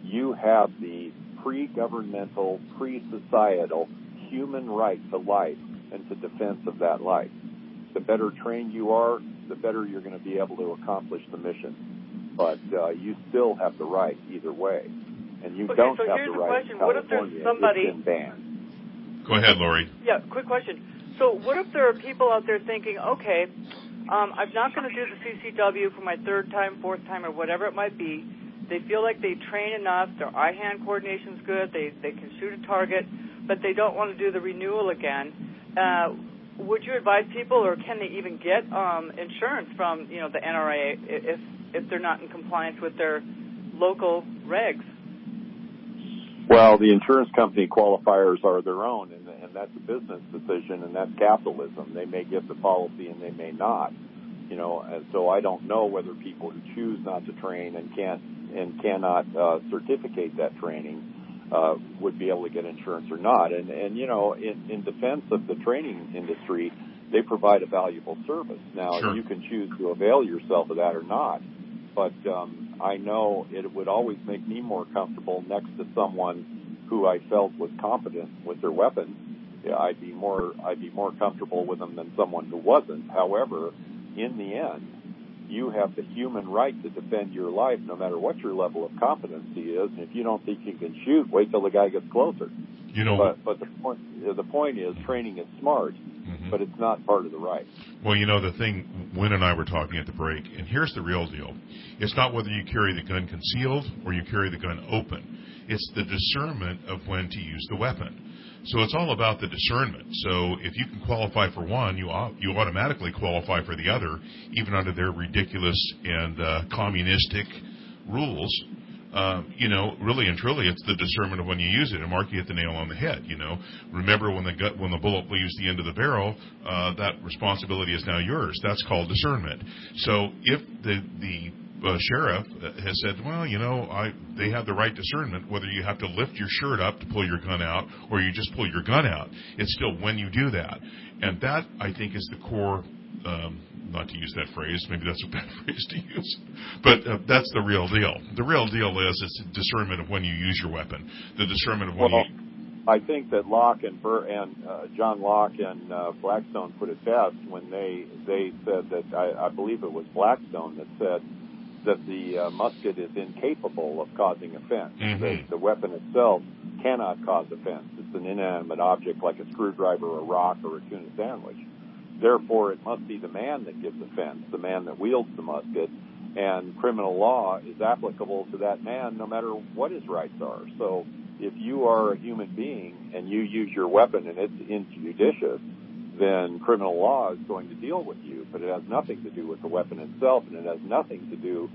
you 0.03 0.33
have 0.33 0.69
the 0.81 1.11
pre-governmental, 1.43 2.59
pre-societal 2.77 3.87
human 4.29 4.69
right 4.69 4.99
to 5.11 5.17
life 5.17 5.57
and 5.91 6.07
to 6.09 6.15
defense 6.15 6.59
of 6.67 6.79
that 6.79 7.01
life. 7.01 7.31
The 7.93 7.99
better 8.01 8.31
trained 8.43 8.73
you 8.73 8.91
are, 8.91 9.19
the 9.47 9.55
better 9.55 9.85
you're 9.85 10.01
going 10.01 10.17
to 10.17 10.23
be 10.23 10.37
able 10.37 10.57
to 10.57 10.77
accomplish 10.81 11.21
the 11.31 11.37
mission. 11.37 12.33
But 12.37 12.59
uh, 12.73 12.89
you 12.89 13.15
still 13.29 13.55
have 13.55 13.77
the 13.77 13.85
right 13.85 14.17
either 14.31 14.53
way, 14.53 14.83
and 15.43 15.57
you 15.57 15.65
Okay, 15.65 15.75
don't 15.75 15.97
so 15.97 16.05
have 16.07 16.17
here's 16.17 16.27
the 16.29 16.33
the 16.33 16.39
right 16.39 16.49
question. 16.49 16.77
in 16.79 16.85
What 16.85 16.95
if 16.97 17.09
there's 17.09 17.19
California. 17.31 17.43
somebody- 17.43 17.81
It's 17.81 17.95
been 17.95 18.03
banned. 18.03 18.43
Go 19.29 19.35
ahead, 19.35 19.57
Lori. 19.57 19.87
Yeah, 20.03 20.19
quick 20.31 20.47
question. 20.47 21.15
So, 21.19 21.33
what 21.33 21.57
if 21.57 21.71
there 21.71 21.87
are 21.87 21.93
people 21.93 22.31
out 22.31 22.47
there 22.47 22.57
thinking, 22.59 22.97
okay, 22.97 23.45
um, 24.09 24.33
I'm 24.35 24.51
not 24.53 24.73
going 24.73 24.89
to 24.89 24.95
do 24.95 25.05
the 25.05 25.51
CCW 25.51 25.95
for 25.95 26.01
my 26.01 26.15
third 26.25 26.49
time, 26.49 26.81
fourth 26.81 27.05
time, 27.05 27.23
or 27.23 27.29
whatever 27.29 27.67
it 27.67 27.75
might 27.75 27.95
be. 27.95 28.25
They 28.69 28.79
feel 28.87 29.03
like 29.03 29.21
they 29.21 29.35
train 29.51 29.73
enough, 29.79 30.09
their 30.17 30.35
eye-hand 30.35 30.83
coordination's 30.83 31.45
good, 31.45 31.71
they 31.71 31.93
they 32.01 32.11
can 32.11 32.31
shoot 32.39 32.53
a 32.53 32.67
target, 32.67 33.05
but 33.47 33.61
they 33.61 33.73
don't 33.73 33.95
want 33.95 34.15
to 34.15 34.17
do 34.17 34.31
the 34.31 34.39
renewal 34.41 34.89
again. 34.89 35.33
Uh, 35.77 36.13
would 36.57 36.83
you 36.83 36.95
advise 36.95 37.25
people, 37.33 37.57
or 37.57 37.75
can 37.75 37.99
they 37.99 38.09
even 38.17 38.37
get 38.37 38.65
um, 38.73 39.11
insurance 39.11 39.69
from 39.75 40.09
you 40.09 40.21
know 40.21 40.29
the 40.29 40.39
NRA 40.39 40.97
if 41.05 41.39
if 41.73 41.89
they're 41.89 41.99
not 41.99 42.21
in 42.21 42.29
compliance 42.29 42.77
with 42.81 42.97
their 42.97 43.21
local 43.73 44.23
regs? 44.45 44.83
Well, 46.49 46.79
the 46.79 46.91
insurance 46.91 47.29
company 47.35 47.67
qualifiers 47.67 48.43
are 48.43 48.63
their 48.63 48.83
own, 48.83 49.11
and, 49.13 49.18
and 49.18 49.18
that's 49.59 49.71
a 49.75 49.79
business 49.79 50.21
decision, 50.31 50.83
and 50.83 50.95
that's 50.95 51.11
capitalism. 51.17 51.91
They 51.93 52.05
may 52.05 52.23
get 52.23 52.47
the 52.47 52.55
policy 52.55 53.07
and 53.07 53.21
they 53.21 53.31
may 53.31 53.51
not, 53.51 53.91
you 54.49 54.55
know. 54.55 54.79
And 54.79 55.05
so 55.11 55.27
I 55.27 55.41
don't 55.41 55.67
know 55.67 55.85
whether 55.85 56.13
people 56.13 56.51
who 56.51 56.61
choose 56.75 56.99
not 57.03 57.25
to 57.25 57.33
train 57.33 57.75
and 57.75 57.93
can't 57.93 58.21
and 58.55 58.81
cannot 58.81 59.25
uh, 59.35 59.59
certificate 59.69 60.37
that 60.37 60.57
training 60.57 61.49
uh, 61.51 61.75
would 61.99 62.17
be 62.17 62.29
able 62.29 62.43
to 62.43 62.49
get 62.49 62.65
insurance 62.65 63.07
or 63.11 63.17
not. 63.17 63.51
And 63.51 63.69
and 63.69 63.97
you 63.97 64.07
know, 64.07 64.33
in, 64.33 64.69
in 64.69 64.83
defense 64.83 65.23
of 65.31 65.45
the 65.47 65.55
training 65.55 66.13
industry, 66.15 66.71
they 67.11 67.21
provide 67.21 67.61
a 67.61 67.67
valuable 67.67 68.17
service. 68.25 68.61
Now 68.73 69.01
Sure. 69.01 69.13
you 69.13 69.23
can 69.23 69.43
choose 69.49 69.69
to 69.77 69.89
avail 69.89 70.23
yourself 70.23 70.69
of 70.69 70.77
that 70.77 70.95
or 70.95 71.03
not, 71.03 71.41
but 71.95 72.13
um, 72.31 72.77
I 72.81 72.95
know 72.95 73.45
it 73.51 73.73
would 73.73 73.89
always 73.89 74.19
make 74.25 74.47
me 74.47 74.61
more 74.61 74.85
comfortable 74.93 75.43
next 75.45 75.75
to 75.77 75.85
someone 75.93 76.85
who 76.89 77.05
I 77.05 77.19
felt 77.29 77.53
was 77.57 77.69
competent 77.79 78.45
with 78.45 78.61
their 78.61 78.71
weapon. 78.71 79.28
Yeah, 79.63 79.77
I'd 79.77 79.99
be 79.99 80.11
more 80.11 80.53
I'd 80.63 80.79
be 80.79 80.89
more 80.89 81.11
comfortable 81.13 81.65
with 81.65 81.79
them 81.79 81.95
than 81.95 82.13
someone 82.15 82.45
who 82.45 82.57
wasn't. 82.57 83.09
However, 83.11 83.71
in 84.15 84.37
the 84.37 84.55
end, 84.55 84.99
you 85.49 85.69
have 85.71 85.95
the 85.95 86.03
human 86.03 86.47
right 86.47 86.81
to 86.83 86.89
defend 86.89 87.33
your 87.33 87.49
life 87.49 87.79
no 87.81 87.95
matter 87.95 88.17
what 88.17 88.37
your 88.37 88.53
level 88.53 88.85
of 88.85 88.91
competency 88.99 89.71
is. 89.71 89.89
And 89.91 89.99
if 89.99 90.09
you 90.13 90.23
don't 90.23 90.45
think 90.45 90.59
you 90.63 90.77
can 90.77 90.95
shoot, 91.03 91.29
wait 91.31 91.51
till 91.51 91.61
the 91.61 91.71
guy 91.71 91.89
gets 91.89 92.05
closer. 92.11 92.49
You 92.87 93.03
know, 93.03 93.17
But 93.17 93.43
but 93.43 93.59
the 93.59 93.67
point 93.81 93.99
the 94.35 94.43
point 94.43 94.79
is 94.79 94.95
training 95.05 95.37
is 95.37 95.45
smart, 95.59 95.93
mm-hmm. 95.93 96.49
but 96.49 96.61
it's 96.61 96.79
not 96.79 97.05
part 97.05 97.25
of 97.25 97.31
the 97.31 97.37
right. 97.37 97.65
Well, 98.03 98.15
you 98.15 98.25
know, 98.25 98.41
the 98.41 98.57
thing, 98.57 99.11
Wynn 99.15 99.33
and 99.33 99.43
I 99.43 99.53
were 99.53 99.65
talking 99.65 99.97
at 99.97 100.05
the 100.05 100.11
break, 100.11 100.43
and 100.57 100.67
here's 100.67 100.93
the 100.95 101.01
real 101.01 101.29
deal. 101.29 101.55
It's 101.99 102.15
not 102.15 102.33
whether 102.33 102.49
you 102.49 102.63
carry 102.65 102.93
the 102.95 103.03
gun 103.03 103.27
concealed 103.27 103.85
or 104.05 104.13
you 104.13 104.23
carry 104.29 104.49
the 104.49 104.57
gun 104.57 104.85
open. 104.89 105.37
It's 105.67 105.91
the 105.95 106.03
discernment 106.03 106.81
of 106.87 107.07
when 107.07 107.29
to 107.29 107.39
use 107.39 107.65
the 107.69 107.75
weapon. 107.75 108.28
So 108.65 108.81
it's 108.81 108.93
all 108.93 109.11
about 109.13 109.39
the 109.39 109.47
discernment. 109.47 110.05
So 110.11 110.55
if 110.61 110.75
you 110.75 110.85
can 110.91 111.01
qualify 111.05 111.51
for 111.53 111.65
one, 111.65 111.97
you 111.97 112.09
you 112.39 112.51
automatically 112.51 113.11
qualify 113.11 113.63
for 113.65 113.75
the 113.75 113.89
other, 113.89 114.19
even 114.53 114.73
under 114.73 114.93
their 114.93 115.11
ridiculous 115.11 115.93
and 116.03 116.39
uh, 116.39 116.61
communistic 116.71 117.45
rules. 118.07 118.51
Um, 119.11 119.51
you 119.57 119.69
know, 119.69 119.95
really 120.01 120.27
and 120.27 120.37
truly, 120.37 120.67
it's 120.67 120.83
the 120.85 120.95
discernment 120.95 121.41
of 121.41 121.47
when 121.47 121.59
you 121.59 121.67
use 121.67 121.93
it. 121.93 122.01
And 122.01 122.11
Mark, 122.11 122.31
you 122.31 122.37
hit 122.37 122.47
the 122.47 122.53
nail 122.53 122.71
on 122.71 122.89
the 122.89 122.95
head. 122.95 123.23
You 123.25 123.37
know, 123.37 123.57
remember 123.91 124.29
when 124.29 124.43
the 124.43 124.53
gut, 124.53 124.77
when 124.77 124.91
the 124.91 124.99
bullet 124.99 125.31
leaves 125.31 125.55
the 125.57 125.67
end 125.67 125.79
of 125.79 125.87
the 125.87 125.93
barrel, 125.93 126.35
uh, 126.63 126.93
that 126.95 127.15
responsibility 127.23 127.95
is 127.95 128.03
now 128.05 128.19
yours. 128.19 128.59
That's 128.61 128.83
called 128.87 129.09
discernment. 129.09 129.63
So 129.95 130.29
if 130.43 130.61
the 130.83 131.01
the 131.19 131.51
uh, 131.85 131.97
sheriff 131.99 132.45
uh, 132.61 132.81
has 132.81 132.99
said, 133.01 133.15
well, 133.25 133.45
you 133.45 133.57
know, 133.59 133.83
I 133.89 134.11
they 134.37 134.49
have 134.51 134.65
the 134.65 134.73
right 134.73 134.93
discernment 134.93 135.49
whether 135.49 135.65
you 135.67 135.83
have 135.83 135.97
to 135.99 136.07
lift 136.07 136.33
your 136.33 136.47
shirt 136.49 136.79
up 136.79 136.99
to 136.99 137.05
pull 137.07 137.25
your 137.25 137.39
gun 137.39 137.61
out 137.61 137.85
or 138.11 138.21
you 138.21 138.31
just 138.31 138.53
pull 138.55 138.67
your 138.69 138.83
gun 138.83 139.05
out. 139.05 139.29
It's 139.57 139.73
still 139.73 139.97
when 140.01 140.17
you 140.17 140.29
do 140.29 140.49
that, 140.51 140.79
and 141.21 141.39
that 141.41 141.65
I 141.79 141.93
think 141.93 142.15
is 142.15 142.27
the 142.31 142.37
core. 142.49 142.83
Um, 143.25 143.61
not 143.89 144.07
to 144.07 144.17
use 144.17 144.31
that 144.35 144.47
phrase, 144.53 144.85
maybe 144.89 145.03
that's 145.05 145.23
a 145.25 145.31
bad 145.31 145.49
phrase 145.65 145.85
to 145.89 145.97
use, 146.15 146.37
but 146.83 147.05
uh, 147.07 147.17
that's 147.27 147.51
the 147.53 147.61
real 147.61 147.87
deal. 147.87 148.13
The 148.35 148.43
real 148.43 148.67
deal 148.67 148.97
is 148.99 149.21
it's 149.23 149.41
discernment 149.51 149.99
of 149.99 150.09
when 150.09 150.23
you 150.23 150.33
use 150.33 150.61
your 150.63 150.71
weapon, 150.71 151.09
the 151.37 151.47
discernment 151.47 151.91
of 151.91 151.97
when 151.97 152.11
Well, 152.11 152.23
you. 152.23 152.39
I 152.87 152.99
think 152.99 153.29
that 153.31 153.47
Locke 153.47 153.83
and 153.83 154.01
Bur- 154.01 154.25
and 154.25 154.55
uh, 154.67 154.87
John 154.95 155.21
Locke 155.21 155.57
and 155.59 155.91
uh, 155.91 156.11
Blackstone 156.21 156.73
put 156.79 156.89
it 156.89 157.03
best 157.03 157.35
when 157.49 157.69
they 157.69 158.05
they 158.25 158.51
said 158.65 158.89
that 158.89 159.03
I, 159.15 159.45
I 159.47 159.49
believe 159.49 159.83
it 159.83 159.91
was 159.91 160.05
Blackstone 160.13 160.77
that 160.77 160.87
said 160.97 161.21
that 161.85 162.05
the 162.05 162.37
uh, 162.37 162.49
musket 162.49 162.97
is 162.97 163.09
incapable 163.15 164.01
of 164.01 164.09
causing 164.15 164.55
offense. 164.55 164.93
Mhm. 164.99 165.19
The, 165.19 165.43
the 165.51 165.57
weapon 165.57 165.91
itself 165.93 166.41
cannot 166.81 167.23
cause 167.25 167.47
offense. 167.51 167.85
It's 167.97 168.15
an 168.15 168.25
inanimate 168.25 168.79
object 168.79 169.21
like 169.23 169.39
a 169.39 169.45
screwdriver, 169.51 170.19
a 170.19 170.23
rock, 170.23 170.57
or 170.63 170.77
a 170.77 170.81
tuna 170.89 171.07
sandwich. 171.17 171.57
Therefore, 172.21 172.73
it 172.73 172.83
must 172.83 173.07
be 173.07 173.17
the 173.17 173.27
man 173.27 173.65
that 173.65 173.81
gives 173.81 173.95
offense, 174.01 174.39
the 174.51 174.57
man 174.57 174.85
that 174.85 174.99
wields 174.99 175.29
the 175.35 175.41
musket, 175.41 175.89
and 176.35 176.77
criminal 176.77 177.17
law 177.17 177.57
is 177.57 177.81
applicable 177.81 178.47
to 178.51 178.57
that 178.57 178.83
man 178.83 179.17
no 179.17 179.25
matter 179.25 179.49
what 179.49 179.91
his 179.91 180.07
rights 180.07 180.39
are. 180.41 180.61
So 180.77 181.05
if 181.39 181.53
you 181.57 181.87
are 181.87 182.13
a 182.13 182.17
human 182.17 182.53
being 182.55 182.95
and 183.15 183.29
you 183.29 183.41
use 183.41 183.71
your 183.73 183.87
weapon 183.87 184.27
and 184.27 184.37
it's 184.37 184.53
injudicious, 184.69 185.61
then 186.19 186.59
criminal 186.59 186.99
law 186.99 187.33
is 187.33 187.39
going 187.47 187.69
to 187.69 187.75
deal 187.75 188.03
with 188.03 188.17
you. 188.23 188.45
But 188.51 188.61
it 188.61 188.69
has 188.69 188.83
nothing 188.87 189.23
to 189.23 189.29
do 189.29 189.47
with 189.47 189.61
the 189.61 189.67
weapon 189.67 189.99
itself, 189.99 190.43
and 190.47 190.57
it 190.57 190.65
has 190.65 190.79
nothing 190.83 191.29
to 191.29 191.35
do 191.37 191.69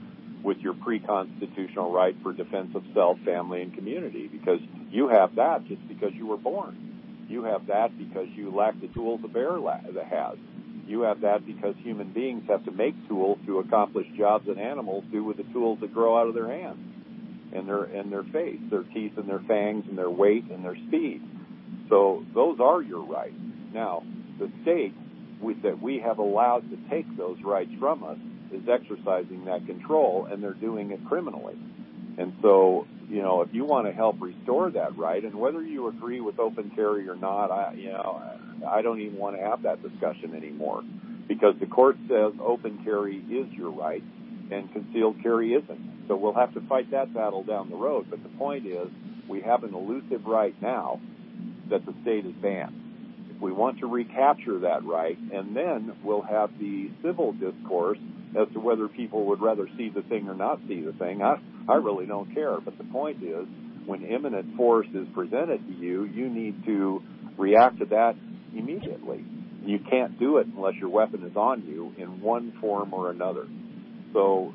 with 0.44 0.58
your 0.58 0.74
pre-constitutional 0.74 1.90
right 1.92 2.14
for 2.22 2.32
defense 2.32 2.70
of 2.74 2.82
self, 2.94 3.18
family, 3.24 3.62
and 3.62 3.74
community, 3.74 4.28
because 4.28 4.60
you 4.90 5.08
have 5.08 5.34
that 5.36 5.66
just 5.66 5.86
because 5.88 6.12
you 6.14 6.26
were 6.26 6.36
born. 6.36 7.26
You 7.28 7.44
have 7.44 7.66
that 7.68 7.96
because 7.98 8.28
you 8.36 8.54
lack 8.54 8.78
the 8.80 8.88
tools 8.88 9.20
a 9.24 9.28
bear 9.28 9.58
la- 9.58 9.78
has. 10.10 10.36
You 10.86 11.02
have 11.02 11.22
that 11.22 11.46
because 11.46 11.74
human 11.82 12.12
beings 12.12 12.44
have 12.48 12.64
to 12.66 12.70
make 12.70 12.94
tools 13.08 13.38
to 13.46 13.60
accomplish 13.60 14.06
jobs 14.18 14.46
that 14.46 14.58
animals 14.58 15.04
do 15.10 15.24
with 15.24 15.38
the 15.38 15.44
tools 15.44 15.80
that 15.80 15.94
grow 15.94 16.18
out 16.20 16.28
of 16.28 16.34
their 16.34 16.48
hands 16.48 16.78
and 17.54 17.68
their 17.68 17.84
and 17.84 18.12
their 18.12 18.24
face, 18.24 18.60
their 18.70 18.82
teeth 18.82 19.12
and 19.16 19.28
their 19.28 19.40
fangs 19.40 19.84
and 19.88 19.96
their 19.96 20.10
weight 20.10 20.44
and 20.50 20.64
their 20.64 20.76
speed. 20.88 21.22
So 21.88 22.24
those 22.34 22.60
are 22.60 22.82
your 22.82 23.02
rights. 23.02 23.34
Now, 23.72 24.02
the 24.38 24.50
state 24.62 24.94
we, 25.40 25.54
that 25.62 25.80
we 25.80 26.00
have 26.00 26.18
allowed 26.18 26.68
to 26.70 26.76
take 26.90 27.06
those 27.16 27.38
rights 27.44 27.70
from 27.78 28.04
us 28.04 28.18
is 28.52 28.62
exercising 28.68 29.44
that 29.46 29.66
control, 29.66 30.26
and 30.30 30.42
they're 30.42 30.54
doing 30.54 30.90
it 30.90 31.04
criminally. 31.06 31.56
And 32.18 32.32
so, 32.42 32.86
you 33.08 33.22
know, 33.22 33.42
if 33.42 33.48
you 33.52 33.64
want 33.64 33.86
to 33.86 33.92
help 33.92 34.16
restore 34.20 34.70
that 34.70 34.96
right, 34.96 35.24
and 35.24 35.34
whether 35.34 35.62
you 35.62 35.88
agree 35.88 36.20
with 36.20 36.38
open 36.38 36.70
carry 36.74 37.08
or 37.08 37.16
not, 37.16 37.50
I, 37.50 37.74
you 37.74 37.90
know, 37.90 38.22
I 38.66 38.82
don't 38.82 39.00
even 39.00 39.18
want 39.18 39.36
to 39.36 39.42
have 39.42 39.62
that 39.62 39.82
discussion 39.82 40.34
anymore 40.34 40.82
because 41.26 41.54
the 41.58 41.66
court 41.66 41.96
says 42.08 42.32
open 42.40 42.80
carry 42.84 43.16
is 43.16 43.50
your 43.52 43.70
right 43.70 44.02
and 44.50 44.72
concealed 44.72 45.22
carry 45.22 45.54
isn't. 45.54 46.06
So 46.08 46.16
we'll 46.16 46.34
have 46.34 46.52
to 46.54 46.60
fight 46.68 46.90
that 46.90 47.12
battle 47.14 47.42
down 47.42 47.70
the 47.70 47.76
road. 47.76 48.06
But 48.10 48.22
the 48.22 48.28
point 48.38 48.66
is, 48.66 48.88
we 49.28 49.40
have 49.40 49.64
an 49.64 49.74
elusive 49.74 50.26
right 50.26 50.54
now 50.60 51.00
that 51.70 51.84
the 51.86 51.94
state 52.02 52.24
has 52.24 52.34
banned. 52.34 52.83
We 53.40 53.52
want 53.52 53.80
to 53.80 53.86
recapture 53.86 54.60
that 54.60 54.84
right, 54.84 55.18
and 55.18 55.56
then 55.56 55.92
we'll 56.02 56.22
have 56.22 56.50
the 56.58 56.90
civil 57.02 57.32
discourse 57.32 57.98
as 58.38 58.48
to 58.52 58.60
whether 58.60 58.88
people 58.88 59.26
would 59.26 59.40
rather 59.40 59.68
see 59.76 59.90
the 59.90 60.02
thing 60.02 60.28
or 60.28 60.34
not 60.34 60.60
see 60.66 60.82
the 60.82 60.92
thing. 60.92 61.22
I, 61.22 61.36
I 61.68 61.76
really 61.76 62.06
don't 62.06 62.32
care. 62.34 62.58
But 62.60 62.78
the 62.78 62.84
point 62.84 63.22
is, 63.22 63.46
when 63.86 64.02
imminent 64.04 64.56
force 64.56 64.86
is 64.94 65.06
presented 65.14 65.66
to 65.66 65.72
you, 65.72 66.04
you 66.04 66.28
need 66.28 66.64
to 66.64 67.02
react 67.36 67.78
to 67.80 67.84
that 67.86 68.14
immediately. 68.56 69.24
You 69.62 69.78
can't 69.90 70.18
do 70.18 70.38
it 70.38 70.46
unless 70.46 70.74
your 70.76 70.90
weapon 70.90 71.22
is 71.24 71.36
on 71.36 71.64
you 71.66 71.92
in 71.98 72.20
one 72.20 72.52
form 72.60 72.92
or 72.94 73.10
another. 73.10 73.46
So 74.12 74.54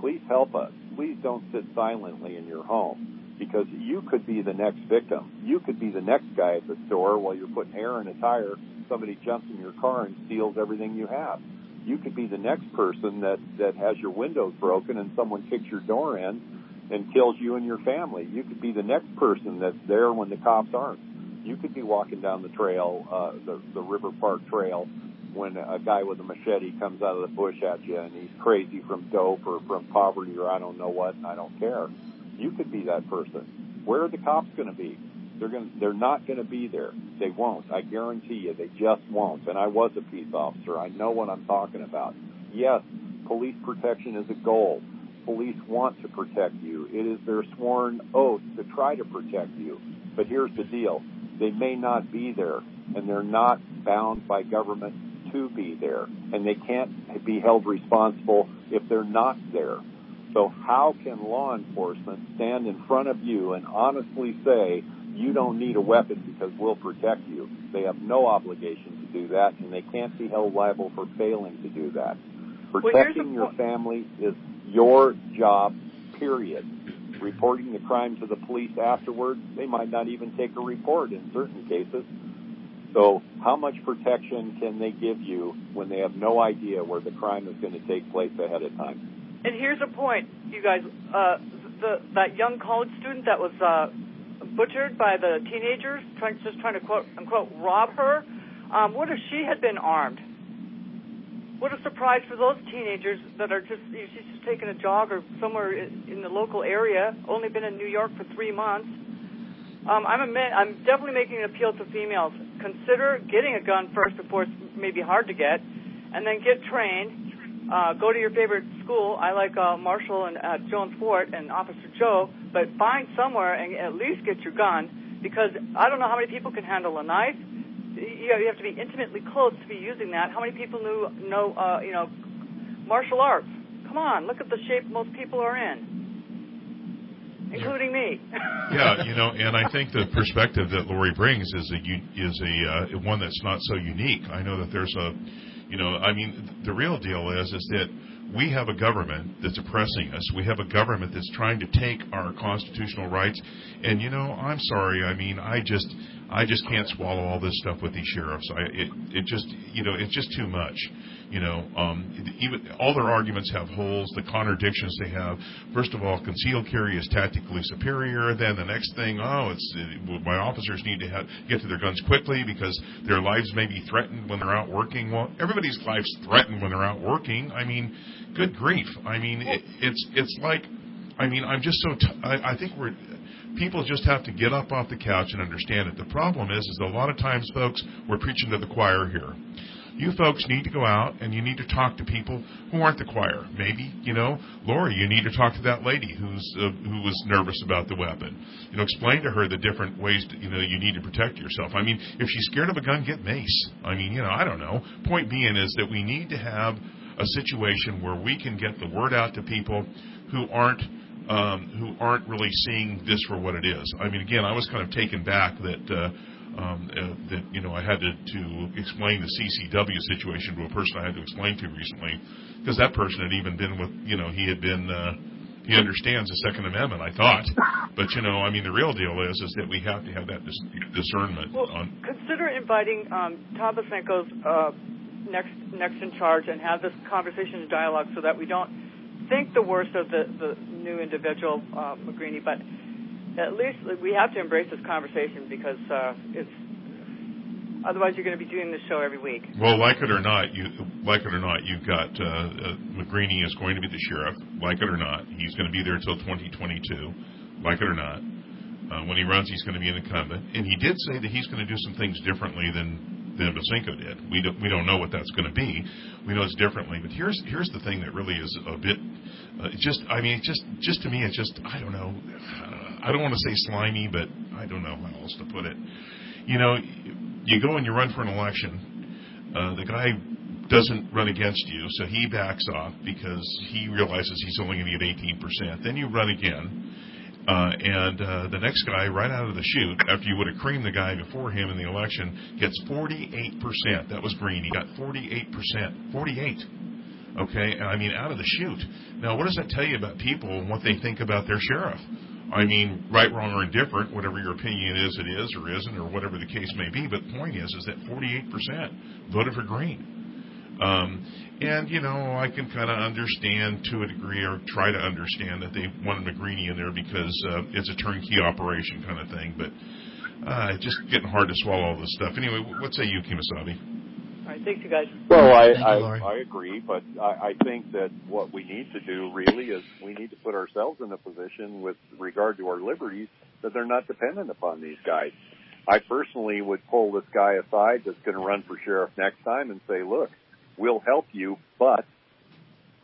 please 0.00 0.20
help 0.28 0.54
us. 0.54 0.72
Please 0.96 1.16
don't 1.22 1.44
sit 1.52 1.64
silently 1.74 2.36
in 2.36 2.46
your 2.46 2.64
home 2.64 3.19
because 3.40 3.66
you 3.72 4.02
could 4.02 4.26
be 4.26 4.42
the 4.42 4.52
next 4.52 4.78
victim. 4.88 5.32
You 5.42 5.60
could 5.60 5.80
be 5.80 5.90
the 5.90 6.02
next 6.02 6.26
guy 6.36 6.56
at 6.56 6.68
the 6.68 6.76
store 6.86 7.18
while 7.18 7.34
you're 7.34 7.48
putting 7.48 7.74
air 7.74 7.98
in 8.00 8.06
a 8.06 8.14
tire. 8.20 8.54
Somebody 8.88 9.18
jumps 9.24 9.46
in 9.50 9.58
your 9.58 9.72
car 9.80 10.04
and 10.04 10.14
steals 10.26 10.56
everything 10.60 10.94
you 10.94 11.06
have. 11.06 11.40
You 11.86 11.96
could 11.96 12.14
be 12.14 12.26
the 12.26 12.36
next 12.36 12.70
person 12.76 13.22
that, 13.22 13.38
that 13.58 13.76
has 13.76 13.96
your 13.96 14.10
windows 14.10 14.52
broken 14.60 14.98
and 14.98 15.10
someone 15.16 15.42
kicks 15.48 15.64
your 15.70 15.80
door 15.80 16.18
in 16.18 16.42
and 16.92 17.10
kills 17.14 17.36
you 17.40 17.56
and 17.56 17.64
your 17.64 17.78
family. 17.78 18.28
You 18.30 18.42
could 18.42 18.60
be 18.60 18.72
the 18.72 18.82
next 18.82 19.08
person 19.16 19.58
that's 19.58 19.88
there 19.88 20.12
when 20.12 20.28
the 20.28 20.36
cops 20.36 20.68
aren't. 20.74 21.00
You 21.46 21.56
could 21.56 21.74
be 21.74 21.82
walking 21.82 22.20
down 22.20 22.42
the 22.42 22.50
trail, 22.50 23.06
uh, 23.10 23.32
the, 23.46 23.60
the 23.72 23.80
River 23.80 24.10
Park 24.20 24.46
Trail, 24.50 24.86
when 25.32 25.56
a 25.56 25.78
guy 25.78 26.02
with 26.02 26.20
a 26.20 26.24
machete 26.24 26.78
comes 26.78 27.00
out 27.00 27.16
of 27.16 27.22
the 27.22 27.34
bush 27.34 27.56
at 27.62 27.82
you 27.86 27.98
and 27.98 28.12
he's 28.12 28.30
crazy 28.40 28.82
from 28.86 29.08
dope 29.10 29.46
or 29.46 29.62
from 29.66 29.86
poverty 29.86 30.36
or 30.36 30.50
I 30.50 30.58
don't 30.58 30.76
know 30.76 30.90
what, 30.90 31.14
and 31.14 31.26
I 31.26 31.34
don't 31.34 31.58
care. 31.58 31.88
You 32.40 32.52
could 32.52 32.72
be 32.72 32.84
that 32.84 33.08
person. 33.10 33.82
Where 33.84 34.04
are 34.04 34.08
the 34.08 34.18
cops 34.18 34.48
going 34.56 34.68
to 34.68 34.74
be? 34.74 34.98
They're 35.38 35.48
going. 35.48 35.72
They're 35.78 35.92
not 35.92 36.26
going 36.26 36.38
to 36.38 36.44
be 36.44 36.68
there. 36.68 36.92
They 37.18 37.30
won't. 37.30 37.70
I 37.70 37.82
guarantee 37.82 38.34
you. 38.34 38.54
They 38.54 38.68
just 38.78 39.02
won't. 39.10 39.46
And 39.46 39.58
I 39.58 39.66
was 39.66 39.90
a 39.96 40.02
peace 40.10 40.32
officer. 40.32 40.78
I 40.78 40.88
know 40.88 41.10
what 41.10 41.28
I'm 41.28 41.44
talking 41.44 41.82
about. 41.82 42.14
Yes, 42.52 42.82
police 43.26 43.54
protection 43.64 44.16
is 44.16 44.28
a 44.30 44.34
goal. 44.34 44.82
Police 45.24 45.56
want 45.68 46.00
to 46.02 46.08
protect 46.08 46.54
you. 46.62 46.88
It 46.92 47.06
is 47.06 47.18
their 47.26 47.42
sworn 47.56 48.00
oath 48.14 48.40
to 48.56 48.64
try 48.64 48.94
to 48.96 49.04
protect 49.04 49.56
you. 49.58 49.80
But 50.16 50.26
here's 50.26 50.50
the 50.56 50.64
deal. 50.64 51.02
They 51.38 51.50
may 51.50 51.74
not 51.74 52.10
be 52.10 52.32
there, 52.32 52.60
and 52.94 53.08
they're 53.08 53.22
not 53.22 53.60
bound 53.84 54.26
by 54.26 54.42
government 54.42 55.32
to 55.32 55.48
be 55.50 55.76
there, 55.78 56.04
and 56.04 56.46
they 56.46 56.54
can't 56.54 57.24
be 57.24 57.38
held 57.40 57.66
responsible 57.66 58.48
if 58.70 58.82
they're 58.88 59.04
not 59.04 59.36
there. 59.52 59.76
So 60.32 60.52
how 60.64 60.94
can 61.02 61.22
law 61.22 61.56
enforcement 61.56 62.20
stand 62.36 62.66
in 62.66 62.80
front 62.86 63.08
of 63.08 63.20
you 63.22 63.54
and 63.54 63.66
honestly 63.66 64.36
say, 64.44 64.84
you 65.14 65.32
don't 65.32 65.58
need 65.58 65.76
a 65.76 65.80
weapon 65.80 66.22
because 66.24 66.52
we'll 66.58 66.76
protect 66.76 67.22
you? 67.28 67.48
They 67.72 67.82
have 67.82 68.00
no 68.00 68.26
obligation 68.26 68.96
to 69.00 69.20
do 69.20 69.28
that, 69.28 69.54
and 69.60 69.72
they 69.72 69.82
can't 69.92 70.16
be 70.18 70.28
held 70.28 70.54
liable 70.54 70.92
for 70.94 71.06
failing 71.18 71.58
to 71.62 71.68
do 71.68 71.90
that. 71.92 72.16
Protecting 72.72 73.28
the 73.28 73.34
your 73.34 73.52
family 73.52 74.06
is 74.20 74.34
your 74.66 75.14
job, 75.36 75.74
period. 76.18 76.64
Reporting 77.20 77.72
the 77.72 77.80
crime 77.80 78.16
to 78.18 78.26
the 78.26 78.36
police 78.36 78.70
afterwards, 78.80 79.40
they 79.56 79.66
might 79.66 79.90
not 79.90 80.08
even 80.08 80.32
take 80.36 80.56
a 80.56 80.60
report 80.60 81.12
in 81.12 81.30
certain 81.34 81.64
cases. 81.64 82.04
So 82.94 83.22
how 83.40 83.56
much 83.56 83.74
protection 83.84 84.54
can 84.58 84.78
they 84.78 84.90
give 84.90 85.20
you 85.20 85.54
when 85.74 85.88
they 85.88 85.98
have 85.98 86.14
no 86.14 86.40
idea 86.40 86.82
where 86.82 87.00
the 87.00 87.10
crime 87.10 87.46
is 87.48 87.54
going 87.60 87.74
to 87.74 87.86
take 87.86 88.10
place 88.10 88.32
ahead 88.38 88.62
of 88.62 88.76
time? 88.76 89.19
And 89.42 89.54
here's 89.54 89.80
a 89.82 89.86
point, 89.94 90.28
you 90.48 90.62
guys. 90.62 90.80
Uh, 91.14 91.38
the 91.80 91.96
that 92.14 92.36
young 92.36 92.58
college 92.58 92.90
student 93.00 93.24
that 93.24 93.40
was 93.40 93.52
uh, 93.64 93.88
butchered 94.56 94.98
by 94.98 95.16
the 95.16 95.40
teenagers, 95.48 96.02
trying, 96.18 96.38
just 96.44 96.60
trying 96.60 96.74
to 96.74 96.80
quote 96.80 97.06
unquote 97.16 97.48
rob 97.56 97.90
her. 97.96 98.22
Um, 98.72 98.94
what 98.94 99.08
if 99.08 99.18
she 99.30 99.42
had 99.48 99.60
been 99.60 99.78
armed? 99.78 100.20
What 101.58 101.72
a 101.72 101.82
surprise 101.82 102.20
for 102.28 102.36
those 102.36 102.56
teenagers 102.70 103.18
that 103.38 103.52
are 103.52 103.60
just 103.60 103.80
she's 103.92 104.24
just 104.32 104.44
taking 104.44 104.68
a 104.68 104.74
jog 104.74 105.12
or 105.12 105.22
somewhere 105.40 105.72
in 105.76 106.20
the 106.22 106.28
local 106.28 106.62
area, 106.62 107.16
only 107.28 107.48
been 107.48 107.64
in 107.64 107.76
New 107.76 107.88
York 107.88 108.12
for 108.16 108.24
three 108.34 108.52
months. 108.52 108.88
Um, 109.88 110.06
I'm 110.06 110.20
a, 110.20 110.40
I'm 110.40 110.84
definitely 110.84 111.16
making 111.16 111.38
an 111.38 111.44
appeal 111.44 111.72
to 111.72 111.84
females. 111.92 112.32
Consider 112.60 113.20
getting 113.30 113.56
a 113.60 113.64
gun 113.64 113.90
first 113.94 114.16
before 114.16 114.44
it's 114.44 114.52
maybe 114.76 115.00
hard 115.00 115.26
to 115.28 115.34
get, 115.34 115.60
and 115.60 116.26
then 116.26 116.44
get 116.44 116.60
trained. 116.70 117.29
Uh, 117.70 117.94
go 117.94 118.12
to 118.12 118.18
your 118.18 118.30
favorite 118.30 118.64
school. 118.82 119.16
I 119.22 119.30
like 119.30 119.56
uh, 119.56 119.76
Marshall 119.78 120.26
and 120.26 120.36
uh, 120.38 120.58
Jones 120.70 120.90
Fort 120.98 121.30
and 121.32 121.52
Officer 121.52 121.86
Joe, 121.98 122.28
but 122.52 122.66
find 122.76 123.06
somewhere 123.16 123.54
and 123.54 123.78
at 123.78 123.94
least 123.94 124.26
get 124.26 124.42
your 124.42 124.54
gun 124.54 124.90
because 125.22 125.50
I 125.78 125.88
don't 125.88 126.00
know 126.00 126.08
how 126.08 126.16
many 126.16 126.26
people 126.26 126.50
can 126.50 126.64
handle 126.64 126.98
a 126.98 127.04
knife. 127.04 127.38
You, 127.94 128.34
you 128.42 128.46
have 128.50 128.58
to 128.58 128.66
be 128.66 128.74
intimately 128.74 129.22
close 129.32 129.54
to 129.54 129.66
be 129.68 129.78
using 129.78 130.10
that. 130.10 130.34
How 130.34 130.40
many 130.40 130.50
people 130.52 130.80
knew 130.80 131.30
know 131.30 131.54
uh, 131.54 131.78
you 131.86 131.92
know 131.92 132.10
martial 132.86 133.20
arts? 133.20 133.48
Come 133.86 133.98
on, 133.98 134.26
look 134.26 134.40
at 134.40 134.50
the 134.50 134.58
shape 134.66 134.90
most 134.90 135.12
people 135.14 135.38
are 135.38 135.54
in, 135.54 137.50
including 137.54 137.92
me. 137.92 138.18
yeah, 138.72 139.04
you 139.04 139.14
know, 139.14 139.30
and 139.30 139.56
I 139.56 139.70
think 139.70 139.92
the 139.92 140.06
perspective 140.12 140.70
that 140.70 140.86
Lori 140.86 141.14
brings 141.14 141.46
is 141.54 141.70
a 141.70 141.78
is 142.18 142.34
a 142.42 142.96
uh, 142.98 142.98
one 143.06 143.20
that's 143.20 143.42
not 143.44 143.58
so 143.62 143.74
unique. 143.76 144.22
I 144.30 144.42
know 144.42 144.58
that 144.58 144.72
there's 144.72 144.94
a 144.98 145.14
you 145.70 145.78
know, 145.78 145.96
I 145.96 146.12
mean, 146.12 146.50
the 146.64 146.72
real 146.72 146.98
deal 146.98 147.30
is 147.30 147.52
is 147.52 147.68
that 147.70 147.88
we 148.34 148.50
have 148.50 148.68
a 148.68 148.74
government 148.74 149.36
that's 149.42 149.58
oppressing 149.58 150.12
us. 150.12 150.22
We 150.34 150.44
have 150.44 150.58
a 150.58 150.64
government 150.64 151.12
that's 151.14 151.30
trying 151.34 151.58
to 151.60 151.66
take 151.78 152.00
our 152.12 152.32
constitutional 152.32 153.08
rights. 153.08 153.40
And 153.82 154.00
you 154.00 154.10
know, 154.10 154.32
I'm 154.32 154.58
sorry. 154.58 155.04
I 155.04 155.14
mean, 155.14 155.38
I 155.38 155.60
just 155.64 155.86
I 156.28 156.44
just 156.44 156.66
can't 156.68 156.88
swallow 156.88 157.22
all 157.22 157.40
this 157.40 157.56
stuff 157.60 157.82
with 157.82 157.94
these 157.94 158.06
sheriffs. 158.06 158.48
I 158.54 158.60
it 158.62 158.88
it 159.10 159.24
just 159.26 159.46
you 159.72 159.82
know 159.82 159.94
it's 159.94 160.14
just 160.14 160.28
too 160.36 160.46
much. 160.46 160.76
You 161.30 161.38
know, 161.38 161.64
um, 161.76 162.10
even 162.40 162.68
all 162.80 162.92
their 162.92 163.08
arguments 163.08 163.52
have 163.52 163.68
holes. 163.68 164.10
The 164.16 164.22
contradictions 164.22 164.96
they 165.00 165.10
have. 165.10 165.38
First 165.72 165.94
of 165.94 166.02
all, 166.02 166.20
concealed 166.24 166.66
carry 166.68 166.98
is 166.98 167.08
tactically 167.12 167.60
superior. 167.62 168.34
Then 168.34 168.56
the 168.56 168.64
next 168.64 168.96
thing, 168.96 169.20
oh, 169.20 169.50
it's 169.52 169.74
it, 169.76 170.24
my 170.24 170.38
officers 170.38 170.82
need 170.84 170.98
to 170.98 171.08
have, 171.08 171.26
get 171.48 171.60
to 171.60 171.68
their 171.68 171.78
guns 171.78 172.02
quickly 172.08 172.42
because 172.44 172.78
their 173.06 173.20
lives 173.20 173.52
may 173.54 173.66
be 173.66 173.80
threatened 173.88 174.28
when 174.28 174.40
they're 174.40 174.56
out 174.56 174.68
working. 174.68 175.12
Well, 175.12 175.30
everybody's 175.40 175.78
lives 175.86 176.12
threatened 176.26 176.60
when 176.60 176.72
they're 176.72 176.82
out 176.82 177.00
working. 177.00 177.52
I 177.52 177.62
mean, 177.62 177.94
good 178.34 178.56
grief. 178.56 178.88
I 179.06 179.18
mean, 179.18 179.42
it, 179.42 179.62
it's 179.80 180.06
it's 180.14 180.36
like, 180.42 180.64
I 181.16 181.28
mean, 181.28 181.44
I'm 181.44 181.62
just 181.62 181.78
so. 181.82 181.94
T- 181.94 182.20
I, 182.24 182.54
I 182.54 182.56
think 182.58 182.72
we're 182.76 182.90
people 183.56 183.84
just 183.84 184.04
have 184.04 184.24
to 184.24 184.32
get 184.32 184.52
up 184.52 184.72
off 184.72 184.88
the 184.88 184.96
couch 184.96 185.28
and 185.30 185.40
understand 185.40 185.88
it. 185.88 185.96
The 185.96 186.10
problem 186.10 186.50
is, 186.50 186.58
is 186.58 186.80
a 186.82 186.86
lot 186.86 187.08
of 187.08 187.18
times, 187.18 187.48
folks, 187.54 187.84
we're 188.08 188.18
preaching 188.18 188.50
to 188.50 188.58
the 188.58 188.66
choir 188.66 189.08
here 189.08 189.32
you 190.00 190.12
folks 190.16 190.44
need 190.48 190.64
to 190.64 190.70
go 190.70 190.84
out 190.84 191.14
and 191.20 191.34
you 191.34 191.42
need 191.42 191.58
to 191.58 191.66
talk 191.66 191.96
to 191.98 192.04
people 192.04 192.42
who 192.70 192.80
aren't 192.80 192.98
the 192.98 193.04
choir. 193.04 193.46
Maybe, 193.56 193.92
you 194.02 194.14
know, 194.14 194.38
Lori, 194.64 194.94
you 194.94 195.08
need 195.08 195.24
to 195.24 195.36
talk 195.36 195.54
to 195.54 195.62
that 195.62 195.84
lady 195.84 196.14
who's 196.18 196.56
uh, 196.58 196.70
who 196.70 197.02
was 197.02 197.22
nervous 197.26 197.60
about 197.64 197.88
the 197.88 197.96
weapon. 197.96 198.36
You 198.70 198.78
know, 198.78 198.82
explain 198.82 199.22
to 199.22 199.30
her 199.30 199.48
the 199.48 199.58
different 199.58 200.00
ways 200.00 200.26
that, 200.30 200.40
you 200.40 200.50
know 200.50 200.60
you 200.60 200.78
need 200.78 200.94
to 200.94 201.00
protect 201.00 201.38
yourself. 201.38 201.72
I 201.74 201.82
mean, 201.82 202.00
if 202.18 202.28
she's 202.28 202.46
scared 202.50 202.70
of 202.70 202.76
a 202.76 202.80
gun, 202.80 203.04
get 203.06 203.22
mace. 203.22 203.70
I 203.84 203.94
mean, 203.94 204.12
you 204.12 204.22
know, 204.22 204.30
I 204.30 204.44
don't 204.44 204.58
know. 204.58 204.82
Point 205.04 205.28
being 205.28 205.56
is 205.56 205.74
that 205.78 205.90
we 205.90 206.02
need 206.02 206.30
to 206.30 206.38
have 206.38 206.76
a 207.18 207.26
situation 207.26 208.02
where 208.02 208.18
we 208.20 208.40
can 208.40 208.56
get 208.56 208.78
the 208.78 208.88
word 208.88 209.12
out 209.12 209.34
to 209.34 209.42
people 209.42 209.86
who 210.30 210.48
aren't 210.50 210.82
um, 211.28 211.68
who 211.78 211.94
aren't 212.02 212.26
really 212.26 212.50
seeing 212.50 213.02
this 213.06 213.22
for 213.28 213.38
what 213.38 213.54
it 213.54 213.64
is. 213.64 213.94
I 214.00 214.08
mean, 214.08 214.22
again, 214.22 214.44
I 214.44 214.52
was 214.52 214.66
kind 214.70 214.82
of 214.82 214.90
taken 214.90 215.22
back 215.22 215.58
that. 215.58 215.94
Uh, 215.94 216.10
um, 216.60 216.90
uh, 216.92 217.14
that 217.30 217.44
you 217.52 217.60
know 217.60 217.72
I 217.72 217.82
had 217.82 218.00
to, 218.00 218.12
to 218.12 218.68
explain 218.76 219.20
the 219.20 219.30
CCW 219.30 219.98
situation 220.16 220.56
to 220.56 220.64
a 220.64 220.68
person 220.68 221.00
I 221.00 221.06
had 221.06 221.14
to 221.14 221.22
explain 221.22 221.56
to 221.56 221.66
recently 221.68 222.12
because 222.62 222.76
that 222.78 222.92
person 222.92 223.24
had 223.24 223.32
even 223.32 223.56
been 223.56 223.78
with 223.78 223.90
you 224.04 224.16
know 224.16 224.30
he 224.30 224.48
had 224.48 224.60
been 224.60 224.90
uh, 224.90 225.12
he 225.64 225.76
understands 225.76 226.28
the 226.28 226.36
Second 226.48 226.66
Amendment 226.66 227.02
I 227.02 227.12
thought. 227.12 227.44
But 227.96 228.06
you 228.14 228.22
know 228.22 228.38
I 228.38 228.50
mean 228.50 228.62
the 228.62 228.72
real 228.72 228.92
deal 228.92 229.18
is 229.28 229.34
is 229.42 229.52
that 229.58 229.68
we 229.68 229.82
have 229.84 230.04
to 230.04 230.12
have 230.12 230.26
that 230.28 230.44
dis- 230.44 230.62
discernment 230.94 231.50
well, 231.52 231.66
on 231.74 231.90
consider 232.06 232.48
inviting 232.48 233.04
um, 233.10 233.36
Tom 233.58 233.74
Bosenko's 233.74 234.30
uh, 234.46 234.70
next 235.28 235.50
next 235.74 235.96
in 236.00 236.12
charge 236.16 236.44
and 236.46 236.60
have 236.60 236.80
this 236.80 236.94
conversation 237.10 237.66
and 237.66 237.68
dialogue 237.68 238.06
so 238.14 238.20
that 238.22 238.38
we 238.38 238.46
don't 238.46 238.70
think 239.28 239.52
the 239.54 239.62
worst 239.62 239.90
of 239.94 240.06
the, 240.08 240.22
the 240.38 240.54
new 240.72 241.00
individual 241.00 241.62
uh, 241.76 241.94
Magrini 242.06 242.38
but 242.42 242.62
at 243.38 243.54
least 243.54 243.78
we 244.02 244.12
have 244.12 244.32
to 244.34 244.40
embrace 244.40 244.66
this 244.70 244.80
conversation 244.86 245.46
because 245.48 245.78
uh, 245.90 246.14
it's 246.34 246.50
otherwise 247.86 248.12
you're 248.16 248.24
going 248.24 248.36
to 248.38 248.42
be 248.42 248.50
doing 248.50 248.70
this 248.70 248.80
show 248.88 249.00
every 249.00 249.18
week. 249.18 249.42
Well, 249.58 249.78
like 249.78 250.02
it 250.02 250.10
or 250.10 250.20
not, 250.20 250.54
you 250.54 250.64
like 251.04 251.22
it 251.22 251.32
or 251.32 251.38
not, 251.40 251.64
you've 251.64 251.86
got 251.86 252.10
uh, 252.20 252.24
uh, 252.24 252.76
Magrini 252.96 253.44
is 253.44 253.54
going 253.56 253.74
to 253.76 253.80
be 253.80 253.88
the 253.88 254.00
sheriff. 254.10 254.36
Like 254.60 254.82
it 254.82 254.88
or 254.88 254.96
not, 254.96 255.26
he's 255.28 255.54
going 255.54 255.66
to 255.66 255.72
be 255.72 255.82
there 255.82 255.94
until 255.94 256.16
2022. 256.18 257.62
Like 257.62 257.80
it 257.80 257.88
or 257.88 257.94
not, 257.94 258.20
uh, 258.90 259.04
when 259.06 259.16
he 259.16 259.24
runs, 259.24 259.48
he's 259.48 259.62
going 259.62 259.74
to 259.74 259.80
be 259.80 259.88
an 259.88 259.96
incumbent, 259.96 260.44
and 260.54 260.66
he 260.66 260.76
did 260.76 260.96
say 261.06 261.20
that 261.20 261.30
he's 261.30 261.46
going 261.46 261.64
to 261.64 261.68
do 261.68 261.78
some 261.86 261.94
things 261.94 262.18
differently 262.22 262.70
than 262.74 263.20
than 263.38 263.54
Bosenko 263.54 263.96
did. 263.96 264.30
We 264.30 264.42
don't 264.42 264.60
we 264.60 264.68
don't 264.68 264.86
know 264.86 264.98
what 264.98 265.10
that's 265.12 265.30
going 265.32 265.48
to 265.48 265.54
be. 265.54 265.84
We 266.26 266.34
know 266.34 266.42
it's 266.42 266.54
differently, 266.56 266.98
but 267.00 267.10
here's 267.10 267.40
here's 267.46 267.70
the 267.70 267.80
thing 267.80 268.00
that 268.00 268.12
really 268.12 268.34
is 268.34 268.58
a 268.66 268.76
bit 268.76 268.98
uh, 269.62 269.68
just. 269.78 270.02
I 270.08 270.20
mean, 270.20 270.40
just 270.42 270.62
just 270.80 271.02
to 271.02 271.10
me, 271.10 271.24
it's 271.24 271.36
just 271.36 271.60
I 271.64 271.80
don't 271.80 271.92
know. 271.92 272.14
I 273.02 273.12
don't 273.12 273.22
want 273.22 273.34
to 273.34 273.48
say 273.48 273.54
slimy, 273.54 274.08
but 274.10 274.28
I 274.52 274.66
don't 274.66 274.82
know 274.82 274.96
how 274.96 275.20
else 275.20 275.34
to 275.38 275.44
put 275.44 275.66
it. 275.66 275.76
You 276.46 276.58
know, 276.58 276.76
you 277.44 277.60
go 277.60 277.76
and 277.76 277.86
you 277.86 277.92
run 277.92 278.12
for 278.12 278.22
an 278.22 278.28
election. 278.28 278.80
Uh, 279.54 279.74
the 279.74 279.84
guy 279.84 280.06
doesn't 280.68 281.06
run 281.12 281.28
against 281.28 281.62
you, 281.68 281.86
so 281.90 282.06
he 282.06 282.28
backs 282.30 282.64
off 282.74 282.94
because 283.04 283.46
he 283.70 283.88
realizes 283.88 284.42
he's 284.44 284.58
only 284.60 284.78
going 284.78 284.90
to 284.90 284.98
get 284.98 285.16
18%. 285.72 285.82
Then 285.82 285.96
you 285.96 286.08
run 286.08 286.30
again. 286.30 286.74
Uh, 287.48 287.70
and 287.80 288.20
uh, 288.20 288.48
the 288.48 288.58
next 288.58 288.84
guy, 288.84 289.08
right 289.08 289.30
out 289.30 289.48
of 289.48 289.54
the 289.54 289.62
chute, 289.62 289.98
after 290.08 290.28
you 290.28 290.36
would 290.36 290.46
have 290.46 290.56
creamed 290.56 290.84
the 290.84 290.92
guy 290.92 291.14
before 291.16 291.50
him 291.50 291.70
in 291.70 291.78
the 291.78 291.88
election, 291.88 292.34
gets 292.58 292.78
48%. 292.88 293.32
That 294.08 294.22
was 294.22 294.34
Green. 294.38 294.62
He 294.62 294.70
got 294.70 294.86
48%. 294.98 295.46
48. 296.12 296.58
Okay, 297.40 297.78
I 297.78 297.96
mean 297.96 298.12
out 298.12 298.32
of 298.32 298.38
the 298.38 298.44
chute. 298.44 298.82
Now, 299.20 299.36
what 299.36 299.44
does 299.44 299.54
that 299.54 299.68
tell 299.68 299.84
you 299.84 299.96
about 299.96 300.18
people 300.18 300.50
and 300.50 300.68
what 300.68 300.82
they 300.82 300.96
think 301.00 301.20
about 301.20 301.46
their 301.46 301.58
sheriff? 301.60 302.00
I 302.52 302.64
mean, 302.64 303.06
right, 303.12 303.32
wrong, 303.32 303.52
or 303.54 303.62
indifferent, 303.62 304.14
whatever 304.14 304.38
your 304.38 304.52
opinion 304.52 304.96
is, 304.96 305.18
it 305.18 305.28
is 305.40 305.54
or 305.56 305.70
isn't, 305.70 305.96
or 305.96 306.10
whatever 306.10 306.38
the 306.38 306.46
case 306.46 306.70
may 306.76 306.90
be. 306.90 307.06
But 307.06 307.22
the 307.26 307.38
point 307.38 307.56
is, 307.56 307.70
is 307.78 307.84
that 307.86 307.96
48% 308.10 309.32
voted 309.32 309.54
for 309.54 309.62
Green. 309.62 310.78
Um, 310.80 311.24
and 311.60 311.90
you 311.90 312.00
know, 312.00 312.36
I 312.36 312.48
can 312.48 312.66
kind 312.70 312.90
of 312.90 312.98
understand 312.98 313.84
to 313.92 314.02
a 314.02 314.06
degree, 314.06 314.42
or 314.44 314.60
try 314.68 314.90
to 314.90 314.98
understand 314.98 315.62
that 315.62 315.74
they 315.74 315.92
wanted 316.04 316.24
Magrini 316.24 316.70
in 316.70 316.76
there 316.76 316.90
because 316.90 317.34
uh, 317.50 317.62
it's 317.72 317.90
a 317.90 317.96
turnkey 318.02 318.40
operation 318.42 319.04
kind 319.06 319.20
of 319.20 319.28
thing. 319.28 319.54
But 319.58 319.70
uh, 320.48 320.72
it's 320.72 320.84
just 320.84 320.96
getting 321.10 321.28
hard 321.28 321.48
to 321.48 321.54
swallow 321.56 321.84
all 321.84 322.00
this 322.00 322.12
stuff. 322.16 322.32
Anyway, 322.36 322.64
what 322.80 322.94
say 322.94 323.04
you, 323.04 323.20
Kemosabe? 323.20 323.89
Right, 324.60 324.64
thanks, 324.64 324.84
you 324.84 324.90
guys. 324.90 325.06
Well, 325.28 325.52
I 325.52 325.74
Thank 325.74 325.86
I, 325.86 325.98
you, 325.98 326.04
I 326.04 326.34
agree, 326.38 326.80
but 326.80 327.02
I, 327.20 327.48
I 327.48 327.54
think 327.64 327.92
that 327.92 328.10
what 328.28 328.52
we 328.52 328.64
need 328.64 328.92
to 328.92 329.00
do 329.00 329.32
really 329.32 329.70
is 329.70 329.82
we 330.02 330.14
need 330.14 330.30
to 330.30 330.36
put 330.36 330.54
ourselves 330.54 331.00
in 331.00 331.12
a 331.12 331.16
position 331.16 331.82
with 331.82 331.96
regard 332.18 332.58
to 332.58 332.68
our 332.68 332.80
liberties 332.80 333.28
that 333.62 333.72
they're 333.72 333.84
not 333.84 334.06
dependent 334.06 334.50
upon 334.50 334.80
these 334.80 334.98
guys. 335.04 335.32
I 335.88 335.98
personally 335.98 336.60
would 336.60 336.86
pull 336.88 337.12
this 337.12 337.24
guy 337.32 337.54
aside 337.54 338.02
that's 338.04 338.20
going 338.24 338.36
to 338.36 338.44
run 338.44 338.62
for 338.62 338.78
sheriff 338.84 339.10
next 339.16 339.42
time 339.44 339.70
and 339.70 339.80
say, 339.88 340.02
look, 340.02 340.30
we'll 340.76 341.00
help 341.00 341.26
you, 341.32 341.58
but 341.78 342.04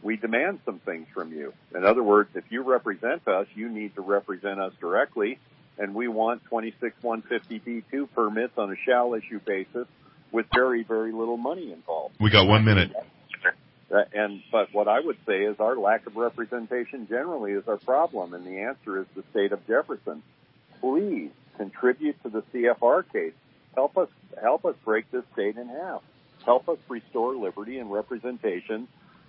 we 0.02 0.16
demand 0.16 0.60
some 0.64 0.78
things 0.80 1.06
from 1.12 1.32
you. 1.32 1.52
In 1.74 1.84
other 1.84 2.02
words, 2.02 2.30
if 2.34 2.44
you 2.50 2.62
represent 2.62 3.26
us, 3.26 3.46
you 3.54 3.68
need 3.68 3.94
to 3.96 4.02
represent 4.02 4.60
us 4.60 4.72
directly, 4.80 5.38
and 5.78 5.94
we 5.94 6.06
want 6.06 6.42
26150B2 6.50 8.08
permits 8.14 8.52
on 8.56 8.70
a 8.72 8.76
shall 8.84 9.14
issue 9.14 9.40
basis 9.44 9.86
with 10.32 10.46
very, 10.54 10.82
very 10.82 11.12
little 11.12 11.36
money 11.36 11.72
involved. 11.72 12.16
We 12.20 12.30
got 12.30 12.46
one 12.46 12.64
minute. 12.64 12.90
Uh, 12.94 14.02
And 14.12 14.42
but 14.50 14.72
what 14.72 14.88
I 14.88 14.98
would 15.00 15.18
say 15.26 15.44
is 15.44 15.56
our 15.60 15.76
lack 15.76 16.06
of 16.06 16.16
representation 16.16 17.06
generally 17.08 17.52
is 17.52 17.64
our 17.68 17.76
problem, 17.76 18.34
and 18.34 18.44
the 18.44 18.58
answer 18.62 19.00
is 19.00 19.06
the 19.14 19.22
state 19.30 19.52
of 19.52 19.64
Jefferson. 19.66 20.22
Please 20.80 21.30
contribute 21.56 22.20
to 22.24 22.28
the 22.28 22.42
CFR 22.52 23.04
case. 23.12 23.32
Help 23.74 23.96
us 23.96 24.08
help 24.42 24.64
us 24.64 24.74
break 24.84 25.10
this 25.12 25.22
state 25.34 25.56
in 25.56 25.68
half. 25.68 26.02
Help 26.44 26.68
us 26.68 26.78
restore 26.88 27.36
liberty 27.36 27.78
and 27.78 27.92
representation 27.92 28.88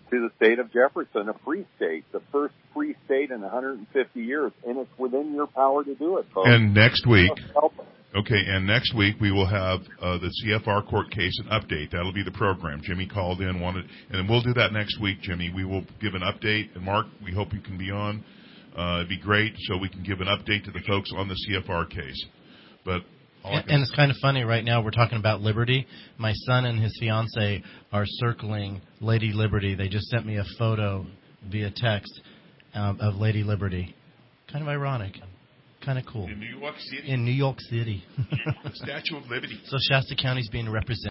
to 0.10 0.28
the 0.28 0.30
state 0.38 0.60
of 0.60 0.72
Jefferson, 0.72 1.30
a 1.30 1.34
free 1.46 1.66
state, 1.76 2.06
the 2.12 2.22
first 2.32 2.54
free 2.74 2.96
state 3.06 3.30
in 3.32 3.42
150 3.42 4.20
years, 4.22 4.52
and 4.66 4.78
it's 4.78 4.90
within 4.98 5.34
your 5.34 5.48
power 5.48 5.84
to 5.84 5.96
do 5.96 6.18
it, 6.18 6.26
folks. 6.34 6.48
And 6.50 6.74
next 6.74 7.06
week, 7.06 7.32
Help 7.54 7.78
us. 7.80 7.86
Okay, 8.20 8.42
and 8.48 8.66
next 8.66 8.96
week 8.96 9.16
we 9.20 9.32
will 9.32 9.48
have 9.48 9.82
uh, 10.02 10.18
the 10.18 10.32
CFR 10.44 10.88
court 10.90 11.12
case 11.12 11.40
an 11.44 11.50
update. 11.50 11.92
That'll 11.92 12.14
be 12.14 12.24
the 12.24 12.32
program. 12.32 12.82
Jimmy 12.84 13.08
called 13.08 13.42
in, 13.42 13.60
wanted, 13.60 13.86
and 14.12 14.28
we'll 14.30 14.42
do 14.42 14.54
that 14.54 14.74
next 14.74 15.00
week, 15.02 15.22
Jimmy. 15.22 15.52
We 15.54 15.66
will 15.66 15.86
give 16.02 16.14
an 16.14 16.22
update. 16.22 16.76
And 16.76 16.84
Mark, 16.84 17.08
we 17.24 17.34
hope 17.34 17.54
you 17.54 17.62
can 17.62 17.78
be 17.78 17.92
on. 17.92 18.24
uh, 18.78 18.98
it'd 18.98 19.10
be 19.10 19.20
great 19.20 19.54
so 19.62 19.78
we 19.78 19.90
can 19.90 20.04
give 20.04 20.22
an 20.22 20.28
update 20.28 20.64
to 20.66 20.72
the 20.72 20.82
folks 20.88 21.12
on 21.16 21.28
the 21.28 21.36
CFR 21.50 21.90
case. 21.90 22.26
But 22.86 23.02
And, 23.44 23.70
and 23.70 23.82
it's 23.82 23.96
kind 23.96 24.12
of 24.12 24.18
funny 24.22 24.44
right 24.44 24.64
now. 24.64 24.84
We're 24.84 24.92
talking 24.92 25.18
about 25.18 25.42
Liberty. 25.42 25.88
My 26.18 26.34
son 26.34 26.66
and 26.66 26.82
his 26.82 26.96
fiance 27.00 27.64
are 27.92 28.06
circling 28.06 28.82
Lady 29.02 29.32
Liberty. 29.34 29.76
They 29.76 29.88
just 29.88 30.08
sent 30.08 30.26
me 30.26 30.38
a 30.38 30.46
photo 30.60 31.06
via 31.50 31.72
text 31.76 32.22
um, 32.74 33.00
of 33.00 33.16
Lady 33.16 33.44
Liberty. 33.44 33.96
Kind 34.52 34.64
of 34.64 34.70
ironic. 34.70 35.14
Kind 35.86 36.00
of 36.00 36.06
cool. 36.06 36.26
in 36.28 36.40
New 36.40 36.58
York 36.60 36.76
City, 36.80 37.10
In 37.10 37.24
New 37.24 37.32
York 37.32 37.62
City. 37.62 38.04
Statue 38.74 39.18
of 39.18 39.30
Liberty. 39.30 39.60
so 39.68 39.78
Shasta 39.90 40.16
County's 40.16 40.50
being 40.50 40.70
represented. 40.70 41.06